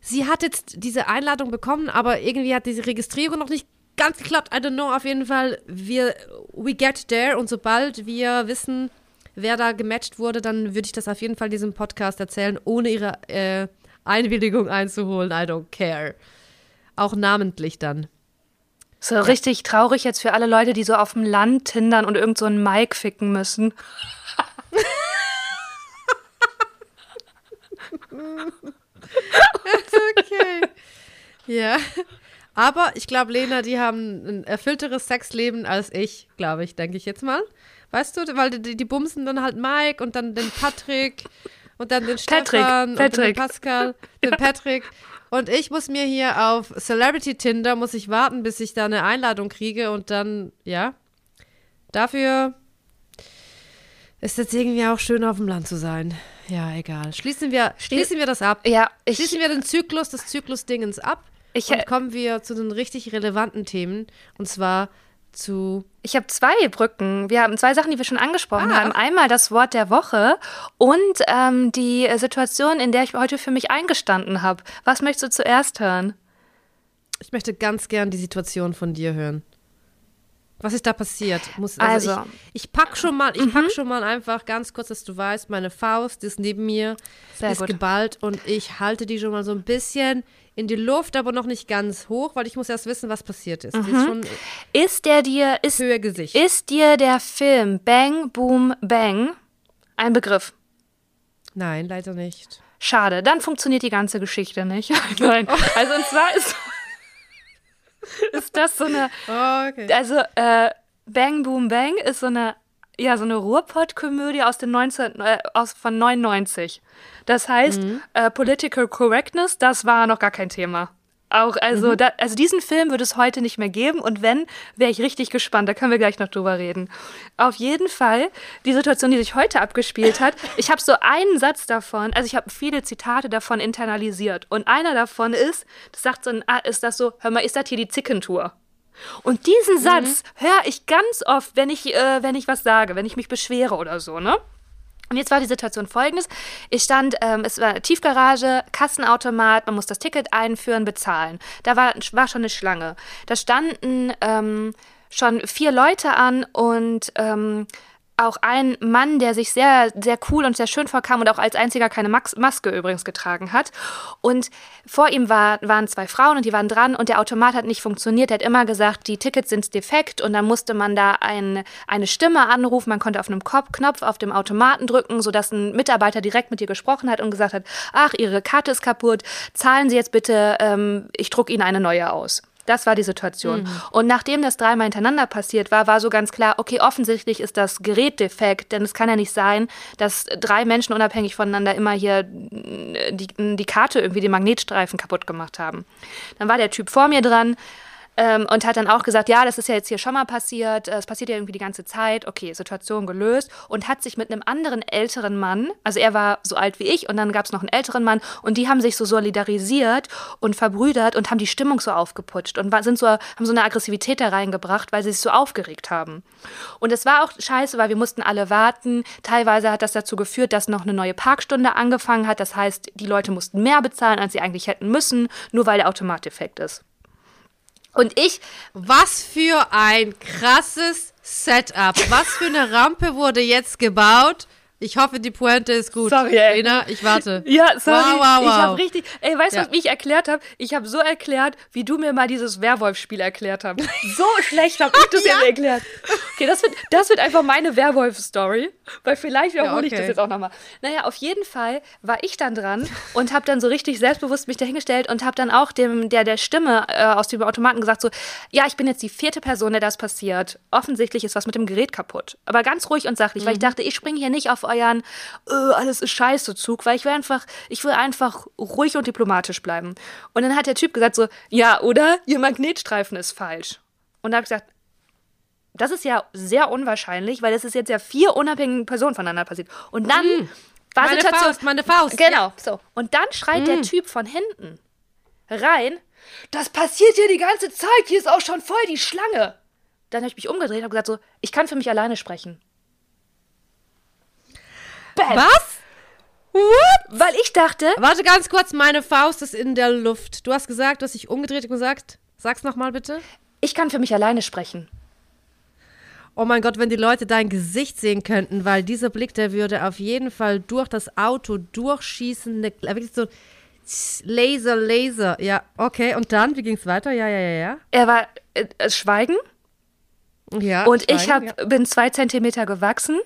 Sie 0.00 0.26
hat 0.26 0.42
jetzt 0.42 0.74
diese 0.78 1.08
Einladung 1.08 1.50
bekommen, 1.50 1.90
aber 1.90 2.20
irgendwie 2.20 2.54
hat 2.54 2.66
diese 2.66 2.86
Registrierung 2.86 3.38
noch 3.38 3.48
nicht 3.48 3.66
ganz 3.96 4.18
geklappt. 4.18 4.54
I 4.54 4.58
don't 4.58 4.74
know, 4.74 4.94
auf 4.94 5.04
jeden 5.04 5.26
Fall, 5.26 5.60
wir, 5.66 6.14
we 6.52 6.74
get 6.74 7.08
there 7.08 7.38
und 7.38 7.48
sobald 7.48 8.06
wir 8.06 8.48
wissen, 8.48 8.90
wer 9.34 9.56
da 9.56 9.72
gematcht 9.72 10.18
wurde, 10.18 10.40
dann 10.40 10.74
würde 10.74 10.86
ich 10.86 10.92
das 10.92 11.06
auf 11.06 11.20
jeden 11.20 11.36
Fall 11.36 11.48
in 11.48 11.52
diesem 11.52 11.74
Podcast 11.74 12.18
erzählen, 12.18 12.58
ohne 12.64 12.88
ihre 12.88 13.18
äh, 13.28 13.68
Einwilligung 14.04 14.68
einzuholen. 14.68 15.30
I 15.30 15.44
don't 15.44 15.66
care. 15.70 16.14
Auch 16.96 17.14
namentlich 17.14 17.78
dann. 17.78 18.08
So 19.00 19.16
ja. 19.16 19.22
richtig 19.22 19.62
traurig 19.62 20.04
jetzt 20.04 20.20
für 20.20 20.32
alle 20.32 20.46
Leute, 20.46 20.72
die 20.72 20.84
so 20.84 20.94
auf 20.94 21.14
dem 21.14 21.24
Land 21.24 21.66
tindern 21.66 22.04
und 22.04 22.16
irgend 22.16 22.38
so 22.38 22.46
einen 22.46 22.62
Mike 22.62 22.96
ficken 22.96 23.32
müssen. 23.32 23.74
okay. 30.18 30.68
Ja. 31.46 31.78
Aber 32.54 32.92
ich 32.94 33.06
glaube, 33.06 33.32
Lena, 33.32 33.62
die 33.62 33.78
haben 33.78 34.26
ein 34.26 34.44
erfüllteres 34.44 35.06
Sexleben 35.06 35.66
als 35.66 35.92
ich, 35.92 36.28
glaube 36.36 36.64
ich, 36.64 36.74
denke 36.74 36.96
ich 36.96 37.04
jetzt 37.04 37.22
mal. 37.22 37.42
Weißt 37.90 38.16
du, 38.16 38.36
weil 38.36 38.50
die, 38.50 38.76
die 38.76 38.84
bumsen 38.84 39.26
dann 39.26 39.42
halt 39.42 39.56
Mike 39.56 40.02
und 40.02 40.14
dann 40.14 40.34
den 40.34 40.50
Patrick 40.50 41.24
und 41.78 41.90
dann 41.90 42.06
den 42.06 42.18
Stefan 42.18 42.94
Patrick. 42.94 43.18
und 43.18 43.24
den 43.24 43.34
Pascal, 43.34 43.94
den 44.22 44.30
Patrick. 44.38 44.84
Und 45.30 45.48
ich 45.48 45.70
muss 45.70 45.88
mir 45.88 46.04
hier 46.04 46.48
auf 46.48 46.72
Celebrity 46.76 47.36
Tinder, 47.36 47.76
muss 47.76 47.94
ich 47.94 48.08
warten, 48.08 48.42
bis 48.42 48.60
ich 48.60 48.74
da 48.74 48.84
eine 48.84 49.04
Einladung 49.04 49.48
kriege 49.48 49.90
und 49.90 50.10
dann, 50.10 50.52
ja. 50.64 50.94
Dafür 51.92 52.54
ist 54.20 54.38
jetzt 54.38 54.54
irgendwie 54.54 54.86
auch 54.86 54.98
schön 54.98 55.24
auf 55.24 55.38
dem 55.38 55.48
Land 55.48 55.66
zu 55.66 55.76
sein. 55.76 56.14
Ja, 56.50 56.74
egal. 56.74 57.12
Schließen 57.12 57.52
wir, 57.52 57.74
schließen 57.78 58.18
wir 58.18 58.26
das 58.26 58.42
ab. 58.42 58.66
Ja, 58.66 58.90
ich, 59.04 59.16
schließen 59.16 59.38
wir 59.38 59.48
den 59.48 59.62
Zyklus 59.62 60.10
des 60.10 60.26
Zyklus-Dingens 60.26 60.98
ab. 60.98 61.24
Ich, 61.52 61.70
und 61.70 61.86
kommen 61.86 62.12
wir 62.12 62.42
zu 62.42 62.54
den 62.54 62.72
richtig 62.72 63.12
relevanten 63.12 63.64
Themen. 63.64 64.06
Und 64.36 64.46
zwar 64.46 64.88
zu. 65.32 65.84
Ich 66.02 66.16
habe 66.16 66.26
zwei 66.26 66.68
Brücken. 66.68 67.30
Wir 67.30 67.42
haben 67.42 67.56
zwei 67.56 67.74
Sachen, 67.74 67.90
die 67.90 67.98
wir 67.98 68.04
schon 68.04 68.18
angesprochen 68.18 68.72
ah. 68.72 68.80
haben. 68.80 68.92
Einmal 68.92 69.28
das 69.28 69.50
Wort 69.50 69.74
der 69.74 69.90
Woche 69.90 70.38
und 70.76 70.98
ähm, 71.28 71.70
die 71.72 72.08
Situation, 72.16 72.80
in 72.80 72.90
der 72.90 73.04
ich 73.04 73.14
heute 73.14 73.38
für 73.38 73.50
mich 73.50 73.70
eingestanden 73.70 74.42
habe. 74.42 74.64
Was 74.84 75.02
möchtest 75.02 75.22
du 75.22 75.42
zuerst 75.42 75.78
hören? 75.78 76.14
Ich 77.20 77.32
möchte 77.32 77.54
ganz 77.54 77.88
gern 77.88 78.10
die 78.10 78.16
Situation 78.16 78.74
von 78.74 78.94
dir 78.94 79.14
hören. 79.14 79.42
Was 80.60 80.74
ist 80.74 80.86
da 80.86 80.92
passiert? 80.92 81.42
Muss, 81.56 81.78
also, 81.78 82.10
also 82.10 82.30
ich, 82.52 82.64
ich, 82.64 82.72
pack 82.72 82.96
schon 82.96 83.16
mal, 83.16 83.32
ich 83.34 83.46
mhm. 83.46 83.52
pack 83.52 83.70
schon 83.72 83.88
mal 83.88 84.02
einfach 84.02 84.44
ganz 84.44 84.72
kurz, 84.72 84.88
dass 84.88 85.04
du 85.04 85.16
weißt, 85.16 85.48
meine 85.48 85.70
Faust 85.70 86.22
ist 86.22 86.38
neben 86.38 86.66
mir, 86.66 86.96
Sehr 87.38 87.52
ist 87.52 87.58
gut. 87.58 87.68
geballt 87.68 88.18
und 88.20 88.38
ich 88.46 88.78
halte 88.78 89.06
die 89.06 89.18
schon 89.18 89.30
mal 89.30 89.44
so 89.44 89.52
ein 89.52 89.62
bisschen 89.62 90.22
in 90.56 90.66
die 90.66 90.76
Luft, 90.76 91.16
aber 91.16 91.32
noch 91.32 91.46
nicht 91.46 91.68
ganz 91.68 92.08
hoch, 92.08 92.36
weil 92.36 92.46
ich 92.46 92.56
muss 92.56 92.68
erst 92.68 92.84
wissen, 92.84 93.08
was 93.08 93.22
passiert 93.22 93.64
ist. 93.64 93.74
Mhm. 93.74 94.20
Ist, 94.20 94.30
ist, 94.72 95.04
der 95.06 95.22
dir 95.22 95.58
ist, 95.62 95.78
Höhe 95.78 95.98
Gesicht. 96.00 96.34
Ist 96.34 96.68
dir 96.68 96.98
der 96.98 97.20
Film 97.20 97.80
Bang 97.82 98.30
Boom 98.30 98.74
Bang 98.82 99.30
ein 99.96 100.12
Begriff? 100.12 100.52
Nein, 101.54 101.88
leider 101.88 102.12
nicht. 102.12 102.60
Schade, 102.78 103.22
dann 103.22 103.40
funktioniert 103.40 103.82
die 103.82 103.90
ganze 103.90 104.20
Geschichte 104.20 104.64
nicht. 104.64 104.90
Nein. 105.20 105.46
Also 105.76 105.94
und 105.94 106.04
zwar 106.06 106.36
ist, 106.36 106.54
ist 108.32 108.56
das 108.56 108.76
so 108.76 108.84
eine. 108.84 109.10
Oh, 109.28 109.68
okay. 109.68 109.92
Also 109.92 110.18
äh, 110.34 110.70
Bang 111.06 111.42
Boom 111.42 111.68
Bang 111.68 111.96
ist 112.04 112.20
so 112.20 112.26
eine 112.26 112.56
ja 112.98 113.16
so 113.16 113.24
eine 113.24 113.36
Ruhrpott-Komödie 113.36 114.42
aus 114.42 114.58
den 114.58 114.70
19 114.70 115.20
äh, 115.20 115.38
aus 115.54 115.72
von 115.72 115.98
99. 115.98 116.82
Das 117.26 117.48
heißt 117.48 117.80
äh, 118.12 118.30
Political 118.30 118.88
Correctness, 118.88 119.58
das 119.58 119.84
war 119.84 120.06
noch 120.06 120.18
gar 120.18 120.30
kein 120.30 120.48
Thema. 120.50 120.90
Auch 121.30 121.56
also 121.60 121.94
da, 121.94 122.12
also 122.18 122.34
diesen 122.34 122.60
Film 122.60 122.90
würde 122.90 123.04
es 123.04 123.16
heute 123.16 123.40
nicht 123.40 123.56
mehr 123.56 123.68
geben 123.68 124.00
und 124.00 124.20
wenn 124.20 124.46
wäre 124.76 124.90
ich 124.90 125.00
richtig 125.00 125.30
gespannt. 125.30 125.68
Da 125.68 125.74
können 125.74 125.92
wir 125.92 125.98
gleich 125.98 126.18
noch 126.18 126.28
drüber 126.28 126.58
reden. 126.58 126.90
Auf 127.36 127.54
jeden 127.54 127.88
Fall 127.88 128.30
die 128.64 128.72
Situation, 128.72 129.12
die 129.12 129.18
sich 129.18 129.34
heute 129.34 129.60
abgespielt 129.60 130.20
hat. 130.20 130.34
Ich 130.56 130.70
habe 130.70 130.80
so 130.80 130.94
einen 131.00 131.38
Satz 131.38 131.66
davon, 131.66 132.12
also 132.12 132.26
ich 132.26 132.34
habe 132.34 132.50
viele 132.50 132.82
Zitate 132.82 133.30
davon 133.30 133.60
internalisiert 133.60 134.46
und 134.50 134.66
einer 134.66 134.94
davon 134.94 135.32
ist, 135.32 135.64
das 135.92 136.02
sagt 136.02 136.24
so 136.24 136.30
ein, 136.30 136.44
ah, 136.48 136.58
ist 136.58 136.82
das 136.82 136.96
so, 136.96 137.12
hör 137.20 137.30
mal, 137.30 137.40
ist 137.40 137.56
das 137.56 137.68
hier 137.68 137.78
die 137.78 137.88
Zickentour? 137.88 138.52
Und 139.22 139.46
diesen 139.46 139.78
Satz 139.78 140.22
höre 140.34 140.66
ich 140.66 140.86
ganz 140.86 141.22
oft, 141.24 141.56
wenn 141.56 141.70
ich, 141.70 141.94
äh, 141.94 142.22
wenn 142.22 142.34
ich 142.34 142.48
was 142.48 142.62
sage, 142.62 142.96
wenn 142.96 143.06
ich 143.06 143.16
mich 143.16 143.28
beschwere 143.28 143.76
oder 143.76 144.00
so, 144.00 144.20
ne? 144.20 144.36
Und 145.10 145.16
jetzt 145.16 145.32
war 145.32 145.40
die 145.40 145.46
Situation 145.46 145.88
folgendes. 145.88 146.28
Ich 146.70 146.84
stand, 146.84 147.16
ähm, 147.20 147.42
es 147.44 147.58
war 147.58 147.82
Tiefgarage, 147.82 148.62
Kassenautomat, 148.70 149.66
man 149.66 149.74
muss 149.74 149.86
das 149.86 149.98
Ticket 149.98 150.32
einführen, 150.32 150.84
bezahlen. 150.84 151.40
Da 151.64 151.74
war, 151.74 151.94
war 152.12 152.28
schon 152.28 152.42
eine 152.42 152.48
Schlange. 152.48 152.94
Da 153.26 153.34
standen 153.34 154.12
ähm, 154.20 154.72
schon 155.10 155.44
vier 155.48 155.72
Leute 155.72 156.14
an 156.14 156.46
und 156.52 157.12
ähm, 157.16 157.66
auch 158.20 158.36
ein 158.42 158.76
Mann, 158.80 159.18
der 159.18 159.34
sich 159.34 159.52
sehr, 159.52 159.90
sehr 160.00 160.18
cool 160.30 160.44
und 160.44 160.56
sehr 160.56 160.66
schön 160.66 160.88
vorkam 160.88 161.20
und 161.20 161.28
auch 161.28 161.38
als 161.38 161.56
einziger 161.56 161.88
keine 161.88 162.08
Max 162.08 162.36
Maske 162.36 162.70
übrigens 162.70 163.04
getragen 163.04 163.52
hat. 163.52 163.72
Und 164.20 164.50
vor 164.86 165.08
ihm 165.08 165.28
war, 165.28 165.58
waren 165.62 165.88
zwei 165.88 166.06
Frauen 166.06 166.36
und 166.36 166.44
die 166.44 166.52
waren 166.52 166.68
dran 166.68 166.94
und 166.94 167.08
der 167.08 167.20
Automat 167.20 167.54
hat 167.54 167.64
nicht 167.64 167.82
funktioniert. 167.82 168.30
Er 168.30 168.34
hat 168.34 168.42
immer 168.42 168.64
gesagt, 168.64 169.08
die 169.08 169.18
Tickets 169.18 169.50
sind 169.50 169.74
defekt 169.74 170.20
und 170.20 170.32
dann 170.32 170.44
musste 170.44 170.74
man 170.74 170.94
da 170.96 171.12
ein, 171.20 171.64
eine 171.86 172.06
Stimme 172.06 172.48
anrufen. 172.48 172.90
Man 172.90 172.98
konnte 172.98 173.20
auf 173.20 173.28
einem 173.28 173.42
Knopf 173.42 174.02
auf 174.02 174.18
dem 174.18 174.32
Automaten 174.32 174.86
drücken, 174.86 175.22
sodass 175.22 175.52
ein 175.52 175.72
Mitarbeiter 175.72 176.20
direkt 176.20 176.50
mit 176.50 176.60
ihr 176.60 176.66
gesprochen 176.66 177.10
hat 177.10 177.20
und 177.20 177.30
gesagt 177.30 177.54
hat, 177.54 177.64
ach, 177.92 178.12
Ihre 178.16 178.42
Karte 178.42 178.70
ist 178.70 178.82
kaputt, 178.82 179.22
zahlen 179.54 179.90
Sie 179.90 179.96
jetzt 179.96 180.12
bitte, 180.12 180.56
ähm, 180.60 181.08
ich 181.16 181.30
drucke 181.30 181.52
Ihnen 181.52 181.62
eine 181.62 181.80
neue 181.80 182.12
aus. 182.12 182.42
Das 182.70 182.86
war 182.86 182.94
die 182.94 183.02
Situation. 183.02 183.68
Und 183.90 184.06
nachdem 184.06 184.42
das 184.42 184.56
dreimal 184.56 184.84
hintereinander 184.84 185.26
passiert 185.26 185.72
war, 185.72 185.88
war 185.88 185.98
so 185.98 186.08
ganz 186.08 186.30
klar, 186.30 186.54
okay, 186.58 186.80
offensichtlich 186.80 187.40
ist 187.40 187.56
das 187.56 187.80
Gerät 187.80 188.20
defekt, 188.20 188.70
denn 188.70 188.82
es 188.82 188.94
kann 188.94 189.08
ja 189.08 189.16
nicht 189.16 189.32
sein, 189.32 189.66
dass 189.98 190.26
drei 190.38 190.64
Menschen 190.64 190.92
unabhängig 190.92 191.34
voneinander 191.34 191.74
immer 191.74 191.90
hier 191.90 192.18
äh, 192.20 193.12
die, 193.12 193.26
die 193.56 193.64
Karte 193.64 193.98
irgendwie 193.98 194.20
den 194.20 194.30
Magnetstreifen 194.30 195.00
kaputt 195.00 195.26
gemacht 195.26 195.58
haben. 195.58 195.84
Dann 196.38 196.48
war 196.48 196.58
der 196.58 196.70
Typ 196.70 196.90
vor 196.90 197.08
mir 197.08 197.22
dran 197.22 197.56
ähm, 198.16 198.46
und 198.50 198.64
hat 198.64 198.76
dann 198.76 198.88
auch 198.88 199.02
gesagt, 199.02 199.28
ja, 199.28 199.44
das 199.44 199.58
ist 199.58 199.68
ja 199.68 199.74
jetzt 199.74 199.88
hier 199.88 199.98
schon 199.98 200.14
mal 200.14 200.24
passiert, 200.24 200.88
äh, 200.88 200.96
es 200.96 201.06
passiert 201.06 201.30
ja 201.30 201.36
irgendwie 201.36 201.52
die 201.52 201.58
ganze 201.58 201.84
Zeit, 201.84 202.26
okay, 202.26 202.52
Situation 202.52 203.06
gelöst 203.06 203.50
und 203.68 203.88
hat 203.88 204.02
sich 204.02 204.16
mit 204.16 204.30
einem 204.30 204.42
anderen 204.44 204.82
älteren 204.82 205.38
Mann, 205.38 205.70
also 205.84 206.00
er 206.00 206.14
war 206.14 206.38
so 206.42 206.56
alt 206.56 206.78
wie 206.78 206.84
ich 206.84 207.08
und 207.08 207.16
dann 207.16 207.32
gab 207.32 207.46
es 207.46 207.52
noch 207.52 207.60
einen 207.60 207.68
älteren 207.68 208.04
Mann 208.04 208.20
und 208.42 208.56
die 208.58 208.68
haben 208.68 208.80
sich 208.80 208.96
so 208.96 209.04
solidarisiert 209.04 210.08
und 210.40 210.56
verbrüdert 210.56 211.16
und 211.16 211.30
haben 211.30 211.38
die 211.38 211.46
Stimmung 211.46 211.80
so 211.80 211.92
aufgeputscht 211.92 212.58
und 212.58 212.70
sind 212.84 212.98
so, 212.98 213.06
haben 213.08 213.46
so 213.46 213.52
eine 213.52 213.64
Aggressivität 213.64 214.20
da 214.20 214.28
reingebracht, 214.28 214.92
weil 214.92 215.02
sie 215.02 215.12
sich 215.12 215.20
so 215.20 215.30
aufgeregt 215.30 215.90
haben. 215.90 216.22
Und 216.78 216.92
es 216.92 217.04
war 217.04 217.24
auch 217.24 217.32
scheiße, 217.38 217.78
weil 217.78 217.88
wir 217.88 217.96
mussten 217.96 218.22
alle 218.22 218.50
warten. 218.50 219.04
Teilweise 219.22 219.70
hat 219.70 219.82
das 219.82 219.92
dazu 219.92 220.16
geführt, 220.16 220.52
dass 220.52 220.68
noch 220.68 220.82
eine 220.82 220.92
neue 220.92 221.14
Parkstunde 221.14 221.76
angefangen 221.76 222.26
hat. 222.26 222.40
Das 222.40 222.56
heißt, 222.56 222.92
die 222.94 223.06
Leute 223.06 223.32
mussten 223.32 223.62
mehr 223.62 223.82
bezahlen, 223.82 224.18
als 224.18 224.32
sie 224.32 224.40
eigentlich 224.40 224.66
hätten 224.66 224.90
müssen, 224.90 225.28
nur 225.52 225.66
weil 225.66 225.78
der 225.78 225.88
Automat 225.88 226.24
defekt 226.24 226.58
ist. 226.60 226.84
Und 227.92 228.18
ich, 228.18 228.40
Was 228.72 229.22
für 229.22 229.72
ein 229.72 230.18
krasses 230.18 231.12
Setup. 231.22 231.94
Was 232.08 232.28
für 232.28 232.46
eine 232.46 232.72
Rampe 232.72 233.14
wurde 233.14 233.40
jetzt 233.40 233.78
gebaut? 233.78 234.46
Ich 234.82 234.96
hoffe, 234.96 235.20
die 235.20 235.30
Pointe 235.30 235.74
ist 235.74 235.92
gut. 235.92 236.08
Sorry, 236.08 236.36
ey. 236.38 236.56
Lena, 236.56 236.88
ich 236.88 237.04
warte. 237.04 237.42
Ja, 237.46 237.78
sorry. 237.78 237.98
Wow, 237.98 238.18
wow, 238.18 238.38
Ich 238.40 238.46
wow. 238.46 238.52
habe 238.52 238.78
richtig. 238.78 239.04
Ey, 239.20 239.36
weißt 239.36 239.52
du, 239.52 239.56
Ja. 239.56 239.66
was 239.68 239.76
ich 239.76 239.86
erklärt 239.86 240.26
habe? 240.26 240.42
Ich 240.56 240.72
habe 240.72 240.88
so 240.88 240.96
erklärt, 240.98 241.56
wie 241.72 241.84
du 241.84 241.98
mir 241.98 242.14
mal 242.14 242.26
dieses 242.26 242.62
Werwolf-Spiel 242.62 243.20
erklärt 243.20 243.62
hast. 243.64 243.78
So 244.16 244.24
schlecht 244.42 244.80
habe 244.80 244.92
ich 244.98 245.06
das 245.10 245.24
Ja. 245.24 245.38
dir 245.40 245.46
erklärt. 245.48 245.82
Okay, 246.34 246.46
das 246.46 246.62
wird, 246.62 246.72
das 246.90 247.10
wird 247.10 247.20
einfach 247.20 247.42
meine 247.42 247.76
Werwolf-Story. 247.76 248.70
Weil 249.04 249.16
vielleicht 249.16 249.54
wiederhole 249.54 249.86
ich 249.86 249.92
okay. 249.92 250.00
das 250.00 250.08
jetzt 250.08 250.18
auch 250.18 250.26
nochmal. 250.28 250.50
Naja, 250.80 251.04
auf 251.04 251.14
jeden 251.16 251.44
Fall 251.44 251.82
war 252.00 252.18
ich 252.22 252.38
dann 252.38 252.54
dran 252.54 252.88
und 253.12 253.32
habe 253.32 253.44
dann 253.44 253.60
so 253.60 253.68
richtig 253.68 253.98
selbstbewusst 253.98 254.48
mich 254.48 254.56
dahingestellt 254.56 255.08
und 255.10 255.22
habe 255.22 255.34
dann 255.36 255.50
auch 255.50 255.72
dem, 255.72 256.08
der 256.08 256.24
der 256.24 256.38
Stimme 256.38 256.86
äh, 256.88 257.04
aus 257.04 257.28
dem 257.28 257.42
Automaten 257.42 257.80
gesagt: 257.80 258.00
so, 258.00 258.08
ja, 258.50 258.64
ich 258.66 258.76
bin 258.76 258.86
jetzt 258.86 259.02
die 259.02 259.10
vierte 259.10 259.40
Person, 259.42 259.72
der 259.72 259.80
das 259.80 259.98
passiert. 259.98 260.58
Offensichtlich 260.70 261.22
ist 261.24 261.34
was 261.36 261.44
mit 261.44 261.54
dem 261.54 261.66
Gerät 261.66 261.92
kaputt. 261.92 262.38
Aber 262.46 262.62
ganz 262.62 262.88
ruhig 262.88 263.06
und 263.06 263.18
sachlich, 263.18 263.44
weil 263.44 263.52
ich 263.52 263.58
dachte, 263.58 263.82
ich 263.82 263.94
springe 263.94 264.18
hier 264.18 264.30
nicht 264.30 264.48
auf 264.50 264.64
euren 264.70 265.02
äh, 265.48 265.54
alles 265.74 266.00
ist 266.00 266.10
scheiße 266.10 266.54
Zug, 266.54 266.86
weil 266.86 266.96
ich 266.96 267.04
will 267.04 267.12
einfach, 267.12 267.46
ich 267.68 267.84
will 267.84 267.92
einfach 267.92 268.46
ruhig 268.58 268.96
und 268.96 269.06
diplomatisch 269.06 269.62
bleiben. 269.62 269.94
Und 270.32 270.42
dann 270.42 270.56
hat 270.56 270.66
der 270.66 270.74
Typ 270.74 270.94
gesagt 270.94 271.14
so, 271.14 271.28
ja, 271.48 271.80
oder? 271.80 272.18
Ihr 272.26 272.38
Magnetstreifen 272.38 273.16
ist 273.16 273.32
falsch. 273.32 273.80
Und 274.22 274.30
da 274.32 274.36
habe 274.36 274.44
ich 274.44 274.50
gesagt, 274.50 274.72
das 275.74 275.90
ist 275.90 276.04
ja 276.04 276.24
sehr 276.32 276.70
unwahrscheinlich, 276.70 277.42
weil 277.42 277.52
das 277.52 277.64
ist 277.64 277.74
jetzt 277.74 277.88
ja 277.88 277.98
vier 277.98 278.36
unabhängige 278.36 278.84
Personen 278.84 279.14
voneinander 279.14 279.44
passiert. 279.44 279.68
Und 279.90 280.10
dann 280.10 280.50
war 280.94 281.04
Meine 281.04 281.20
Situation, 281.20 281.44
Faust, 281.44 281.62
meine 281.62 281.84
Faust. 281.84 282.16
Genau, 282.16 282.52
so. 282.56 282.80
Und 282.94 283.14
dann 283.14 283.26
schreit 283.30 283.66
der 283.66 283.82
Typ 283.82 284.08
von 284.08 284.26
hinten 284.26 284.78
rein, 285.48 285.98
das 286.50 286.68
passiert 286.68 287.14
hier 287.14 287.28
die 287.28 287.38
ganze 287.38 287.70
Zeit, 287.70 287.88
hier 288.06 288.18
ist 288.18 288.28
auch 288.28 288.40
schon 288.40 288.60
voll 288.60 288.84
die 288.88 288.98
Schlange. 288.98 289.58
Dann 290.10 290.22
habe 290.22 290.28
ich 290.28 290.36
mich 290.36 290.48
umgedreht 290.48 290.78
und 290.78 290.84
habe 290.84 290.90
gesagt 290.90 291.06
so, 291.06 291.18
ich 291.40 291.52
kann 291.52 291.68
für 291.68 291.76
mich 291.76 291.88
alleine 291.88 292.16
sprechen. 292.16 292.60
Bam. 295.28 295.36
Was? 295.36 295.78
What? 296.52 297.20
Weil 297.20 297.34
ich 297.42 297.52
dachte, 297.52 297.86
Warte 297.98 298.22
ganz 298.24 298.48
kurz, 298.48 298.72
meine 298.72 299.02
Faust 299.02 299.42
ist 299.42 299.54
in 299.54 299.74
der 299.74 299.90
Luft. 299.90 300.46
Du 300.46 300.52
hast 300.52 300.66
gesagt, 300.66 301.02
du 301.02 301.04
hast 301.04 301.14
dich 301.14 301.28
umgedreht 301.30 301.64
und 301.64 301.70
gesagt, 301.70 302.18
sag's 302.38 302.62
nochmal 302.64 302.90
bitte. 302.92 303.20
ich 303.60 303.74
kann 303.74 303.90
für 303.90 303.98
mich 303.98 304.12
alleine 304.14 304.42
sprechen. 304.42 304.88
Oh 306.34 306.44
mein 306.44 306.62
Gott, 306.62 306.78
wenn 306.78 306.88
die 306.88 306.96
Leute 306.96 307.26
dein 307.26 307.48
Gesicht 307.48 308.00
sehen 308.00 308.22
könnten, 308.22 308.64
weil 308.64 308.82
dieser 308.82 309.10
Blick, 309.10 309.34
der 309.34 309.52
würde 309.52 309.84
auf 309.84 309.98
jeden 309.98 310.30
Fall 310.30 310.60
durch 310.60 310.88
das 310.88 311.16
Auto 311.16 311.58
durchschießen. 311.58 312.60
ne- 312.60 312.72
Wirklich 312.80 313.12
so 313.12 313.26
Laser, 314.24 314.76
Laser. 314.76 315.36
Ja, 315.40 315.62
okay. 315.76 316.14
Und 316.14 316.32
dann, 316.32 316.56
wie 316.56 316.62
ging's 316.62 316.86
weiter? 316.86 317.10
Ja, 317.12 317.28
ja, 317.28 317.38
ja, 317.38 317.58
ja. 317.58 317.78
Er 317.90 318.06
war 318.06 318.28
äh, 318.54 318.66
äh, 318.78 318.90
Schweigen 318.90 319.36
ja 320.58 320.84
und 320.86 321.10
ich 321.10 321.22
Schweigen, 321.22 321.48
hab, 321.50 321.68
bin 321.68 321.84
zwei 321.86 322.10
Zentimeter 322.10 322.66
gewachsen 322.66 323.20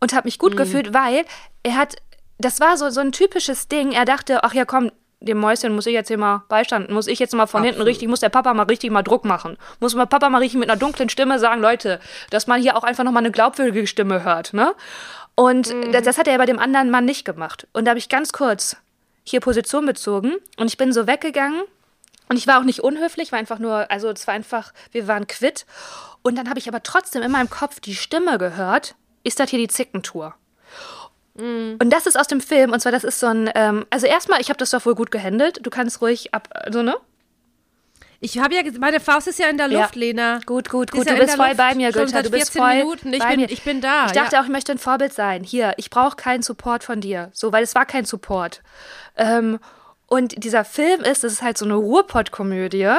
und 0.00 0.12
habe 0.12 0.26
mich 0.26 0.38
gut 0.38 0.56
gefühlt, 0.56 0.94
weil 0.94 1.24
er 1.62 1.76
hat, 1.76 1.96
das 2.38 2.60
war 2.60 2.76
so, 2.76 2.90
so 2.90 3.00
ein 3.00 3.12
typisches 3.12 3.68
Ding. 3.68 3.92
Er 3.92 4.04
dachte, 4.04 4.44
ach 4.44 4.54
ja, 4.54 4.64
komm, 4.64 4.90
dem 5.20 5.38
Mäuschen 5.38 5.74
muss 5.74 5.86
ich 5.86 5.94
jetzt 5.94 6.08
hier 6.08 6.18
mal 6.18 6.44
beistanden, 6.48 6.94
muss 6.94 7.08
ich 7.08 7.18
jetzt 7.18 7.34
mal 7.34 7.46
von 7.46 7.62
hinten 7.62 7.80
Absolut. 7.80 7.88
richtig, 7.88 8.08
muss 8.08 8.20
der 8.20 8.28
Papa 8.28 8.54
mal 8.54 8.64
richtig 8.64 8.90
mal 8.90 9.02
Druck 9.02 9.24
machen. 9.24 9.56
Muss 9.80 9.94
mal 9.94 10.06
Papa 10.06 10.28
mal 10.28 10.38
richtig 10.38 10.60
mit 10.60 10.70
einer 10.70 10.78
dunklen 10.78 11.08
Stimme 11.08 11.38
sagen, 11.38 11.60
Leute, 11.60 11.98
dass 12.30 12.46
man 12.46 12.60
hier 12.60 12.76
auch 12.76 12.84
einfach 12.84 13.04
nochmal 13.04 13.22
eine 13.22 13.32
glaubwürdige 13.32 13.86
Stimme 13.86 14.22
hört, 14.22 14.54
ne? 14.54 14.74
Und 15.34 15.72
das, 15.92 16.02
das 16.02 16.18
hat 16.18 16.26
er 16.26 16.38
bei 16.38 16.46
dem 16.46 16.58
anderen 16.58 16.90
Mann 16.90 17.04
nicht 17.04 17.24
gemacht. 17.24 17.68
Und 17.72 17.84
da 17.84 17.90
habe 17.90 17.98
ich 17.98 18.08
ganz 18.08 18.32
kurz 18.32 18.76
hier 19.24 19.40
Position 19.40 19.86
bezogen 19.86 20.34
und 20.56 20.66
ich 20.66 20.78
bin 20.78 20.92
so 20.92 21.06
weggegangen 21.06 21.62
und 22.28 22.36
ich 22.36 22.46
war 22.46 22.58
auch 22.58 22.64
nicht 22.64 22.80
unhöflich, 22.80 23.32
war 23.32 23.38
einfach 23.38 23.58
nur, 23.58 23.90
also 23.90 24.08
es 24.10 24.26
war 24.26 24.34
einfach, 24.34 24.72
wir 24.92 25.06
waren 25.06 25.26
quitt. 25.26 25.66
Und 26.22 26.36
dann 26.36 26.48
habe 26.48 26.58
ich 26.58 26.68
aber 26.68 26.82
trotzdem 26.82 27.22
in 27.22 27.30
meinem 27.30 27.50
Kopf 27.50 27.80
die 27.80 27.94
Stimme 27.94 28.38
gehört, 28.38 28.94
ist 29.28 29.38
das 29.40 29.50
hier 29.50 29.58
die 29.60 29.68
Zickentour? 29.68 30.34
Und 31.36 31.78
das 31.90 32.06
ist 32.08 32.18
aus 32.18 32.26
dem 32.26 32.40
Film, 32.40 32.72
und 32.72 32.80
zwar 32.80 32.90
das 32.90 33.04
ist 33.04 33.20
so 33.20 33.28
ein, 33.28 33.48
ähm, 33.54 33.86
also 33.90 34.06
erstmal, 34.08 34.40
ich 34.40 34.48
habe 34.48 34.56
das 34.58 34.70
doch 34.70 34.84
wohl 34.84 34.96
gut 34.96 35.12
gehandelt, 35.12 35.60
du 35.64 35.70
kannst 35.70 36.02
ruhig 36.02 36.34
ab, 36.34 36.48
so, 36.72 36.82
ne? 36.82 36.96
Ich 38.18 38.40
habe 38.40 38.56
ja, 38.56 38.62
meine 38.80 38.98
Faust 38.98 39.28
ist 39.28 39.38
ja 39.38 39.46
in 39.48 39.56
der 39.56 39.68
Luft, 39.68 39.94
Ja. 39.94 40.00
Lena. 40.00 40.40
Gut, 40.44 40.68
gut, 40.68 40.90
gut, 40.90 41.06
ja 41.06 41.14
du 41.14 41.20
bist 41.20 41.36
voll 41.36 41.54
bei 41.54 41.66
Luft, 41.68 41.76
mir, 41.76 41.92
schon 41.92 42.02
Günther, 42.06 42.22
du 42.24 42.30
bist 42.30 42.50
14 42.50 42.60
voll 42.60 42.74
Minuten. 42.78 43.12
Ich 43.12 43.20
bei 43.20 43.28
bin- 43.30 43.40
mir. 43.42 43.50
ich 43.52 43.62
bin 43.62 43.80
da, 43.80 44.06
Ich 44.06 44.12
dachte 44.12 44.34
ja. 44.34 44.40
auch, 44.40 44.46
ich 44.46 44.50
möchte 44.50 44.72
ein 44.72 44.78
Vorbild 44.78 45.12
sein. 45.12 45.44
Hier, 45.44 45.74
ich 45.76 45.90
brauche 45.90 46.16
keinen 46.16 46.42
Support 46.42 46.82
von 46.82 47.00
dir, 47.00 47.30
so, 47.32 47.52
weil 47.52 47.62
es 47.62 47.76
war 47.76 47.86
kein 47.86 48.04
Support. 48.04 48.60
Ähm, 49.16 49.60
und 50.08 50.42
dieser 50.42 50.64
Film 50.64 51.02
ist, 51.02 51.22
das 51.22 51.34
ist 51.34 51.42
halt 51.42 51.56
so 51.56 51.64
eine 51.66 51.74
Ruhrpott-Komödie. 51.76 52.90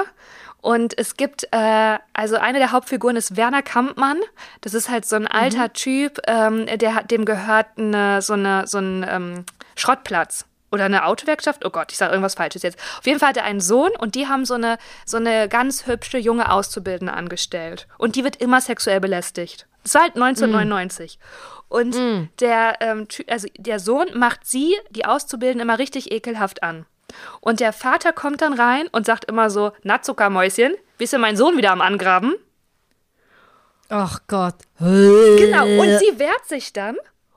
Und 0.61 0.97
es 0.97 1.15
gibt, 1.15 1.47
äh, 1.51 1.99
also 2.13 2.35
eine 2.35 2.59
der 2.59 2.71
Hauptfiguren 2.71 3.15
ist 3.15 3.37
Werner 3.37 3.61
Kampmann. 3.61 4.19
Das 4.61 4.73
ist 4.73 4.89
halt 4.89 5.05
so 5.05 5.15
ein 5.15 5.27
alter 5.27 5.71
Typ, 5.73 6.19
ähm, 6.27 6.65
der 6.65 6.95
hat, 6.95 7.11
dem 7.11 7.25
gehört 7.25 7.67
eine, 7.77 8.21
so, 8.21 8.33
eine, 8.33 8.67
so 8.67 8.79
ein 8.79 9.05
ähm, 9.07 9.45
Schrottplatz. 9.75 10.45
Oder 10.71 10.85
eine 10.85 11.05
Autowerkstatt? 11.05 11.65
Oh 11.65 11.71
Gott, 11.71 11.91
ich 11.91 11.97
sage 11.97 12.11
irgendwas 12.11 12.35
Falsches 12.35 12.61
jetzt. 12.61 12.77
Auf 12.99 13.05
jeden 13.07 13.19
Fall 13.19 13.29
hat 13.29 13.37
er 13.37 13.43
einen 13.43 13.61
Sohn 13.61 13.91
und 13.97 14.13
die 14.13 14.27
haben 14.27 14.45
so 14.45 14.53
eine, 14.53 14.77
so 15.03 15.17
eine 15.17 15.49
ganz 15.49 15.87
hübsche 15.87 16.19
junge 16.19 16.51
Auszubildende 16.51 17.13
angestellt. 17.13 17.87
Und 17.97 18.15
die 18.15 18.23
wird 18.23 18.35
immer 18.35 18.61
sexuell 18.61 18.99
belästigt. 18.99 19.67
Das 19.83 19.95
war 19.95 20.03
halt 20.03 20.15
1999. 20.15 21.17
Mm. 21.17 21.73
Und 21.73 21.95
mm. 21.95 22.29
der, 22.39 22.77
ähm, 22.81 23.07
also 23.27 23.47
der 23.57 23.79
Sohn 23.79 24.07
macht 24.13 24.45
sie, 24.45 24.75
die 24.91 25.05
Auszubildende, 25.05 25.63
immer 25.63 25.79
richtig 25.79 26.11
ekelhaft 26.11 26.61
an. 26.61 26.85
Und 27.41 27.59
der 27.59 27.73
Vater 27.73 28.13
kommt 28.13 28.41
dann 28.41 28.53
rein 28.53 28.87
und 28.91 29.05
sagt 29.05 29.25
immer 29.25 29.49
so, 29.49 29.71
na 29.83 30.01
Zuckermäuschen, 30.01 30.75
bist 30.97 31.13
du 31.13 31.17
mein 31.17 31.37
Sohn 31.37 31.57
wieder 31.57 31.71
am 31.71 31.81
Angraben? 31.81 32.35
Ach 33.89 34.19
Gott. 34.27 34.55
Genau, 34.77 35.65
und 35.65 35.99
sie 35.99 36.19
wehrt 36.19 36.45
sich 36.47 36.73
dann. 36.73 36.95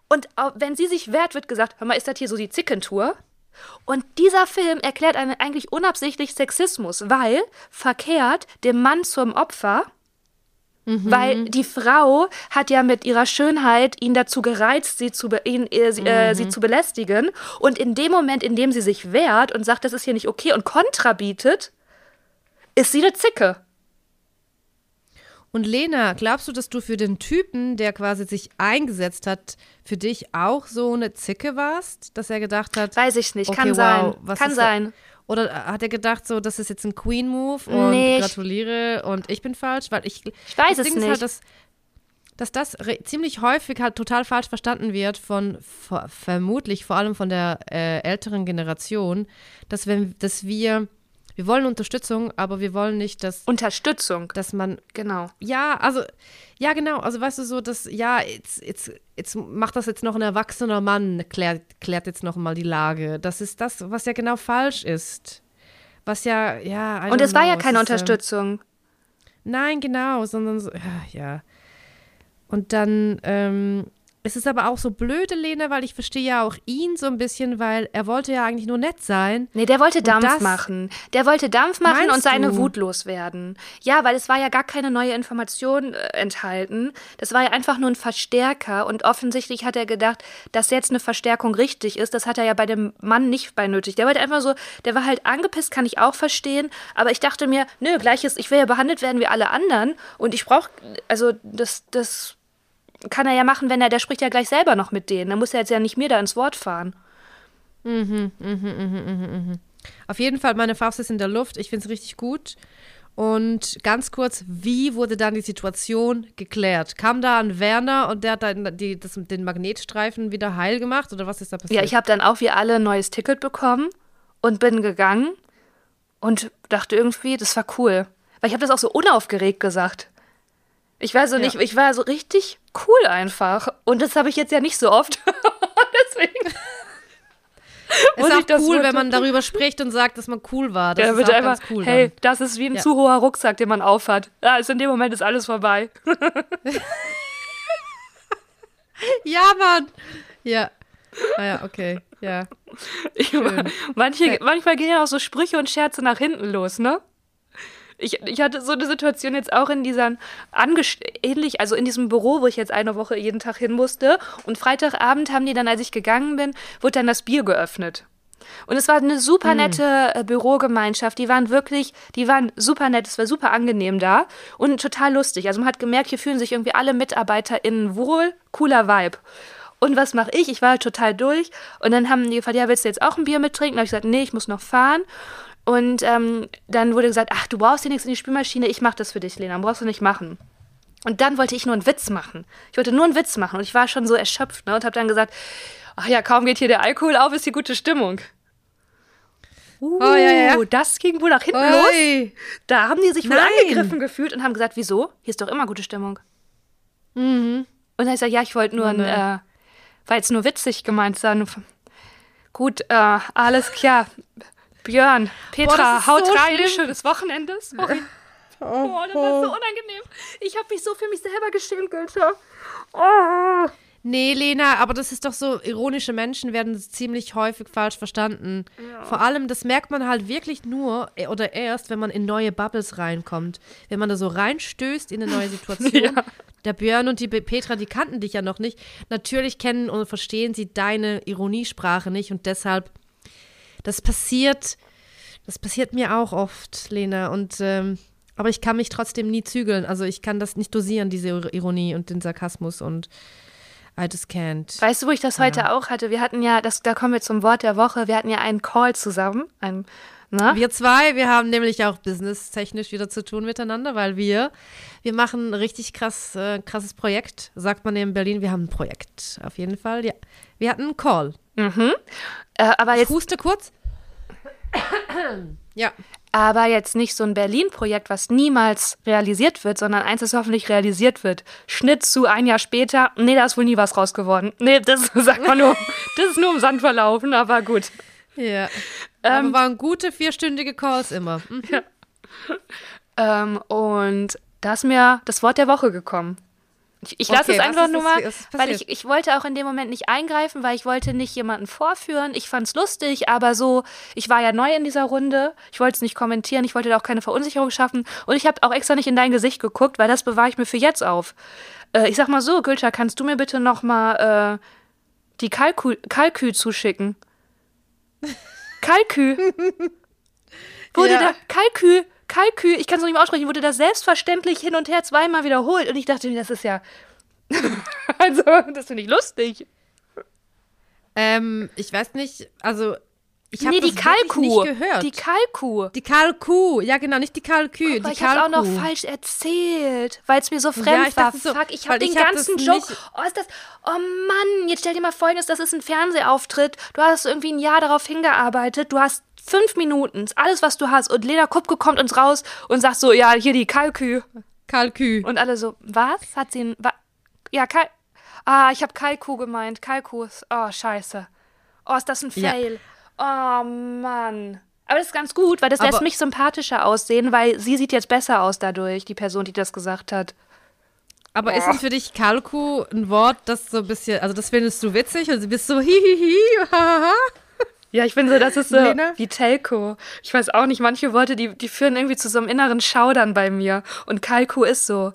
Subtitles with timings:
[0.08, 3.16] Und wenn sie sich wehrt, wird gesagt, hör mal, ist das hier so die Zickentour?
[3.84, 9.84] Und dieser Film erklärt einen eigentlich unabsichtlich Sexismus, weil verkehrt dem Mann zum Opfer,
[10.84, 11.10] mhm.
[11.10, 15.88] weil die Frau hat ja mit ihrer Schönheit ihn dazu gereizt, sie zu, ihn, äh,
[15.88, 16.34] äh, mhm.
[16.34, 17.30] sie zu belästigen.
[17.60, 20.28] Und in dem Moment, in dem sie sich wehrt und sagt, das ist hier nicht
[20.28, 21.72] okay und Kontra bietet,
[22.74, 23.56] ist sie eine Zicke.
[25.54, 29.98] Und Lena, glaubst du, dass du für den Typen, der quasi sich eingesetzt hat, für
[29.98, 32.96] dich auch so eine Zicke warst, dass er gedacht hat?
[32.96, 34.92] Weiß ich nicht, okay, kann wow, sein, kann sein.
[35.26, 39.40] Oder hat er gedacht, so, das ist jetzt ein Queen-Move und nee, gratuliere und ich
[39.40, 39.90] bin falsch?
[39.90, 41.06] Weil ich, ich weiß es nicht.
[41.06, 41.40] Halt, dass,
[42.36, 47.60] dass das ziemlich häufig halt total falsch verstanden wird von vermutlich vor allem von der
[47.70, 49.26] äh, älteren Generation,
[49.68, 50.88] dass wenn dass wir
[51.34, 53.42] wir wollen Unterstützung, aber wir wollen nicht, dass.
[53.46, 54.28] Unterstützung.
[54.34, 54.78] Dass man.
[54.94, 55.28] Genau.
[55.40, 56.02] Ja, also,
[56.58, 56.98] ja, genau.
[56.98, 60.80] Also, weißt du, so, dass, ja, jetzt, jetzt, jetzt macht das jetzt noch ein erwachsener
[60.80, 63.18] Mann, klärt, klärt jetzt noch mal die Lage.
[63.18, 65.42] Das ist das, was ja genau falsch ist.
[66.04, 67.08] Was ja, ja.
[67.10, 68.60] Und es war ja keine ist, Unterstützung.
[68.60, 68.64] Äh,
[69.44, 70.70] nein, genau, sondern so,
[71.12, 71.42] ja.
[72.48, 73.86] Und dann, ähm,
[74.24, 77.18] es ist aber auch so blöde, Lena, weil ich verstehe ja auch ihn so ein
[77.18, 79.48] bisschen, weil er wollte ja eigentlich nur nett sein.
[79.52, 80.90] Nee, der wollte Dampf machen.
[81.12, 82.56] Der wollte Dampf machen und seine du?
[82.56, 83.58] Wut loswerden.
[83.82, 86.92] Ja, weil es war ja gar keine neue Information äh, enthalten.
[87.18, 91.00] Das war ja einfach nur ein Verstärker und offensichtlich hat er gedacht, dass jetzt eine
[91.00, 92.14] Verstärkung richtig ist.
[92.14, 93.96] Das hat er ja bei dem Mann nicht bei nötig.
[93.96, 94.54] Der wollte einfach so,
[94.84, 96.70] der war halt angepisst, kann ich auch verstehen.
[96.94, 100.32] Aber ich dachte mir, nö, gleiches, ich will ja behandelt werden wie alle anderen und
[100.32, 100.70] ich brauche,
[101.08, 102.36] also das, das
[103.10, 105.30] kann er ja machen, wenn er, der spricht ja gleich selber noch mit denen.
[105.30, 106.94] Dann muss er jetzt ja nicht mir da ins Wort fahren.
[107.84, 109.58] Mhm, mhm, mhm, mhm, mhm.
[110.06, 111.56] Auf jeden Fall, meine Faust ist in der Luft.
[111.56, 112.56] Ich finde es richtig gut.
[113.14, 116.96] Und ganz kurz, wie wurde dann die Situation geklärt?
[116.96, 121.12] Kam da ein Werner und der hat dann die, das, den Magnetstreifen wieder heil gemacht
[121.12, 121.78] oder was ist da passiert?
[121.78, 123.90] Ja, ich habe dann auch wie alle ein neues Ticket bekommen
[124.40, 125.34] und bin gegangen
[126.20, 128.06] und dachte irgendwie, das war cool.
[128.40, 130.08] Weil ich habe das auch so unaufgeregt gesagt.
[131.02, 131.42] Ich war so ja.
[131.42, 133.66] nicht, ich war so richtig cool einfach.
[133.82, 135.18] Und das habe ich jetzt ja nicht so oft.
[136.14, 136.54] Deswegen.
[138.16, 140.94] Es ist auch cool, wenn man darüber spricht und sagt, dass man cool war.
[140.94, 141.84] Das ja, ist auch einfach, cool.
[141.84, 142.16] Hey, dann.
[142.20, 142.80] das ist wie ein ja.
[142.80, 144.30] zu hoher Rucksack, den man aufhat.
[144.44, 145.90] Ja, also in dem Moment ist alles vorbei.
[149.24, 149.88] ja, Mann.
[150.44, 150.70] Ja.
[151.36, 151.98] Ah ja, okay.
[152.20, 152.44] Ja.
[153.14, 153.34] Ich,
[153.96, 157.00] manche, manchmal gehen ja auch so Sprüche und Scherze nach hinten los, ne?
[158.02, 160.12] Ich, ich hatte so eine Situation jetzt auch in dieser
[161.22, 164.18] ähnlich, also in diesem Büro, wo ich jetzt eine Woche jeden Tag hin musste.
[164.44, 168.04] Und Freitagabend haben die dann, als ich gegangen bin, wurde dann das Bier geöffnet.
[168.66, 169.56] Und es war eine super hm.
[169.56, 171.18] nette äh, Bürogemeinschaft.
[171.18, 173.06] Die waren wirklich, die waren super nett.
[173.06, 174.26] Es war super angenehm da
[174.58, 175.46] und total lustig.
[175.46, 178.34] Also man hat gemerkt, hier fühlen sich irgendwie alle MitarbeiterInnen wohl.
[178.50, 179.18] Cooler Vibe.
[179.78, 180.48] Und was mache ich?
[180.48, 181.50] Ich war halt total durch.
[181.80, 183.76] Und dann haben die gefragt, ja, willst du jetzt auch ein Bier mittrinken?
[183.76, 185.02] Da habe ich gesagt, nee, ich muss noch fahren.
[185.64, 188.96] Und ähm, dann wurde gesagt, ach, du brauchst hier nichts in die Spülmaschine, ich mache
[188.96, 190.38] das für dich, Lena, brauchst du nicht machen.
[191.04, 192.46] Und dann wollte ich nur einen Witz machen.
[192.70, 194.92] Ich wollte nur einen Witz machen und ich war schon so erschöpft ne, und habe
[194.92, 195.32] dann gesagt,
[195.96, 198.20] ach ja, kaum geht hier der Alkohol auf, ist die gute Stimmung.
[199.80, 200.64] Uh, oh, ja, ja.
[200.64, 202.22] das ging wohl nach hinten Oi.
[202.22, 202.30] los.
[202.68, 203.48] Da haben die sich wohl Nein.
[203.60, 205.12] angegriffen gefühlt und haben gesagt, wieso?
[205.22, 206.20] Hier ist doch immer gute Stimmung.
[207.14, 207.66] Mhm.
[207.66, 209.38] Und dann habe ich gesagt, ja, ich wollte nur ein, äh,
[210.06, 211.44] war jetzt nur witzig gemeint sein.
[212.52, 214.06] Gut, äh, alles klar.
[214.84, 216.68] Björn, Petra, Boah, haut so rein, schlimm.
[216.68, 217.56] schönes Wochenende.
[217.60, 218.00] Sorry.
[218.60, 220.02] Oh, oh, das war so unangenehm.
[220.40, 222.34] Ich habe mich so für mich selber geschämt, Günther.
[222.92, 223.68] Oh.
[224.04, 228.64] Nee, Lena, aber das ist doch so, ironische Menschen werden ziemlich häufig falsch verstanden.
[228.90, 229.04] Ja.
[229.04, 232.50] Vor allem, das merkt man halt wirklich nur äh, oder erst, wenn man in neue
[232.50, 233.60] Bubbles reinkommt.
[233.88, 236.02] Wenn man da so reinstößt in eine neue Situation.
[236.16, 236.24] ja.
[236.64, 238.78] Der Björn und die Petra, die kannten dich ja noch nicht.
[239.08, 242.90] Natürlich kennen und verstehen sie deine Ironiesprache nicht und deshalb
[243.82, 244.76] das passiert,
[245.46, 247.28] das passiert mir auch oft, Lena.
[247.28, 247.98] Und ähm,
[248.36, 249.84] aber ich kann mich trotzdem nie zügeln.
[249.84, 253.08] Also ich kann das nicht dosieren, diese Ironie und den Sarkasmus und
[254.00, 254.80] I just can't.
[254.80, 255.44] Weißt du, wo ich das ja.
[255.44, 256.10] heute auch hatte?
[256.10, 258.62] Wir hatten ja, das, da kommen wir zum Wort der Woche, wir hatten ja einen
[258.62, 259.44] Call zusammen.
[259.60, 259.84] Einen,
[260.32, 260.56] na?
[260.56, 264.50] Wir zwei, wir haben nämlich auch businesstechnisch wieder zu tun miteinander, weil wir,
[265.02, 268.68] wir machen ein richtig krass, äh, krasses Projekt, sagt man in Berlin, wir haben ein
[268.68, 270.14] Projekt, auf jeden Fall, ja.
[270.58, 271.34] Wir hatten einen Call.
[271.56, 271.92] Mhm.
[272.54, 273.72] Äh, aber jetzt, ich huste kurz.
[275.74, 275.92] Ja.
[276.32, 281.24] Aber jetzt nicht so ein Berlin-Projekt, was niemals realisiert wird, sondern eins, das hoffentlich realisiert
[281.24, 281.44] wird.
[281.66, 283.10] Schnitt zu ein Jahr später.
[283.16, 284.52] Nee, da ist wohl nie was raus geworden.
[284.58, 285.76] Nee, das sagt man nur,
[286.16, 287.90] das ist nur im Sand verlaufen, aber gut.
[288.36, 288.68] Ja.
[289.22, 291.40] Ähm, aber waren gute vierstündige Calls immer.
[291.48, 291.62] Mhm.
[293.18, 293.42] Ja.
[293.42, 296.38] Ähm, und da ist mir das Wort der Woche gekommen.
[297.04, 299.66] Ich, ich lasse okay, es einfach nur mal, weil ich, ich wollte auch in dem
[299.66, 302.32] Moment nicht eingreifen, weil ich wollte nicht jemanden vorführen.
[302.34, 303.82] Ich fand es lustig, aber so,
[304.14, 305.52] ich war ja neu in dieser Runde.
[305.72, 308.04] Ich wollte es nicht kommentieren, ich wollte da auch keine Verunsicherung schaffen.
[308.26, 310.66] Und ich habe auch extra nicht in dein Gesicht geguckt, weil das bewahre ich mir
[310.66, 311.34] für jetzt auf.
[311.92, 314.66] Äh, ich sag mal so, Gülscha, kannst du mir bitte noch mal äh,
[315.40, 317.16] die Kalkü, Kalkü zuschicken?
[318.80, 319.36] Kalkü.
[320.94, 321.20] Wurde ja.
[321.20, 324.88] da Kalkü Kalkül, ich kann es noch nicht mehr aussprechen, wurde das selbstverständlich hin und
[324.88, 325.86] her zweimal wiederholt.
[325.88, 326.80] Und ich dachte mir, das ist ja.
[328.18, 328.42] also,
[328.72, 329.66] das finde ich lustig.
[331.14, 332.96] Ähm, ich weiß nicht, also
[333.54, 334.40] ich nee, die Kalkuh.
[334.40, 335.02] nicht gehört.
[335.02, 335.88] Die Kalkuh.
[335.90, 336.80] Die Kalkuh.
[336.80, 338.00] Ja, genau, nicht die Kalkü.
[338.02, 341.32] Oh, ich habe auch noch falsch erzählt, weil es mir so fremd ja, war.
[341.32, 342.96] So, Fuck, ich habe den ganzen Joke.
[343.14, 343.46] Oh, ist das.
[343.84, 346.78] Oh Mann, jetzt stell dir mal folgendes, das ist ein Fernsehauftritt.
[346.94, 348.90] Du hast irgendwie ein Jahr darauf hingearbeitet.
[348.90, 351.12] Du hast fünf Minuten, alles, was du hast.
[351.12, 354.22] Und Lena Kupke kommt uns raus und sagt so, ja, hier die Kalkü.
[354.66, 355.22] Kalkü.
[355.26, 356.20] Und alle so, was?
[356.36, 356.94] Hat sie ein, wa
[357.50, 357.90] ja, Kal
[358.44, 359.82] Ah, ich habe Kalku gemeint.
[359.82, 360.44] Kalkus.
[360.50, 361.28] Oh, scheiße.
[361.86, 362.74] Oh, ist das ein Fail.
[362.74, 362.80] Ja.
[363.18, 364.60] Oh, Mann.
[364.86, 367.92] Aber das ist ganz gut, weil das Aber lässt mich sympathischer aussehen, weil sie sieht
[367.92, 370.34] jetzt besser aus dadurch, die Person, die das gesagt hat.
[371.34, 371.56] Aber oh.
[371.56, 374.92] ist denn für dich Kalku ein Wort, das so ein bisschen, also das findest du
[374.92, 376.36] witzig und du bist so hihihi,
[376.70, 377.14] hahaha?
[377.90, 379.12] Ja, ich finde so, das ist so Lena?
[379.16, 379.96] wie Telco.
[380.22, 383.34] Ich weiß auch nicht, manche Worte, die, die führen irgendwie zu so einem inneren Schaudern
[383.34, 383.82] bei mir.
[384.06, 385.12] Und Kalko ist so.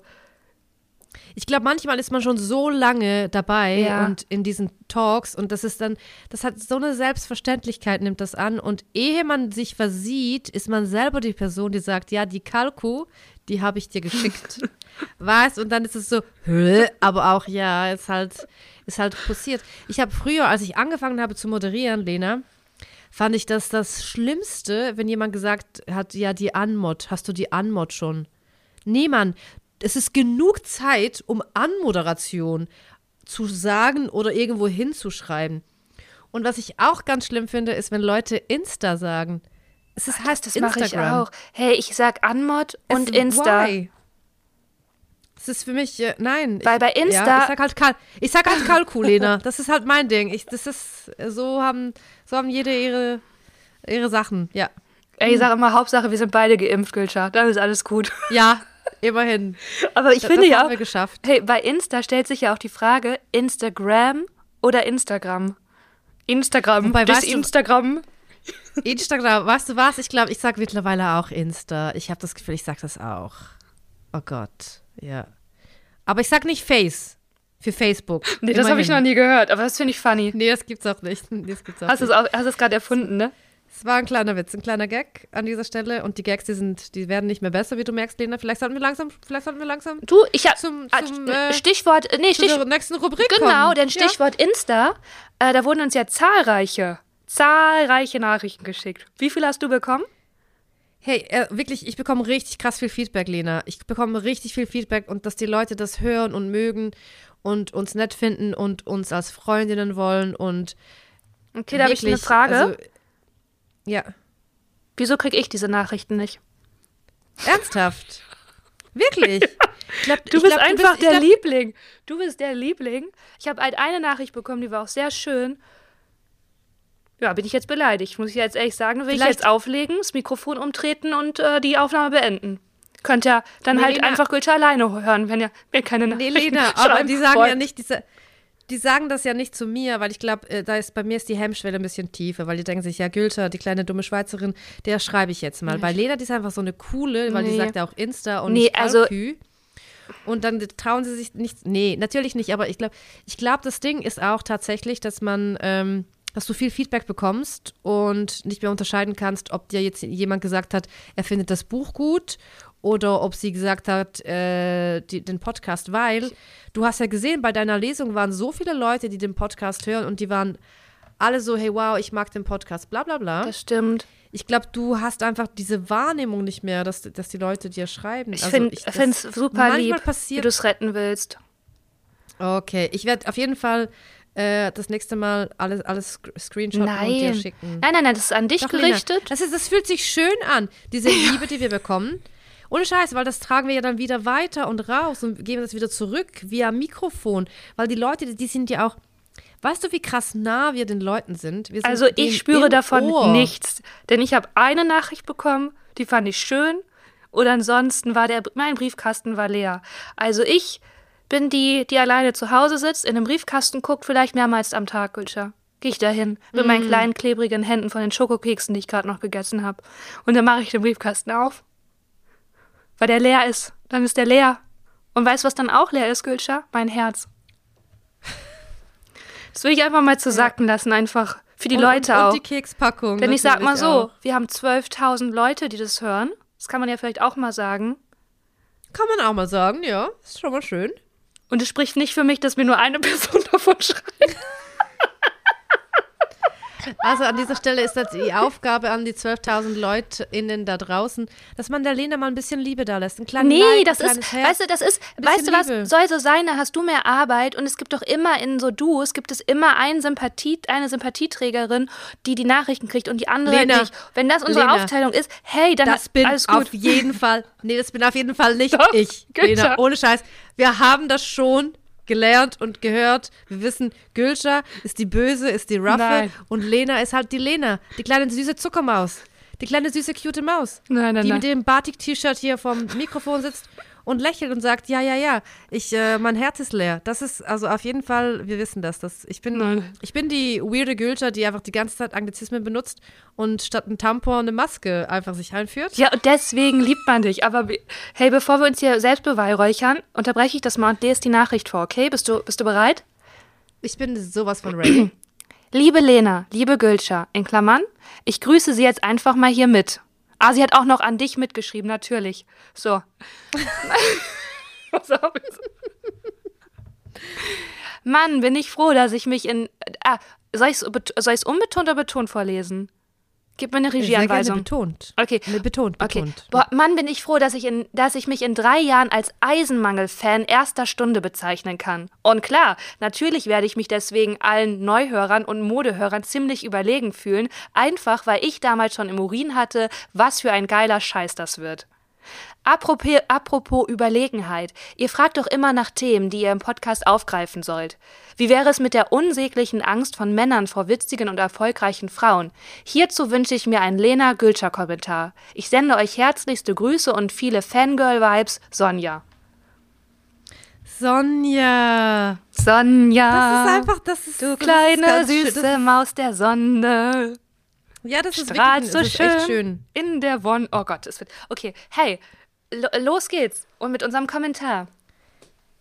[1.38, 4.06] Ich glaube, manchmal ist man schon so lange dabei ja.
[4.06, 5.96] und in diesen Talks und das ist dann,
[6.30, 8.58] das hat so eine Selbstverständlichkeit, nimmt das an.
[8.58, 13.04] Und ehe man sich versieht, ist man selber die Person, die sagt, ja, die Kalku,
[13.48, 14.68] die habe ich dir geschickt.
[15.20, 16.22] weißt und dann ist es so,
[16.98, 18.48] aber auch ja, ist halt,
[18.86, 19.62] ist halt passiert.
[19.86, 22.42] Ich habe früher, als ich angefangen habe zu moderieren, Lena,
[23.12, 27.52] fand ich das das Schlimmste, wenn jemand gesagt hat, ja, die Anmod, hast du die
[27.52, 28.26] Anmod schon?
[28.88, 29.34] Nee, Mann,
[29.82, 32.68] es ist genug Zeit, um Anmoderation
[33.24, 35.62] zu sagen oder irgendwo hinzuschreiben.
[36.30, 39.42] Und was ich auch ganz schlimm finde, ist, wenn Leute Insta sagen.
[39.94, 41.30] Es ist, heißt das mache ich auch.
[41.52, 43.66] Hey, ich sag Anmod und Insta.
[43.66, 43.90] Why?
[45.34, 46.60] Das ist für mich, äh, nein.
[46.64, 47.26] Weil bei Insta.
[47.26, 49.38] Ja, ich sag halt, Kal ich sag halt Kalkulena.
[49.42, 50.32] das ist halt mein Ding.
[50.32, 51.94] Ich, das ist, so haben,
[52.26, 53.20] so haben jede ihre,
[53.86, 54.70] ihre Sachen, ja.
[55.16, 57.30] Ey, ich sag immer, Hauptsache, wir sind beide geimpft, Gülscha.
[57.30, 58.12] Dann ist alles gut.
[58.30, 58.60] Ja,
[59.00, 59.56] immerhin.
[59.94, 60.74] Aber ich das, finde das ja.
[60.76, 61.20] Geschafft.
[61.26, 64.26] Hey, bei Insta stellt sich ja auch die Frage: Instagram
[64.62, 65.56] oder Instagram?
[66.26, 66.86] Instagram.
[66.86, 68.02] Wobei, das Instagram.
[68.84, 69.98] Instagram, weißt du was?
[69.98, 71.92] Ich glaube, ich sag mittlerweile auch Insta.
[71.94, 73.34] Ich habe das Gefühl, ich sag das auch.
[74.12, 74.82] Oh Gott.
[75.00, 75.26] Ja.
[76.04, 77.16] Aber ich sag nicht Face.
[77.60, 78.24] Für Facebook.
[78.40, 80.30] Nee, das habe ich noch nie gehört, aber das finde ich funny.
[80.32, 81.24] Nee, das gibt's auch nicht.
[81.30, 81.88] Das gibt's auch.
[81.88, 83.32] Auch, hast du es gerade erfunden, ne?
[83.78, 86.02] Es war ein kleiner Witz, ein kleiner Gag an dieser Stelle.
[86.02, 88.36] Und die Gags, die sind, die werden nicht mehr besser, wie du merkst, Lena.
[88.36, 90.00] Vielleicht sollten wir langsam, vielleicht sollten wir langsam.
[90.02, 93.74] Du, ich habe zum, ah, zum äh, Stichwort, nee, Stich, zur nächsten Rubrik Genau, kommen.
[93.76, 94.48] denn Stichwort ja?
[94.48, 94.94] Insta.
[95.38, 99.06] Äh, da wurden uns ja zahlreiche, zahlreiche Nachrichten geschickt.
[99.16, 100.02] Wie viel hast du bekommen?
[100.98, 103.62] Hey, äh, wirklich, ich bekomme richtig krass viel Feedback, Lena.
[103.66, 106.90] Ich bekomme richtig viel Feedback und dass die Leute das hören und mögen
[107.42, 110.74] und uns nett finden und uns als Freundinnen wollen und.
[111.56, 112.56] Okay, da habe ich eine Frage.
[112.56, 112.76] Also,
[113.88, 114.04] ja.
[114.96, 116.40] Wieso kriege ich diese Nachrichten nicht?
[117.46, 118.22] Ernsthaft?
[118.94, 119.42] Wirklich?
[120.04, 121.74] Glaub, du bist glaub, einfach du bist, der glaub, Liebling.
[122.04, 123.06] Du bist der Liebling.
[123.40, 125.58] Ich habe halt eine Nachricht bekommen, die war auch sehr schön.
[127.20, 129.00] Ja, bin ich jetzt beleidigt, muss ich jetzt ehrlich sagen.
[129.00, 132.60] Will Vielleicht ich jetzt auflegen, das Mikrofon umtreten und äh, die Aufnahme beenden.
[133.02, 136.34] Könnt ja dann nee, halt Lena, einfach Gülscha alleine hören, wenn ihr mir keine Nachrichten
[136.34, 137.48] Nee, Lena, aber die sagen wollt.
[137.48, 138.04] ja nicht, diese,
[138.70, 141.16] die sagen das ja nicht zu mir, weil ich glaube, äh, da ist bei mir
[141.16, 144.02] ist die Hemmschwelle ein bisschen tiefer, weil die denken sich, ja, Gülscha, die kleine dumme
[144.02, 144.54] Schweizerin,
[144.84, 145.78] der schreibe ich jetzt mal.
[145.78, 147.50] Bei Lena, die ist einfach so eine coole, weil nee.
[147.50, 149.06] die sagt ja auch Insta und nee, nicht also
[150.24, 151.66] und dann trauen sie sich nicht.
[151.66, 152.94] Nee, natürlich nicht, aber ich glaube,
[153.26, 156.04] ich glaube, das Ding ist auch tatsächlich, dass man ähm,
[156.34, 160.74] dass du viel Feedback bekommst und nicht mehr unterscheiden kannst, ob dir jetzt jemand gesagt
[160.74, 162.38] hat, er findet das Buch gut
[162.82, 166.30] oder ob sie gesagt hat, äh, die, den Podcast, weil
[166.72, 170.06] du hast ja gesehen, bei deiner Lesung waren so viele Leute, die den Podcast hören
[170.06, 170.58] und die waren
[171.18, 173.44] alle so, hey, wow, ich mag den Podcast, bla bla bla.
[173.44, 174.06] Das stimmt.
[174.30, 178.32] Ich glaube, du hast einfach diese Wahrnehmung nicht mehr, dass, dass die Leute dir schreiben.
[178.32, 181.38] Ich also finde es super lieb, passiert, wie du es retten willst.
[182.38, 183.88] Okay, ich werde auf jeden Fall
[184.34, 187.80] äh, das nächste Mal alles, alles screenshotten und dir schicken.
[187.80, 189.22] Nein, nein, nein, das ist an dich Doch, Lena, gerichtet.
[189.28, 192.22] Das, ist, das fühlt sich schön an, diese Liebe, die wir bekommen.
[192.70, 195.74] Ohne Scheiß, weil das tragen wir ja dann wieder weiter und raus und geben das
[195.74, 197.48] wieder zurück via Mikrofon.
[197.76, 198.96] Weil die Leute, die- sind ja auch.
[199.62, 201.68] Weißt du, wie krass nah wir den Leuten sind?
[201.68, 203.28] Sind Also ich spüre davon Ohr.
[203.32, 203.82] nichts.
[204.08, 206.76] Denn ich habe eine Nachricht bekommen, die fand ich schön.
[207.30, 209.82] Und ansonsten war der, mein Briefkasten war leer.
[210.16, 210.80] Also ich
[211.28, 215.14] bin die, die alleine zu Hause sitzt, in einem Briefkasten guckt, vielleicht mehrmals am Tag,
[215.14, 215.52] Gülscha.
[215.80, 216.88] Gehe ich dahin mit meinen Mm.
[216.88, 219.82] kleinen klebrigen Händen von den Schokokeksen, die ich gerade noch gegessen habe.
[220.24, 221.62] Und dann mache ich den Briefkasten auf.
[222.98, 223.72] Weil der leer ist.
[223.88, 224.58] Dann ist der leer.
[225.14, 226.64] Und weißt du, was dann auch leer ist, Gülscha?
[226.72, 227.28] Mein Herz.
[229.52, 232.26] Das will ich einfach mal zu sacken lassen, einfach für die und, Leute und, auch.
[232.28, 233.18] Und die Kekspackung.
[233.18, 234.10] Denn ich sag mal so, auch.
[234.22, 236.30] wir haben 12.000 Leute, die das hören.
[236.56, 237.96] Das kann man ja vielleicht auch mal sagen.
[238.92, 240.08] Kann man auch mal sagen, ja.
[240.22, 240.92] Ist schon mal schön.
[241.50, 244.36] Und es spricht nicht für mich, dass mir nur eine Person davon schreibt.
[246.98, 251.68] Also an dieser Stelle ist das die Aufgabe an die 12.000 LeutInnen da draußen, dass
[251.68, 253.18] man der Lena mal ein bisschen Liebe da lässt.
[253.20, 254.48] Ein kleines Nee, like, das ist, Herz.
[254.48, 255.86] weißt du, das ist, weißt du was, Liebe.
[255.86, 258.70] soll so sein, da hast du mehr Arbeit und es gibt doch immer in so
[258.70, 261.90] Duos, gibt es immer einen Sympathie, eine Sympathieträgerin,
[262.26, 263.92] die die Nachrichten kriegt und die andere Lena, nicht.
[264.14, 266.56] Wenn das unsere Lena, Aufteilung ist, hey, dann Das bin alles gut.
[266.56, 269.62] auf jeden Fall, nee, das bin auf jeden Fall nicht Doch, ich, Günther.
[269.62, 270.22] Lena, ohne Scheiß.
[270.56, 271.72] Wir haben das schon
[272.08, 273.30] gelernt und gehört.
[273.46, 276.32] Wir wissen, Gülscha ist die Böse, ist die Ruffe Nein.
[276.48, 279.22] und Lena ist halt die Lena, die kleine süße Zuckermaus.
[279.60, 283.68] Die kleine süße cute Maus, Nein, nein, die mit dem Batik-T-Shirt hier vom Mikrofon sitzt
[284.08, 287.00] und lächelt und sagt, ja, ja, ja, ich, äh, mein Herz ist leer.
[287.04, 288.98] Das ist also auf jeden Fall, wir wissen das.
[288.98, 289.84] das ich, bin, Nein.
[290.00, 293.00] ich bin die weirde Gülscha, die einfach die ganze Zeit Anglizismen benutzt
[293.36, 295.96] und statt ein Tampon eine Maske einfach sich einführt.
[295.98, 297.44] Ja, und deswegen liebt man dich.
[297.44, 297.80] Aber be-
[298.14, 301.68] hey, bevor wir uns hier selbst beweihräuchern, unterbreche ich das mal und lese die Nachricht
[301.68, 302.08] vor, okay?
[302.08, 303.04] Bist du, bist du bereit?
[303.82, 305.10] Ich bin sowas von ready.
[305.72, 307.82] Liebe Lena, liebe Gülscha, in Klammern,
[308.24, 310.00] ich grüße Sie jetzt einfach mal hier mit.
[310.38, 312.46] Ah, sie hat auch noch an dich mitgeschrieben, natürlich.
[312.74, 313.02] So.
[314.92, 317.22] Was hab ich?
[318.04, 319.68] Mann, bin ich froh, dass ich mich in.
[320.04, 320.18] Ah,
[320.54, 322.90] soll ich es unbetont oder betont vorlesen?
[323.58, 324.58] Gib mir eine Sehr Regieanweisung.
[324.58, 325.12] betont.
[325.20, 325.40] Okay.
[325.46, 326.20] Ne, betont, Okay.
[326.20, 326.46] betont.
[326.50, 329.34] Boah, Mann, bin ich froh, dass ich, in, dass ich mich in drei Jahren als
[329.40, 332.08] Eisenmangel-Fan erster Stunde bezeichnen kann.
[332.22, 338.26] Und klar, natürlich werde ich mich deswegen allen Neuhörern und Modehörern ziemlich überlegen fühlen, einfach
[338.26, 341.86] weil ich damals schon im Urin hatte, was für ein geiler Scheiß das wird.
[342.64, 344.74] Apropos, apropos Überlegenheit.
[344.96, 347.96] Ihr fragt doch immer nach Themen, die ihr im Podcast aufgreifen sollt.
[348.36, 352.50] Wie wäre es mit der unsäglichen Angst von Männern vor witzigen und erfolgreichen Frauen?
[352.84, 355.32] Hierzu wünsche ich mir einen Lena Gülscher-Kommentar.
[355.54, 359.22] Ich sende euch herzlichste Grüße und viele Fangirl-Vibes, Sonja.
[360.98, 362.38] Sonja.
[362.50, 363.30] Sonja.
[363.64, 365.46] Das ist einfach, das ist Du ist kleine, schön.
[365.46, 367.34] süße Das, Maus der Sonne.
[368.02, 369.84] ja, das ist Strahlt wirklich so ist schön, echt schön.
[369.94, 370.68] in der Wonne.
[370.72, 371.30] Oh Gott, es wird.
[371.48, 372.18] Okay, hey,
[372.72, 373.66] los geht's.
[373.78, 374.88] Und mit unserem Kommentar.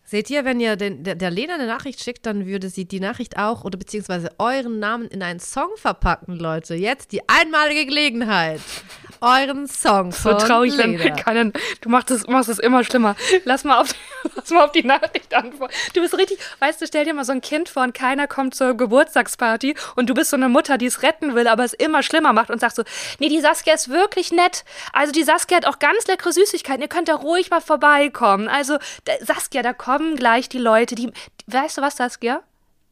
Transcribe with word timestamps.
Seht 0.04 0.30
ihr, 0.30 0.46
wenn 0.46 0.62
ihr 0.62 0.78
den, 0.78 1.04
der, 1.04 1.16
der 1.16 1.30
Lena 1.30 1.56
eine 1.56 1.68
Nachricht 1.68 2.02
schickt, 2.02 2.26
dann 2.26 2.46
würde 2.46 2.70
sie 2.70 2.86
die 2.86 3.02
Nachricht 3.02 3.38
auch 3.38 3.66
oder 3.66 3.78
beziehungsweise 3.78 4.32
euren 4.38 4.80
Namen 4.80 5.08
in 5.10 5.22
einen 5.22 5.42
Song 5.42 5.70
verpacken, 5.76 6.38
Leute. 6.38 6.76
Jetzt 6.76 7.12
die 7.12 7.28
einmalige 7.28 7.86
Gelegenheit, 7.86 8.62
euren 9.22 9.68
Song 9.68 10.12
So 10.12 10.34
traurig, 10.34 10.78
wenn 10.78 10.98
keinen. 11.16 11.54
Du 11.82 11.90
machst 11.90 12.12
es, 12.12 12.28
machst 12.28 12.50
es 12.50 12.60
immer 12.60 12.84
schlimmer. 12.84 13.16
Lass 13.46 13.64
mal, 13.64 13.82
auf, 13.82 13.90
lass 14.36 14.50
mal 14.50 14.66
auf 14.66 14.72
die 14.72 14.84
Nachricht 14.84 15.34
antworten. 15.34 15.74
Du 15.94 16.02
bist 16.02 16.18
richtig, 16.18 16.40
weißt 16.60 16.82
du, 16.82 16.88
stell 16.88 17.06
dir 17.06 17.14
mal 17.14 17.26
so 17.26 17.32
ein 17.32 17.42
Kind 17.42 17.70
vor 17.70 17.84
und 17.84 17.94
keiner 17.94 18.28
kommt 18.28 18.56
zur 18.56 18.76
Geburtstagsparty 18.76 19.76
und 19.96 20.10
du 20.10 20.14
bist 20.14 20.30
so 20.30 20.38
eine 20.38 20.50
Mutter, 20.50 20.78
die 20.78 20.86
es 20.86 21.04
retten 21.04 21.36
will, 21.36 21.48
aber 21.48 21.64
es 21.64 21.74
immer 21.74 22.04
schlimmer 22.04 22.34
macht 22.34 22.50
und 22.50 22.60
sagt 22.60 22.76
so, 22.76 22.84
nee, 23.20 23.30
die 23.30 23.42
Saskia 23.42 23.74
ist 23.74 23.90
wirklich 23.90 24.32
nett. 24.32 24.64
Also 24.94 25.12
die 25.12 25.24
Saskia 25.24 25.58
hat 25.58 25.66
auch 25.66 25.80
ganz 25.80 26.08
leckere 26.08 26.32
Süßigkeiten. 26.32 26.82
Ihr 26.82 26.88
könnt 26.88 27.08
da 27.08 27.16
ruhig 27.16 27.50
mal 27.50 27.62
vorbeikommen. 27.62 28.48
Also 28.48 28.78
Saskia, 29.22 29.62
da 29.62 29.74
kommen 29.74 30.16
gleich 30.16 30.50
die 30.50 30.60
Leute, 30.60 30.96
die, 30.96 31.12
weißt 31.48 31.78
du 31.78 31.82
was, 31.82 31.98
Saskia? 31.98 32.44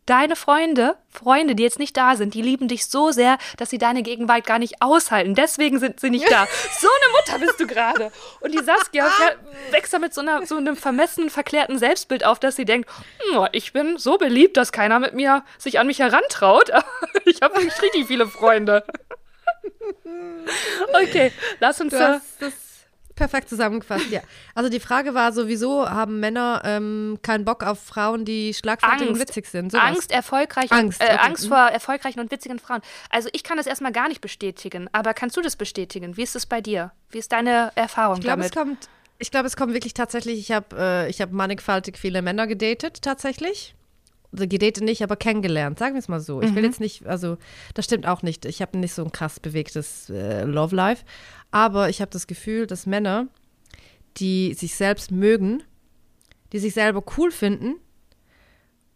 Deine 0.06 0.36
Freunde, 0.36 0.98
Freunde, 1.10 1.56
die 1.56 1.64
jetzt 1.64 1.80
nicht 1.80 1.98
da 1.98 2.16
sind, 2.16 2.36
die 2.36 2.44
lieben 2.44 2.68
dich 2.68 2.86
so 2.86 3.12
sehr, 3.12 3.40
dass 3.58 3.72
sie 3.72 3.80
deine 3.80 4.04
Gegenwart 4.04 4.46
gar 4.46 4.60
nicht 4.60 4.82
aushalten. 4.82 5.34
Deswegen 5.34 5.80
sind 5.80 6.00
sie 6.00 6.12
nicht 6.12 6.30
da. 6.30 6.46
So 6.80 6.88
eine 6.88 7.12
Mutter 7.14 7.46
bist 7.46 7.60
du 7.60 7.66
gerade. 7.66 8.12
Und 8.42 8.54
die 8.54 8.64
Saskia 8.64 9.10
wächst 9.72 9.94
da 9.94 10.00
mit 10.00 10.14
so, 10.14 10.22
einer, 10.22 10.46
so 10.46 10.58
einem 10.58 10.76
vermessenen, 10.76 11.30
verklärten 11.32 11.80
Selbstbild 11.80 12.24
auf, 12.24 12.40
dass 12.40 12.56
sie 12.56 12.66
denkt, 12.66 12.90
"Hm, 13.32 13.48
ich 13.52 13.74
bin 13.74 13.98
so 13.98 14.18
beliebt, 14.18 14.58
dass 14.58 14.72
keiner 14.72 15.00
mit 15.00 15.14
mir 15.14 15.44
sich 15.58 15.80
an 15.80 15.88
mich 15.88 16.00
herantraut. 16.00 16.70
ich 17.26 17.42
habe 17.42 17.56
wirklich 17.56 17.82
richtig 17.82 18.08
viele 18.08 18.28
Freunde. 18.28 18.84
Okay, 20.94 21.32
lass 21.60 21.82
uns. 21.82 21.92
Du 21.94 22.00
hast 22.00 22.24
das 22.40 22.54
perfekt 23.16 23.50
zusammengefasst, 23.50 24.10
ja. 24.10 24.22
Also 24.54 24.70
die 24.70 24.80
Frage 24.80 25.14
war 25.14 25.32
so, 25.32 25.48
wieso 25.48 25.90
haben 25.90 26.20
Männer 26.20 26.62
ähm, 26.66 27.18
keinen 27.22 27.46
Bock 27.46 27.64
auf 27.64 27.80
Frauen, 27.80 28.26
die 28.26 28.54
schlagfertig 28.54 29.08
und 29.10 29.20
witzig 29.20 29.48
sind? 29.48 29.72
Sowas. 29.72 29.86
Angst, 29.86 30.12
erfolgreich 30.12 30.72
Angst, 30.72 31.02
und, 31.02 31.08
äh, 31.08 31.14
okay. 31.14 31.26
Angst 31.26 31.48
vor 31.48 31.58
erfolgreichen 31.58 32.20
und 32.20 32.32
witzigen 32.32 32.60
Frauen. 32.60 32.82
Also 33.10 33.30
ich 33.32 33.44
kann 33.44 33.58
das 33.58 33.68
erstmal 33.68 33.92
gar 33.92 34.08
nicht 34.08 34.22
bestätigen, 34.22 34.90
aber 34.92 35.14
kannst 35.14 35.38
du 35.38 35.42
das 35.42 35.56
bestätigen? 35.56 36.18
Wie 36.18 36.24
ist 36.24 36.36
es 36.36 36.46
bei 36.46 36.62
dir? 36.62 36.92
Wie 37.10 37.18
ist 37.20 37.32
deine 37.32 37.72
Erfahrung 37.76 38.18
Ich 38.18 38.24
glaube, 38.24 38.44
es 38.44 38.52
damit? 38.52 38.78
kommt, 38.80 38.90
ich 39.18 39.32
glaube, 39.32 39.48
es 39.48 39.56
kommt 39.56 39.74
wirklich 39.74 39.94
tatsächlich, 39.94 40.40
ich 40.40 40.52
habe 40.52 40.76
äh, 40.78 41.10
ich 41.10 41.22
hab 41.22 41.32
mannigfaltig 41.32 41.98
viele 41.98 42.22
Männer 42.22 42.48
gedatet, 42.48 43.02
tatsächlich. 43.02 43.76
Gedatet 44.32 44.84
nicht, 44.84 45.02
aber 45.02 45.16
kennengelernt, 45.16 45.80
sagen 45.80 45.96
wir 45.96 46.00
es 46.00 46.08
mal 46.08 46.20
so. 46.20 46.42
Ich 46.42 46.54
will 46.54 46.62
Mhm. 46.64 46.68
jetzt 46.70 46.80
nicht, 46.80 47.06
also 47.06 47.38
das 47.74 47.86
stimmt 47.86 48.06
auch 48.08 48.22
nicht. 48.22 48.46
Ich 48.46 48.62
habe 48.62 48.78
nicht 48.78 48.94
so 48.94 49.04
ein 49.04 49.12
krass 49.12 49.40
bewegtes 49.40 50.10
äh, 50.10 50.44
Love 50.44 50.76
Life, 50.76 51.06
aber 51.52 51.90
ich 51.90 52.02
habe 52.02 52.12
das 52.12 52.28
Gefühl, 52.28 52.68
dass 52.68 52.86
Männer, 52.86 53.28
die 54.18 54.54
sich 54.54 54.76
selbst 54.76 55.12
mögen, 55.12 55.64
die 56.52 56.60
sich 56.60 56.74
selber 56.74 57.04
cool 57.18 57.32
finden, 57.32 57.76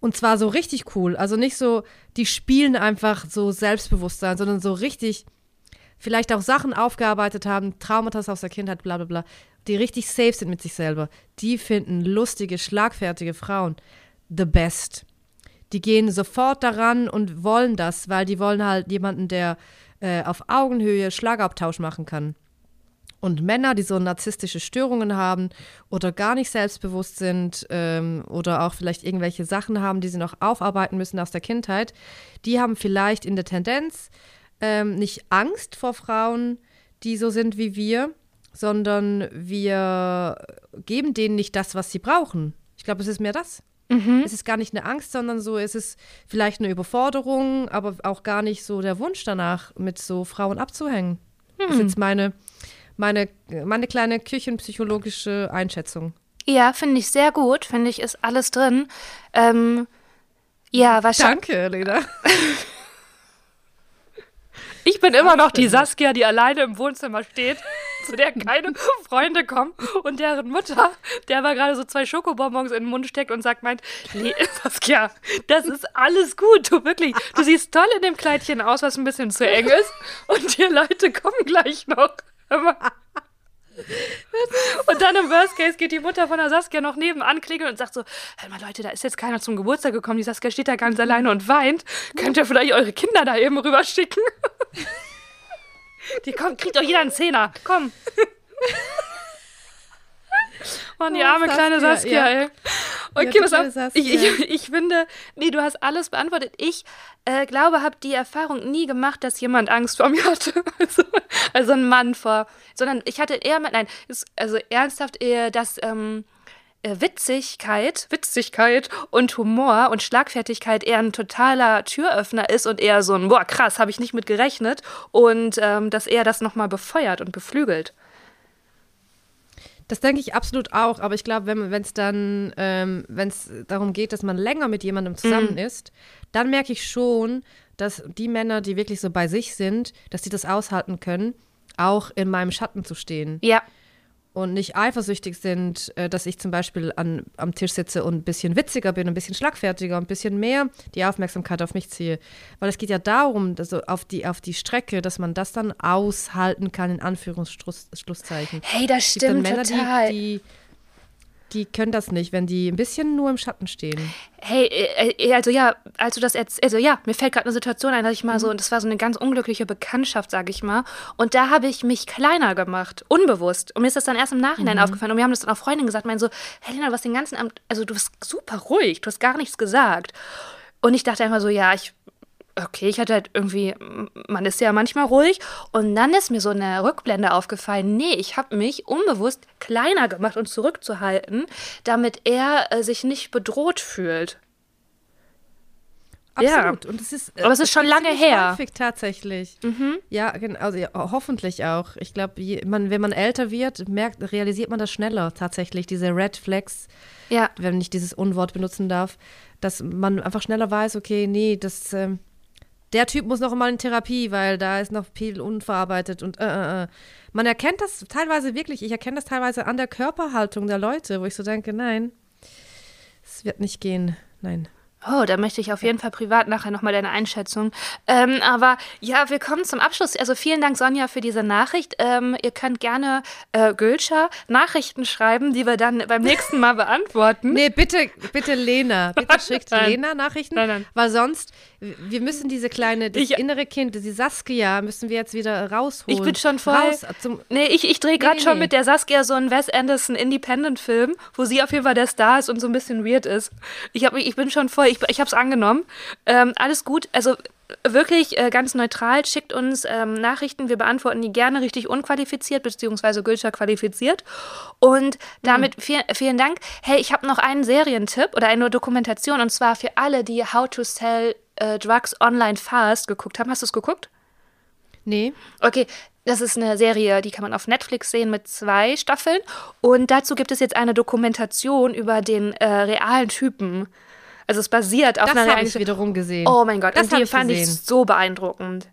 und 0.02 0.16
zwar 0.16 0.38
so 0.38 0.48
richtig 0.48 0.96
cool, 0.96 1.16
also 1.18 1.36
nicht 1.36 1.58
so, 1.58 1.84
die 2.16 2.26
spielen 2.26 2.76
einfach 2.78 3.26
so 3.30 3.52
Selbstbewusstsein, 3.52 4.38
sondern 4.38 4.62
so 4.62 4.72
richtig, 4.72 5.26
vielleicht 5.98 6.32
auch 6.32 6.42
Sachen 6.42 6.74
aufgearbeitet 6.74 7.46
haben, 7.46 7.80
Traumata 7.80 8.20
aus 8.32 8.40
der 8.42 8.50
Kindheit, 8.50 8.82
bla 8.82 8.96
bla 8.98 9.06
bla, 9.06 9.26
die 9.68 9.76
richtig 9.76 10.08
safe 10.08 10.32
sind 10.34 10.50
mit 10.50 10.62
sich 10.62 10.74
selber, 10.74 11.10
die 11.40 11.58
finden 11.58 12.02
lustige, 12.02 12.58
schlagfertige 12.58 13.34
Frauen 13.34 13.76
the 14.30 14.46
best. 14.46 15.06
Die 15.74 15.82
gehen 15.82 16.12
sofort 16.12 16.64
daran 16.64 17.10
und 17.10 17.44
wollen 17.44 17.76
das, 17.76 18.10
weil 18.10 18.26
die 18.26 18.40
wollen 18.40 18.66
halt 18.66 18.92
jemanden, 18.92 19.28
der 19.28 19.58
äh, 20.00 20.24
auf 20.24 20.44
Augenhöhe 20.48 21.12
Schlagabtausch 21.12 21.80
machen 21.80 22.06
kann. 22.06 22.36
Und 23.22 23.42
Männer, 23.42 23.76
die 23.76 23.84
so 23.84 24.00
narzisstische 24.00 24.62
Störungen 24.62 25.16
haben 25.16 25.50
oder 25.90 26.14
gar 26.14 26.36
nicht 26.36 26.50
selbstbewusst 26.50 27.18
sind 27.18 27.68
ähm, 27.70 28.24
oder 28.30 28.64
auch 28.64 28.74
vielleicht 28.74 29.04
irgendwelche 29.04 29.44
Sachen 29.44 29.82
haben, 29.82 30.00
die 30.00 30.08
sie 30.08 30.18
noch 30.18 30.36
aufarbeiten 30.40 30.96
müssen 30.96 31.20
aus 31.20 31.32
der 31.32 31.42
Kindheit, 31.42 31.94
die 32.46 32.62
haben 32.62 32.78
vielleicht 32.78 33.26
in 33.26 33.36
der 33.36 33.44
Tendenz 33.44 34.10
ähm, 34.62 34.96
nicht 34.96 35.26
Angst 35.30 35.76
vor 35.76 35.94
Frauen, 35.94 36.60
die 37.04 37.18
so 37.18 37.30
sind 37.30 37.58
wie 37.58 37.76
wir, 37.76 38.14
sondern 38.54 39.28
wir 39.34 40.38
geben 40.86 41.14
denen 41.14 41.36
nicht 41.36 41.56
das, 41.56 41.76
was 41.76 41.92
sie 41.92 42.00
brauchen. 42.00 42.54
Ich 42.78 42.86
glaube, 42.86 43.02
es 43.02 43.08
ist 43.08 43.20
mehr 43.20 43.34
das. 43.34 43.64
Mhm. 43.90 44.22
Es 44.24 44.34
ist 44.34 44.46
gar 44.46 44.58
nicht 44.58 44.74
eine 44.76 44.86
Angst, 44.86 45.12
sondern 45.12 45.42
so, 45.42 45.58
es 45.58 45.76
ist 45.76 46.00
vielleicht 46.28 46.62
eine 46.62 46.70
Überforderung, 46.70 47.70
aber 47.70 47.96
auch 48.04 48.24
gar 48.24 48.42
nicht 48.42 48.64
so 48.64 48.82
der 48.82 49.00
Wunsch 49.00 49.24
danach, 49.24 49.76
mit 49.76 49.98
so 50.00 50.24
Frauen 50.26 50.60
abzuhängen. 50.60 51.18
Hm. 51.58 51.68
Das 51.68 51.72
ist 51.72 51.80
hm. 51.80 51.88
jetzt 51.88 51.98
meine, 51.98 52.34
meine, 52.98 53.30
meine 53.66 53.88
kleine 53.88 54.20
küchenpsychologische 54.20 55.50
Einschätzung. 55.52 56.14
Ja, 56.46 56.74
finde 56.74 57.00
ich 57.00 57.12
sehr 57.12 57.32
gut. 57.32 57.66
Finde 57.66 57.90
ich, 57.90 58.02
ist 58.02 58.24
alles 58.24 58.52
drin. 58.52 58.88
Ähm, 59.34 59.88
ja, 60.72 61.04
wahrscheinlich. 61.04 61.48
Danke, 61.48 61.68
Lena. 61.68 62.02
Ich 64.90 65.00
bin 65.00 65.14
immer 65.14 65.36
noch 65.36 65.52
die 65.52 65.68
Saskia, 65.68 66.14
die 66.14 66.26
alleine 66.26 66.64
im 66.64 66.80
Wohnzimmer 66.80 67.24
steht, 67.24 67.58
zu 68.08 68.16
der 68.16 68.32
keine 68.32 68.74
Freunde 69.08 69.46
kommen 69.46 69.72
und 70.02 70.20
deren 70.20 70.50
Mutter, 70.50 70.92
der 71.28 71.38
aber 71.38 71.54
gerade 71.54 71.76
so 71.76 71.84
zwei 71.84 72.08
Schokobonbons 72.08 72.72
in 72.72 72.86
den 72.86 72.90
Mund 72.90 73.06
steckt 73.06 73.30
und 73.30 73.44
sagt, 73.44 73.62
meint, 73.62 73.82
nee, 74.16 74.34
Saskia, 74.64 75.12
das 75.46 75.66
ist 75.66 75.96
alles 75.96 76.36
gut, 76.36 76.72
du 76.72 76.84
wirklich, 76.86 77.14
du 77.36 77.44
siehst 77.44 77.72
toll 77.72 77.86
in 77.98 78.02
dem 78.02 78.18
Kleidchen 78.18 78.62
aus, 78.62 78.82
was 78.82 78.98
ein 78.98 79.04
bisschen 79.04 79.30
zu 79.30 79.48
eng 79.48 79.68
ist. 79.68 79.94
Und 80.26 80.58
die 80.58 80.64
Leute 80.64 81.12
kommen 81.12 81.46
gleich 81.46 81.86
noch. 81.86 82.16
Und 84.88 85.02
dann 85.02 85.16
im 85.16 85.30
Worst 85.30 85.56
Case 85.58 85.78
geht 85.78 85.92
die 85.92 86.00
Mutter 86.00 86.28
von 86.28 86.38
der 86.38 86.50
Saskia 86.50 86.82
noch 86.82 86.96
nebenan 86.96 87.42
klingeln 87.42 87.70
und 87.70 87.78
sagt 87.78 87.94
so: 87.94 88.04
Hör 88.38 88.50
mal, 88.50 88.60
Leute, 88.62 88.84
da 88.84 88.90
ist 88.90 89.04
jetzt 89.04 89.18
keiner 89.18 89.40
zum 89.40 89.56
Geburtstag 89.56 89.94
gekommen. 89.94 90.18
Die 90.18 90.24
Saskia 90.24 90.52
steht 90.52 90.68
da 90.68 90.76
ganz 90.76 91.00
alleine 91.00 91.30
und 91.30 91.48
weint. 91.48 91.84
Könnt 92.18 92.38
ihr 92.38 92.46
vielleicht 92.46 92.74
eure 92.74 92.94
Kinder 92.94 93.26
da 93.26 93.38
eben 93.38 93.58
rüberschicken? 93.58 94.24
Die 96.26 96.32
kommt, 96.32 96.60
kriegt 96.60 96.76
doch 96.76 96.82
jeder 96.82 97.00
einen 97.00 97.12
Zehner. 97.12 97.54
Komm. 97.64 97.92
Mann, 100.98 101.14
die 101.14 101.22
oh, 101.22 101.26
arme 101.26 101.48
Saskia, 101.48 101.56
kleine 101.56 101.80
Saskia, 101.80 102.30
ja. 102.30 102.42
ey. 102.42 102.50
Okay, 103.16 103.32
ja, 103.34 103.44
was 103.44 103.78
auf. 103.78 103.96
Ich, 103.96 104.14
ich, 104.14 104.50
ich, 104.50 104.62
finde, 104.70 105.08
nee, 105.36 105.50
du 105.50 105.62
hast 105.62 105.82
alles 105.82 106.10
beantwortet. 106.10 106.54
Ich 106.58 106.86
äh, 107.26 107.46
glaube, 107.46 107.82
habe 107.82 107.96
die 108.04 108.14
Erfahrung 108.14 108.70
nie 108.72 108.86
gemacht, 108.86 109.24
dass 109.24 109.40
jemand 109.40 109.70
Angst 109.70 109.98
vor 109.98 110.10
mir 110.10 110.24
hatte. 110.24 110.64
Also, 110.80 111.04
also 111.54 111.72
ein 111.74 111.88
Mann 111.88 112.16
vor. 112.16 112.48
Sondern 112.76 113.02
ich 113.06 113.20
hatte 113.20 113.36
eher, 113.36 113.60
nein, 113.60 113.88
also 114.36 114.58
ernsthaft 114.70 115.22
eher 115.22 115.52
das, 115.52 115.80
ähm, 115.82 116.26
äh, 116.82 117.02
Witzigkeit, 117.02 118.08
Witzigkeit 118.10 118.90
und 119.10 119.38
Humor 119.38 119.90
und 119.92 120.02
Schlagfertigkeit 120.02 120.86
eher 120.86 121.00
ein 121.00 121.12
totaler 121.12 121.84
Türöffner 121.84 122.50
ist 122.50 122.68
und 122.68 122.80
eher 122.80 123.04
so 123.04 123.16
ein, 123.16 123.28
boah, 123.28 123.44
krass, 123.44 123.80
habe 123.80 123.92
ich 123.92 124.00
nicht 124.00 124.14
mit 124.14 124.26
gerechnet 124.26 124.82
und 125.12 125.58
ähm, 125.62 125.90
dass 125.90 126.08
er 126.08 126.24
das 126.24 126.40
nochmal 126.40 126.70
befeuert 126.70 127.20
und 127.20 127.34
beflügelt. 127.34 127.94
Das 129.90 130.00
denke 130.00 130.22
ich 130.22 130.34
absolut 130.34 130.72
auch, 130.72 131.00
aber 131.00 131.16
ich 131.16 131.26
glaube, 131.26 131.48
wenn 131.48 131.82
es 131.82 131.94
dann, 131.94 132.54
ähm, 132.56 133.04
wenn 133.10 133.28
es 133.28 133.52
darum 133.68 133.92
geht, 133.92 134.14
dass 134.14 134.24
man 134.24 134.38
länger 134.38 134.70
mit 134.70 134.84
jemandem 134.86 135.18
zusammen 135.18 135.52
mhm. 135.52 135.58
ist, 135.58 135.92
dann 136.32 136.50
merke 136.50 136.72
ich 136.72 136.88
schon, 136.88 137.44
dass 137.76 138.04
die 138.18 138.28
Männer, 138.28 138.62
die 138.62 138.78
wirklich 138.78 139.02
so 139.02 139.10
bei 139.10 139.28
sich 139.28 139.56
sind, 139.56 139.94
dass 140.12 140.24
sie 140.24 140.30
das 140.30 140.46
aushalten 140.46 141.00
können, 141.00 141.34
auch 141.76 142.12
in 142.16 142.30
meinem 142.30 142.52
Schatten 142.52 142.86
zu 142.86 142.96
stehen. 142.96 143.40
Ja 143.42 143.62
und 144.40 144.54
nicht 144.54 144.76
eifersüchtig 144.76 145.38
sind, 145.38 145.92
äh, 145.96 146.10
dass 146.10 146.26
ich 146.26 146.40
zum 146.40 146.52
Beispiel 146.52 146.92
an, 146.96 147.24
am 147.38 147.54
Tisch 147.54 147.74
sitze 147.74 148.04
und 148.04 148.16
ein 148.16 148.24
bisschen 148.24 148.56
witziger 148.56 148.94
bin, 148.94 149.08
ein 149.08 149.14
bisschen 149.14 149.36
schlagfertiger, 149.36 149.98
ein 149.98 150.06
bisschen 150.06 150.40
mehr 150.40 150.70
die 150.96 151.06
Aufmerksamkeit 151.06 151.62
auf 151.62 151.74
mich 151.74 151.90
ziehe. 151.90 152.20
Weil 152.60 152.70
es 152.70 152.78
geht 152.78 152.90
ja 152.90 153.00
darum, 153.00 153.56
dass 153.56 153.70
so 153.70 153.82
auf, 153.82 154.06
die, 154.06 154.26
auf 154.26 154.42
die 154.42 154.54
Strecke, 154.54 155.02
dass 155.02 155.20
man 155.20 155.34
das 155.34 155.52
dann 155.52 155.74
aushalten 155.80 156.72
kann, 156.72 156.92
in 156.92 157.02
Anführungsschlusszeichen. 157.02 158.62
Hey, 158.64 158.88
das 158.88 159.12
stimmt 159.12 159.44
Männer, 159.44 159.64
total. 159.64 160.12
Die, 160.12 160.38
die, 160.38 160.42
die 161.54 161.66
können 161.66 161.92
das 161.92 162.12
nicht, 162.12 162.32
wenn 162.32 162.48
die 162.48 162.70
ein 162.70 162.76
bisschen 162.76 163.16
nur 163.16 163.30
im 163.30 163.38
Schatten 163.38 163.68
stehen. 163.68 164.00
Hey, 164.42 164.66
äh, 164.68 165.10
äh, 165.18 165.34
also 165.34 165.50
ja, 165.50 165.76
als 165.98 166.16
du 166.16 166.22
das 166.22 166.34
jetzt, 166.34 166.64
also 166.64 166.78
ja, 166.78 167.00
mir 167.06 167.14
fällt 167.14 167.34
gerade 167.34 167.46
eine 167.46 167.54
Situation 167.54 167.94
ein, 167.94 168.04
dass 168.04 168.14
ich 168.14 168.24
mal 168.24 168.36
mhm. 168.36 168.40
so, 168.40 168.50
und 168.50 168.60
das 168.60 168.72
war 168.72 168.80
so 168.82 168.88
eine 168.88 168.98
ganz 168.98 169.18
unglückliche 169.18 169.66
Bekanntschaft, 169.66 170.32
sage 170.32 170.50
ich 170.50 170.64
mal, 170.64 170.84
und 171.18 171.34
da 171.34 171.50
habe 171.50 171.68
ich 171.68 171.84
mich 171.84 172.08
kleiner 172.08 172.56
gemacht, 172.56 173.04
unbewusst. 173.08 173.76
Und 173.76 173.82
mir 173.82 173.88
ist 173.88 173.96
das 173.96 174.06
dann 174.06 174.16
erst 174.16 174.34
im 174.34 174.40
Nachhinein 174.40 174.78
mhm. 174.78 174.84
aufgefallen. 174.84 175.12
Und 175.12 175.18
wir 175.18 175.24
haben 175.24 175.32
das 175.32 175.42
dann 175.42 175.50
auch 175.50 175.58
Freundinnen 175.58 175.88
gesagt, 175.88 176.06
meinen 176.06 176.20
so, 176.20 176.30
Helena, 176.62 176.88
du 176.88 176.94
hast 176.94 177.06
den 177.06 177.14
ganzen 177.14 177.36
Abend, 177.36 177.62
also 177.68 177.86
du 177.86 177.94
bist 177.94 178.12
super 178.24 178.58
ruhig, 178.58 179.02
du 179.02 179.08
hast 179.08 179.20
gar 179.20 179.38
nichts 179.38 179.58
gesagt. 179.58 180.14
Und 180.82 180.94
ich 180.94 181.04
dachte 181.04 181.24
einfach 181.24 181.42
so, 181.42 181.50
ja, 181.50 181.74
ich 181.74 181.94
okay, 182.66 182.90
ich 182.90 183.00
hatte 183.00 183.14
halt 183.14 183.30
irgendwie, 183.34 183.76
man 184.28 184.46
ist 184.46 184.62
ja 184.62 184.72
manchmal 184.74 185.06
ruhig. 185.06 185.40
Und 185.72 185.96
dann 185.96 186.14
ist 186.14 186.32
mir 186.32 186.42
so 186.42 186.50
eine 186.50 186.84
Rückblende 186.84 187.32
aufgefallen. 187.32 187.98
Nee, 187.98 188.14
ich 188.14 188.38
habe 188.38 188.56
mich 188.56 188.88
unbewusst 188.88 189.48
kleiner 189.60 190.08
gemacht 190.08 190.38
und 190.38 190.48
zurückzuhalten, 190.48 191.46
damit 191.84 192.22
er 192.26 192.68
äh, 192.72 192.84
sich 192.84 193.04
nicht 193.04 193.32
bedroht 193.32 193.80
fühlt. 193.80 194.40
Absolut. 196.36 196.86
Ja. 196.86 196.90
Und 196.92 197.02
es 197.02 197.12
ist, 197.12 197.34
äh, 197.36 197.44
Aber 197.44 197.54
es 197.54 197.60
ist 197.60 197.72
schon 197.72 197.86
lange 197.86 198.10
her. 198.10 198.52
Häufig 198.52 198.72
tatsächlich. 198.74 199.58
Mhm. 199.64 199.98
Ja, 200.10 200.34
also 200.60 200.78
ja, 200.78 200.90
hoffentlich 200.94 201.66
auch. 201.66 201.96
Ich 201.98 202.14
glaube, 202.14 202.34
wenn 202.38 203.02
man 203.02 203.12
älter 203.12 203.52
wird, 203.52 203.88
merkt, 203.90 204.32
realisiert 204.32 204.70
man 204.70 204.80
das 204.80 204.92
schneller 204.92 205.34
tatsächlich, 205.34 205.86
diese 205.86 206.16
Red 206.16 206.38
Flags, 206.38 206.88
ja. 207.30 207.50
wenn 207.58 207.82
ich 207.82 207.90
dieses 207.90 208.14
Unwort 208.14 208.54
benutzen 208.54 208.90
darf, 208.90 209.18
dass 209.62 209.84
man 209.84 210.20
einfach 210.22 210.42
schneller 210.42 210.72
weiß, 210.72 210.96
okay, 210.96 211.28
nee, 211.28 211.58
das, 211.58 211.94
ähm, 211.94 212.20
der 212.94 213.06
Typ 213.06 213.26
muss 213.26 213.40
noch 213.40 213.54
mal 213.54 213.70
in 213.70 213.78
Therapie, 213.78 214.32
weil 214.32 214.58
da 214.58 214.80
ist 214.80 214.92
noch 214.92 215.06
viel 215.14 215.42
unverarbeitet 215.42 216.24
und 216.24 216.40
äh, 216.40 216.46
äh, 216.46 216.84
äh. 216.84 216.88
man 217.34 217.46
erkennt 217.46 217.82
das 217.82 218.06
teilweise 218.10 218.56
wirklich, 218.56 218.84
ich 218.84 218.92
erkenne 218.92 219.16
das 219.16 219.26
teilweise 219.26 219.66
an 219.68 219.78
der 219.78 219.88
Körperhaltung 219.88 220.68
der 220.68 220.78
Leute, 220.78 221.22
wo 221.22 221.26
ich 221.26 221.36
so 221.36 221.44
denke, 221.44 221.74
nein, 221.74 222.12
es 223.24 223.46
wird 223.46 223.60
nicht 223.60 223.80
gehen, 223.82 224.18
nein. 224.42 224.68
Oh, 225.08 225.24
da 225.26 225.38
möchte 225.38 225.62
ich 225.62 225.72
auf 225.72 225.82
jeden 225.82 225.98
Fall 225.98 226.12
privat 226.12 226.50
nachher 226.50 226.72
nochmal 226.72 226.92
deine 226.92 227.10
Einschätzung. 227.10 227.72
Ähm, 228.06 228.42
aber 228.42 228.78
ja, 229.00 229.30
wir 229.30 229.40
kommen 229.40 229.64
zum 229.64 229.80
Abschluss. 229.80 230.18
Also 230.18 230.36
vielen 230.36 230.60
Dank, 230.60 230.78
Sonja, 230.78 231.08
für 231.08 231.22
diese 231.22 231.42
Nachricht. 231.42 231.96
Ähm, 232.00 232.36
ihr 232.44 232.52
könnt 232.52 232.82
gerne 232.82 233.24
äh, 233.54 233.74
Gülscher 233.74 234.30
Nachrichten 234.50 235.06
schreiben, 235.06 235.54
die 235.54 235.66
wir 235.66 235.78
dann 235.78 236.04
beim 236.06 236.22
nächsten 236.22 236.60
Mal 236.60 236.74
beantworten. 236.76 237.54
nee, 237.54 237.70
bitte, 237.70 238.10
bitte 238.34 238.56
Lena. 238.56 239.14
Bitte 239.20 239.40
schickt 239.40 239.72
Lena 239.72 240.14
Nachrichten. 240.14 240.56
Nein, 240.56 240.68
nein. 240.68 240.86
Weil 240.94 241.10
sonst, 241.10 241.52
wir 241.80 242.20
müssen 242.20 242.50
diese 242.50 242.68
kleine, 242.68 243.10
das 243.10 243.22
ich, 243.22 243.38
innere 243.38 243.66
Kind, 243.66 243.96
die 243.96 244.12
Saskia, 244.12 244.82
müssen 244.82 245.10
wir 245.10 245.18
jetzt 245.18 245.34
wieder 245.34 245.72
rausholen. 245.72 246.18
Ich 246.18 246.24
bin 246.24 246.36
schon 246.36 246.60
voll. 246.60 246.74
Raus 246.74 247.06
zum, 247.22 247.42
nee, 247.50 247.68
ich, 247.68 247.90
ich 247.90 248.00
drehe 248.00 248.18
gerade 248.18 248.38
nee, 248.38 248.42
schon 248.42 248.54
nee. 248.54 248.66
mit 248.66 248.74
der 248.74 248.84
Saskia 248.84 249.24
so 249.24 249.34
einen 249.34 249.50
Wes 249.50 249.70
Anderson 249.70 250.16
Independent-Film, 250.16 251.16
wo 251.36 251.46
sie 251.46 251.64
auf 251.64 251.72
jeden 251.72 251.84
Fall 251.86 251.94
der 251.94 252.08
Star 252.08 252.40
ist 252.40 252.50
und 252.50 252.60
so 252.60 252.68
ein 252.68 252.74
bisschen 252.74 253.06
weird 253.06 253.26
ist. 253.26 253.52
Ich, 253.94 254.06
hab, 254.06 254.16
ich 254.16 254.36
bin 254.36 254.52
schon 254.52 254.68
voll 254.68 254.89
ich, 254.90 255.00
ich 255.08 255.20
habe 255.20 255.28
es 255.28 255.34
angenommen. 255.34 255.86
Ähm, 256.26 256.54
alles 256.56 256.84
gut. 256.84 257.10
Also 257.12 257.36
wirklich 257.88 258.38
äh, 258.38 258.50
ganz 258.50 258.76
neutral. 258.76 259.26
Schickt 259.26 259.54
uns 259.54 259.86
ähm, 259.86 260.16
Nachrichten. 260.16 260.70
Wir 260.70 260.78
beantworten 260.78 261.22
die 261.22 261.32
gerne 261.32 261.62
richtig 261.62 261.90
unqualifiziert, 261.90 262.64
beziehungsweise 262.64 263.24
Gülscher 263.24 263.52
qualifiziert. 263.52 264.24
Und 264.80 265.18
damit 265.44 265.78
mhm. 265.78 265.82
viel, 265.82 266.02
vielen 266.14 266.38
Dank. 266.38 266.60
Hey, 266.82 267.00
ich 267.00 267.14
habe 267.14 267.28
noch 267.28 267.38
einen 267.38 267.64
Serientipp 267.64 268.36
oder 268.36 268.48
eine 268.48 268.70
Dokumentation 268.70 269.42
und 269.42 269.52
zwar 269.52 269.76
für 269.76 269.96
alle, 269.96 270.24
die 270.24 270.44
How 270.44 270.68
to 270.70 270.84
Sell 270.84 271.36
äh, 271.56 271.78
Drugs 271.80 272.16
Online 272.20 272.58
Fast 272.58 273.08
geguckt 273.08 273.40
haben. 273.40 273.50
Hast 273.50 273.62
du 273.62 273.66
es 273.66 273.74
geguckt? 273.74 274.10
Nee. 275.06 275.34
Okay, 275.62 275.88
das 276.26 276.42
ist 276.42 276.58
eine 276.58 276.78
Serie, 276.78 277.22
die 277.22 277.32
kann 277.32 277.42
man 277.44 277.54
auf 277.54 277.68
Netflix 277.68 278.12
sehen 278.12 278.30
mit 278.30 278.48
zwei 278.48 278.96
Staffeln. 278.98 279.40
Und 279.82 280.12
dazu 280.12 280.36
gibt 280.36 280.52
es 280.52 280.60
jetzt 280.60 280.76
eine 280.76 280.94
Dokumentation 280.94 281.94
über 281.94 282.22
den 282.22 282.54
äh, 282.54 282.68
realen 282.68 283.30
Typen. 283.30 283.88
Also 284.50 284.62
es 284.62 284.70
basiert 284.70 285.22
auf 285.22 285.32
das 285.32 285.38
einer 285.38 285.56
habe 285.56 285.64
ich 285.64 285.76
wiederum 285.76 286.12
gesehen. 286.12 286.48
Oh 286.48 286.66
mein 286.66 286.82
Gott, 286.82 286.96
das 286.96 287.04
und 287.04 287.20
die 287.20 287.28
fand 287.28 287.50
gesehen. 287.50 287.66
ich 287.66 287.82
so 287.82 288.04
beeindruckend. 288.04 288.88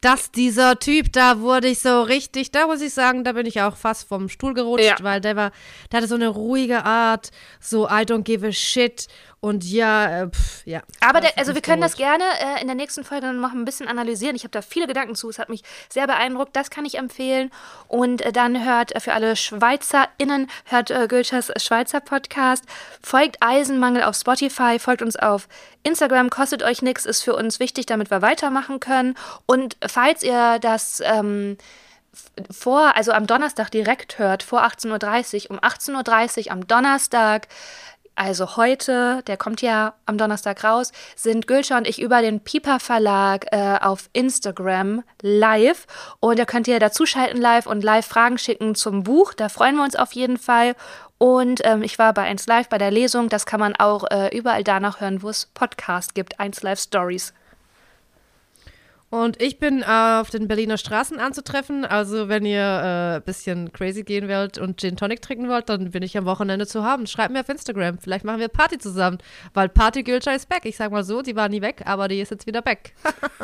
dass 0.00 0.30
dieser 0.30 0.78
Typ, 0.78 1.12
da 1.12 1.40
wurde 1.40 1.68
ich 1.68 1.80
so 1.80 2.00
richtig, 2.00 2.50
da 2.50 2.66
muss 2.66 2.80
ich 2.80 2.94
sagen, 2.94 3.22
da 3.22 3.32
bin 3.32 3.44
ich 3.44 3.60
auch 3.60 3.76
fast 3.76 4.08
vom 4.08 4.30
Stuhl 4.30 4.54
gerutscht, 4.54 4.84
ja. 4.84 4.96
weil 5.02 5.20
der 5.20 5.36
war, 5.36 5.52
der 5.92 5.98
hatte 5.98 6.08
so 6.08 6.14
eine 6.14 6.28
ruhige 6.28 6.84
Art, 6.84 7.30
so 7.60 7.86
I 7.86 8.04
don't 8.04 8.22
give 8.22 8.46
a 8.46 8.52
shit 8.52 9.06
und 9.40 9.64
ja, 9.64 10.22
äh, 10.22 10.28
pff, 10.28 10.66
ja. 10.66 10.82
Aber 11.00 11.20
der, 11.20 11.36
also 11.38 11.54
wir 11.54 11.60
können 11.60 11.82
das 11.82 11.96
gerne 11.96 12.24
äh, 12.40 12.60
in 12.60 12.66
der 12.66 12.74
nächsten 12.74 13.04
Folge 13.04 13.32
noch 13.32 13.52
ein 13.52 13.64
bisschen 13.64 13.86
analysieren. 13.86 14.34
Ich 14.34 14.42
habe 14.42 14.50
da 14.50 14.62
viele 14.62 14.86
Gedanken 14.86 15.14
zu. 15.14 15.28
Es 15.28 15.38
hat 15.38 15.50
mich 15.50 15.62
sehr 15.88 16.06
beeindruckt. 16.06 16.56
Das 16.56 16.70
kann 16.70 16.84
ich 16.84 16.96
empfehlen. 16.96 17.50
Und 17.86 18.22
äh, 18.22 18.32
dann 18.32 18.64
hört 18.64 18.94
äh, 18.94 19.00
für 19.00 19.12
alle 19.12 19.36
SchweizerInnen, 19.36 20.48
hört 20.64 20.90
äh, 20.90 21.06
Gülschers 21.06 21.52
Schweizer 21.62 22.00
Podcast. 22.00 22.64
Folgt 23.02 23.36
Eisenmangel 23.40 24.04
auf 24.04 24.16
Spotify, 24.16 24.78
folgt 24.78 25.02
uns 25.02 25.16
auf 25.16 25.48
Instagram, 25.82 26.30
kostet 26.30 26.62
euch 26.62 26.82
nichts, 26.82 27.04
ist 27.04 27.22
für 27.22 27.36
uns 27.36 27.60
wichtig, 27.60 27.86
damit 27.86 28.10
wir 28.10 28.22
weitermachen 28.22 28.80
können. 28.80 29.16
Und 29.44 29.76
falls 29.86 30.22
ihr 30.22 30.58
das 30.60 31.00
ähm, 31.04 31.58
vor, 32.50 32.96
also 32.96 33.12
am 33.12 33.26
Donnerstag 33.26 33.70
direkt 33.70 34.18
hört, 34.18 34.42
vor 34.42 34.64
18.30 34.64 35.44
Uhr, 35.44 35.50
um 35.52 35.58
18.30 35.60 36.46
Uhr 36.46 36.52
am 36.52 36.66
Donnerstag 36.66 37.48
also 38.16 38.56
heute, 38.56 39.22
der 39.26 39.36
kommt 39.36 39.62
ja 39.62 39.94
am 40.06 40.16
Donnerstag 40.16 40.64
raus, 40.64 40.90
sind 41.14 41.46
Gülscha 41.46 41.76
und 41.76 41.86
ich 41.86 42.00
über 42.00 42.22
den 42.22 42.40
Piper 42.40 42.80
Verlag 42.80 43.46
äh, 43.52 43.78
auf 43.80 44.08
Instagram 44.14 45.04
live. 45.20 45.86
Und 46.18 46.38
da 46.38 46.46
könnt 46.46 46.66
ihr 46.66 46.80
dazuschalten 46.80 47.40
live 47.40 47.66
und 47.66 47.84
live 47.84 48.06
Fragen 48.06 48.38
schicken 48.38 48.74
zum 48.74 49.04
Buch. 49.04 49.34
Da 49.34 49.50
freuen 49.50 49.76
wir 49.76 49.84
uns 49.84 49.96
auf 49.96 50.12
jeden 50.12 50.38
Fall. 50.38 50.74
Und 51.18 51.60
ähm, 51.64 51.82
ich 51.82 51.98
war 51.98 52.12
bei 52.14 52.22
1 52.22 52.46
Live 52.46 52.68
bei 52.68 52.78
der 52.78 52.90
Lesung. 52.90 53.28
Das 53.28 53.46
kann 53.46 53.60
man 53.60 53.76
auch 53.76 54.04
äh, 54.10 54.36
überall 54.36 54.64
danach 54.64 55.00
hören, 55.00 55.22
wo 55.22 55.28
es 55.28 55.46
Podcast 55.46 56.14
gibt. 56.14 56.40
1 56.40 56.62
Live 56.62 56.80
Stories. 56.80 57.32
Und 59.08 59.40
ich 59.40 59.60
bin 59.60 59.84
auf 59.84 60.30
den 60.30 60.48
Berliner 60.48 60.78
Straßen 60.78 61.20
anzutreffen. 61.20 61.84
Also, 61.84 62.28
wenn 62.28 62.44
ihr 62.44 62.64
ein 62.64 63.18
äh, 63.18 63.20
bisschen 63.24 63.72
crazy 63.72 64.02
gehen 64.02 64.28
wollt 64.28 64.58
und 64.58 64.80
Gin 64.80 64.96
Tonic 64.96 65.22
trinken 65.22 65.48
wollt, 65.48 65.68
dann 65.68 65.92
bin 65.92 66.02
ich 66.02 66.18
am 66.18 66.24
Wochenende 66.24 66.66
zu 66.66 66.82
haben. 66.82 67.06
Schreibt 67.06 67.32
mir 67.32 67.40
auf 67.40 67.48
Instagram. 67.48 67.98
Vielleicht 67.98 68.24
machen 68.24 68.40
wir 68.40 68.48
Party 68.48 68.78
zusammen. 68.78 69.18
Weil 69.54 69.68
Party 69.68 70.02
Gülscha 70.02 70.32
ist 70.32 70.48
back. 70.48 70.64
Ich 70.64 70.76
sag 70.76 70.90
mal 70.90 71.04
so, 71.04 71.22
die 71.22 71.36
war 71.36 71.48
nie 71.48 71.62
weg, 71.62 71.82
aber 71.84 72.08
die 72.08 72.20
ist 72.20 72.30
jetzt 72.30 72.48
wieder 72.48 72.62
back. 72.62 72.94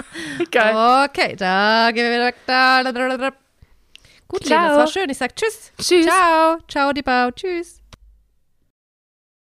Geil. 0.51 1.07
Okay, 1.09 1.37
da 1.37 1.91
gehen 1.93 2.07
wir 2.07 2.13
wieder 2.13 2.27
weg. 2.27 2.37
Da, 2.47 2.83
da, 2.83 2.91
da, 2.91 3.17
da. 3.17 3.31
Gut, 4.27 4.45
Ciao. 4.45 4.63
Lieben, 4.63 4.69
das 4.69 4.79
war 4.79 4.87
schön. 4.89 5.11
Ich 5.11 5.19
sag 5.19 5.37
Tschüss. 5.37 5.73
Tschüss. 5.79 6.07
Ciao. 6.07 6.59
Ciao, 6.67 6.93
die 6.93 7.03
Bau. 7.03 7.31
Tschüss. 7.31 7.82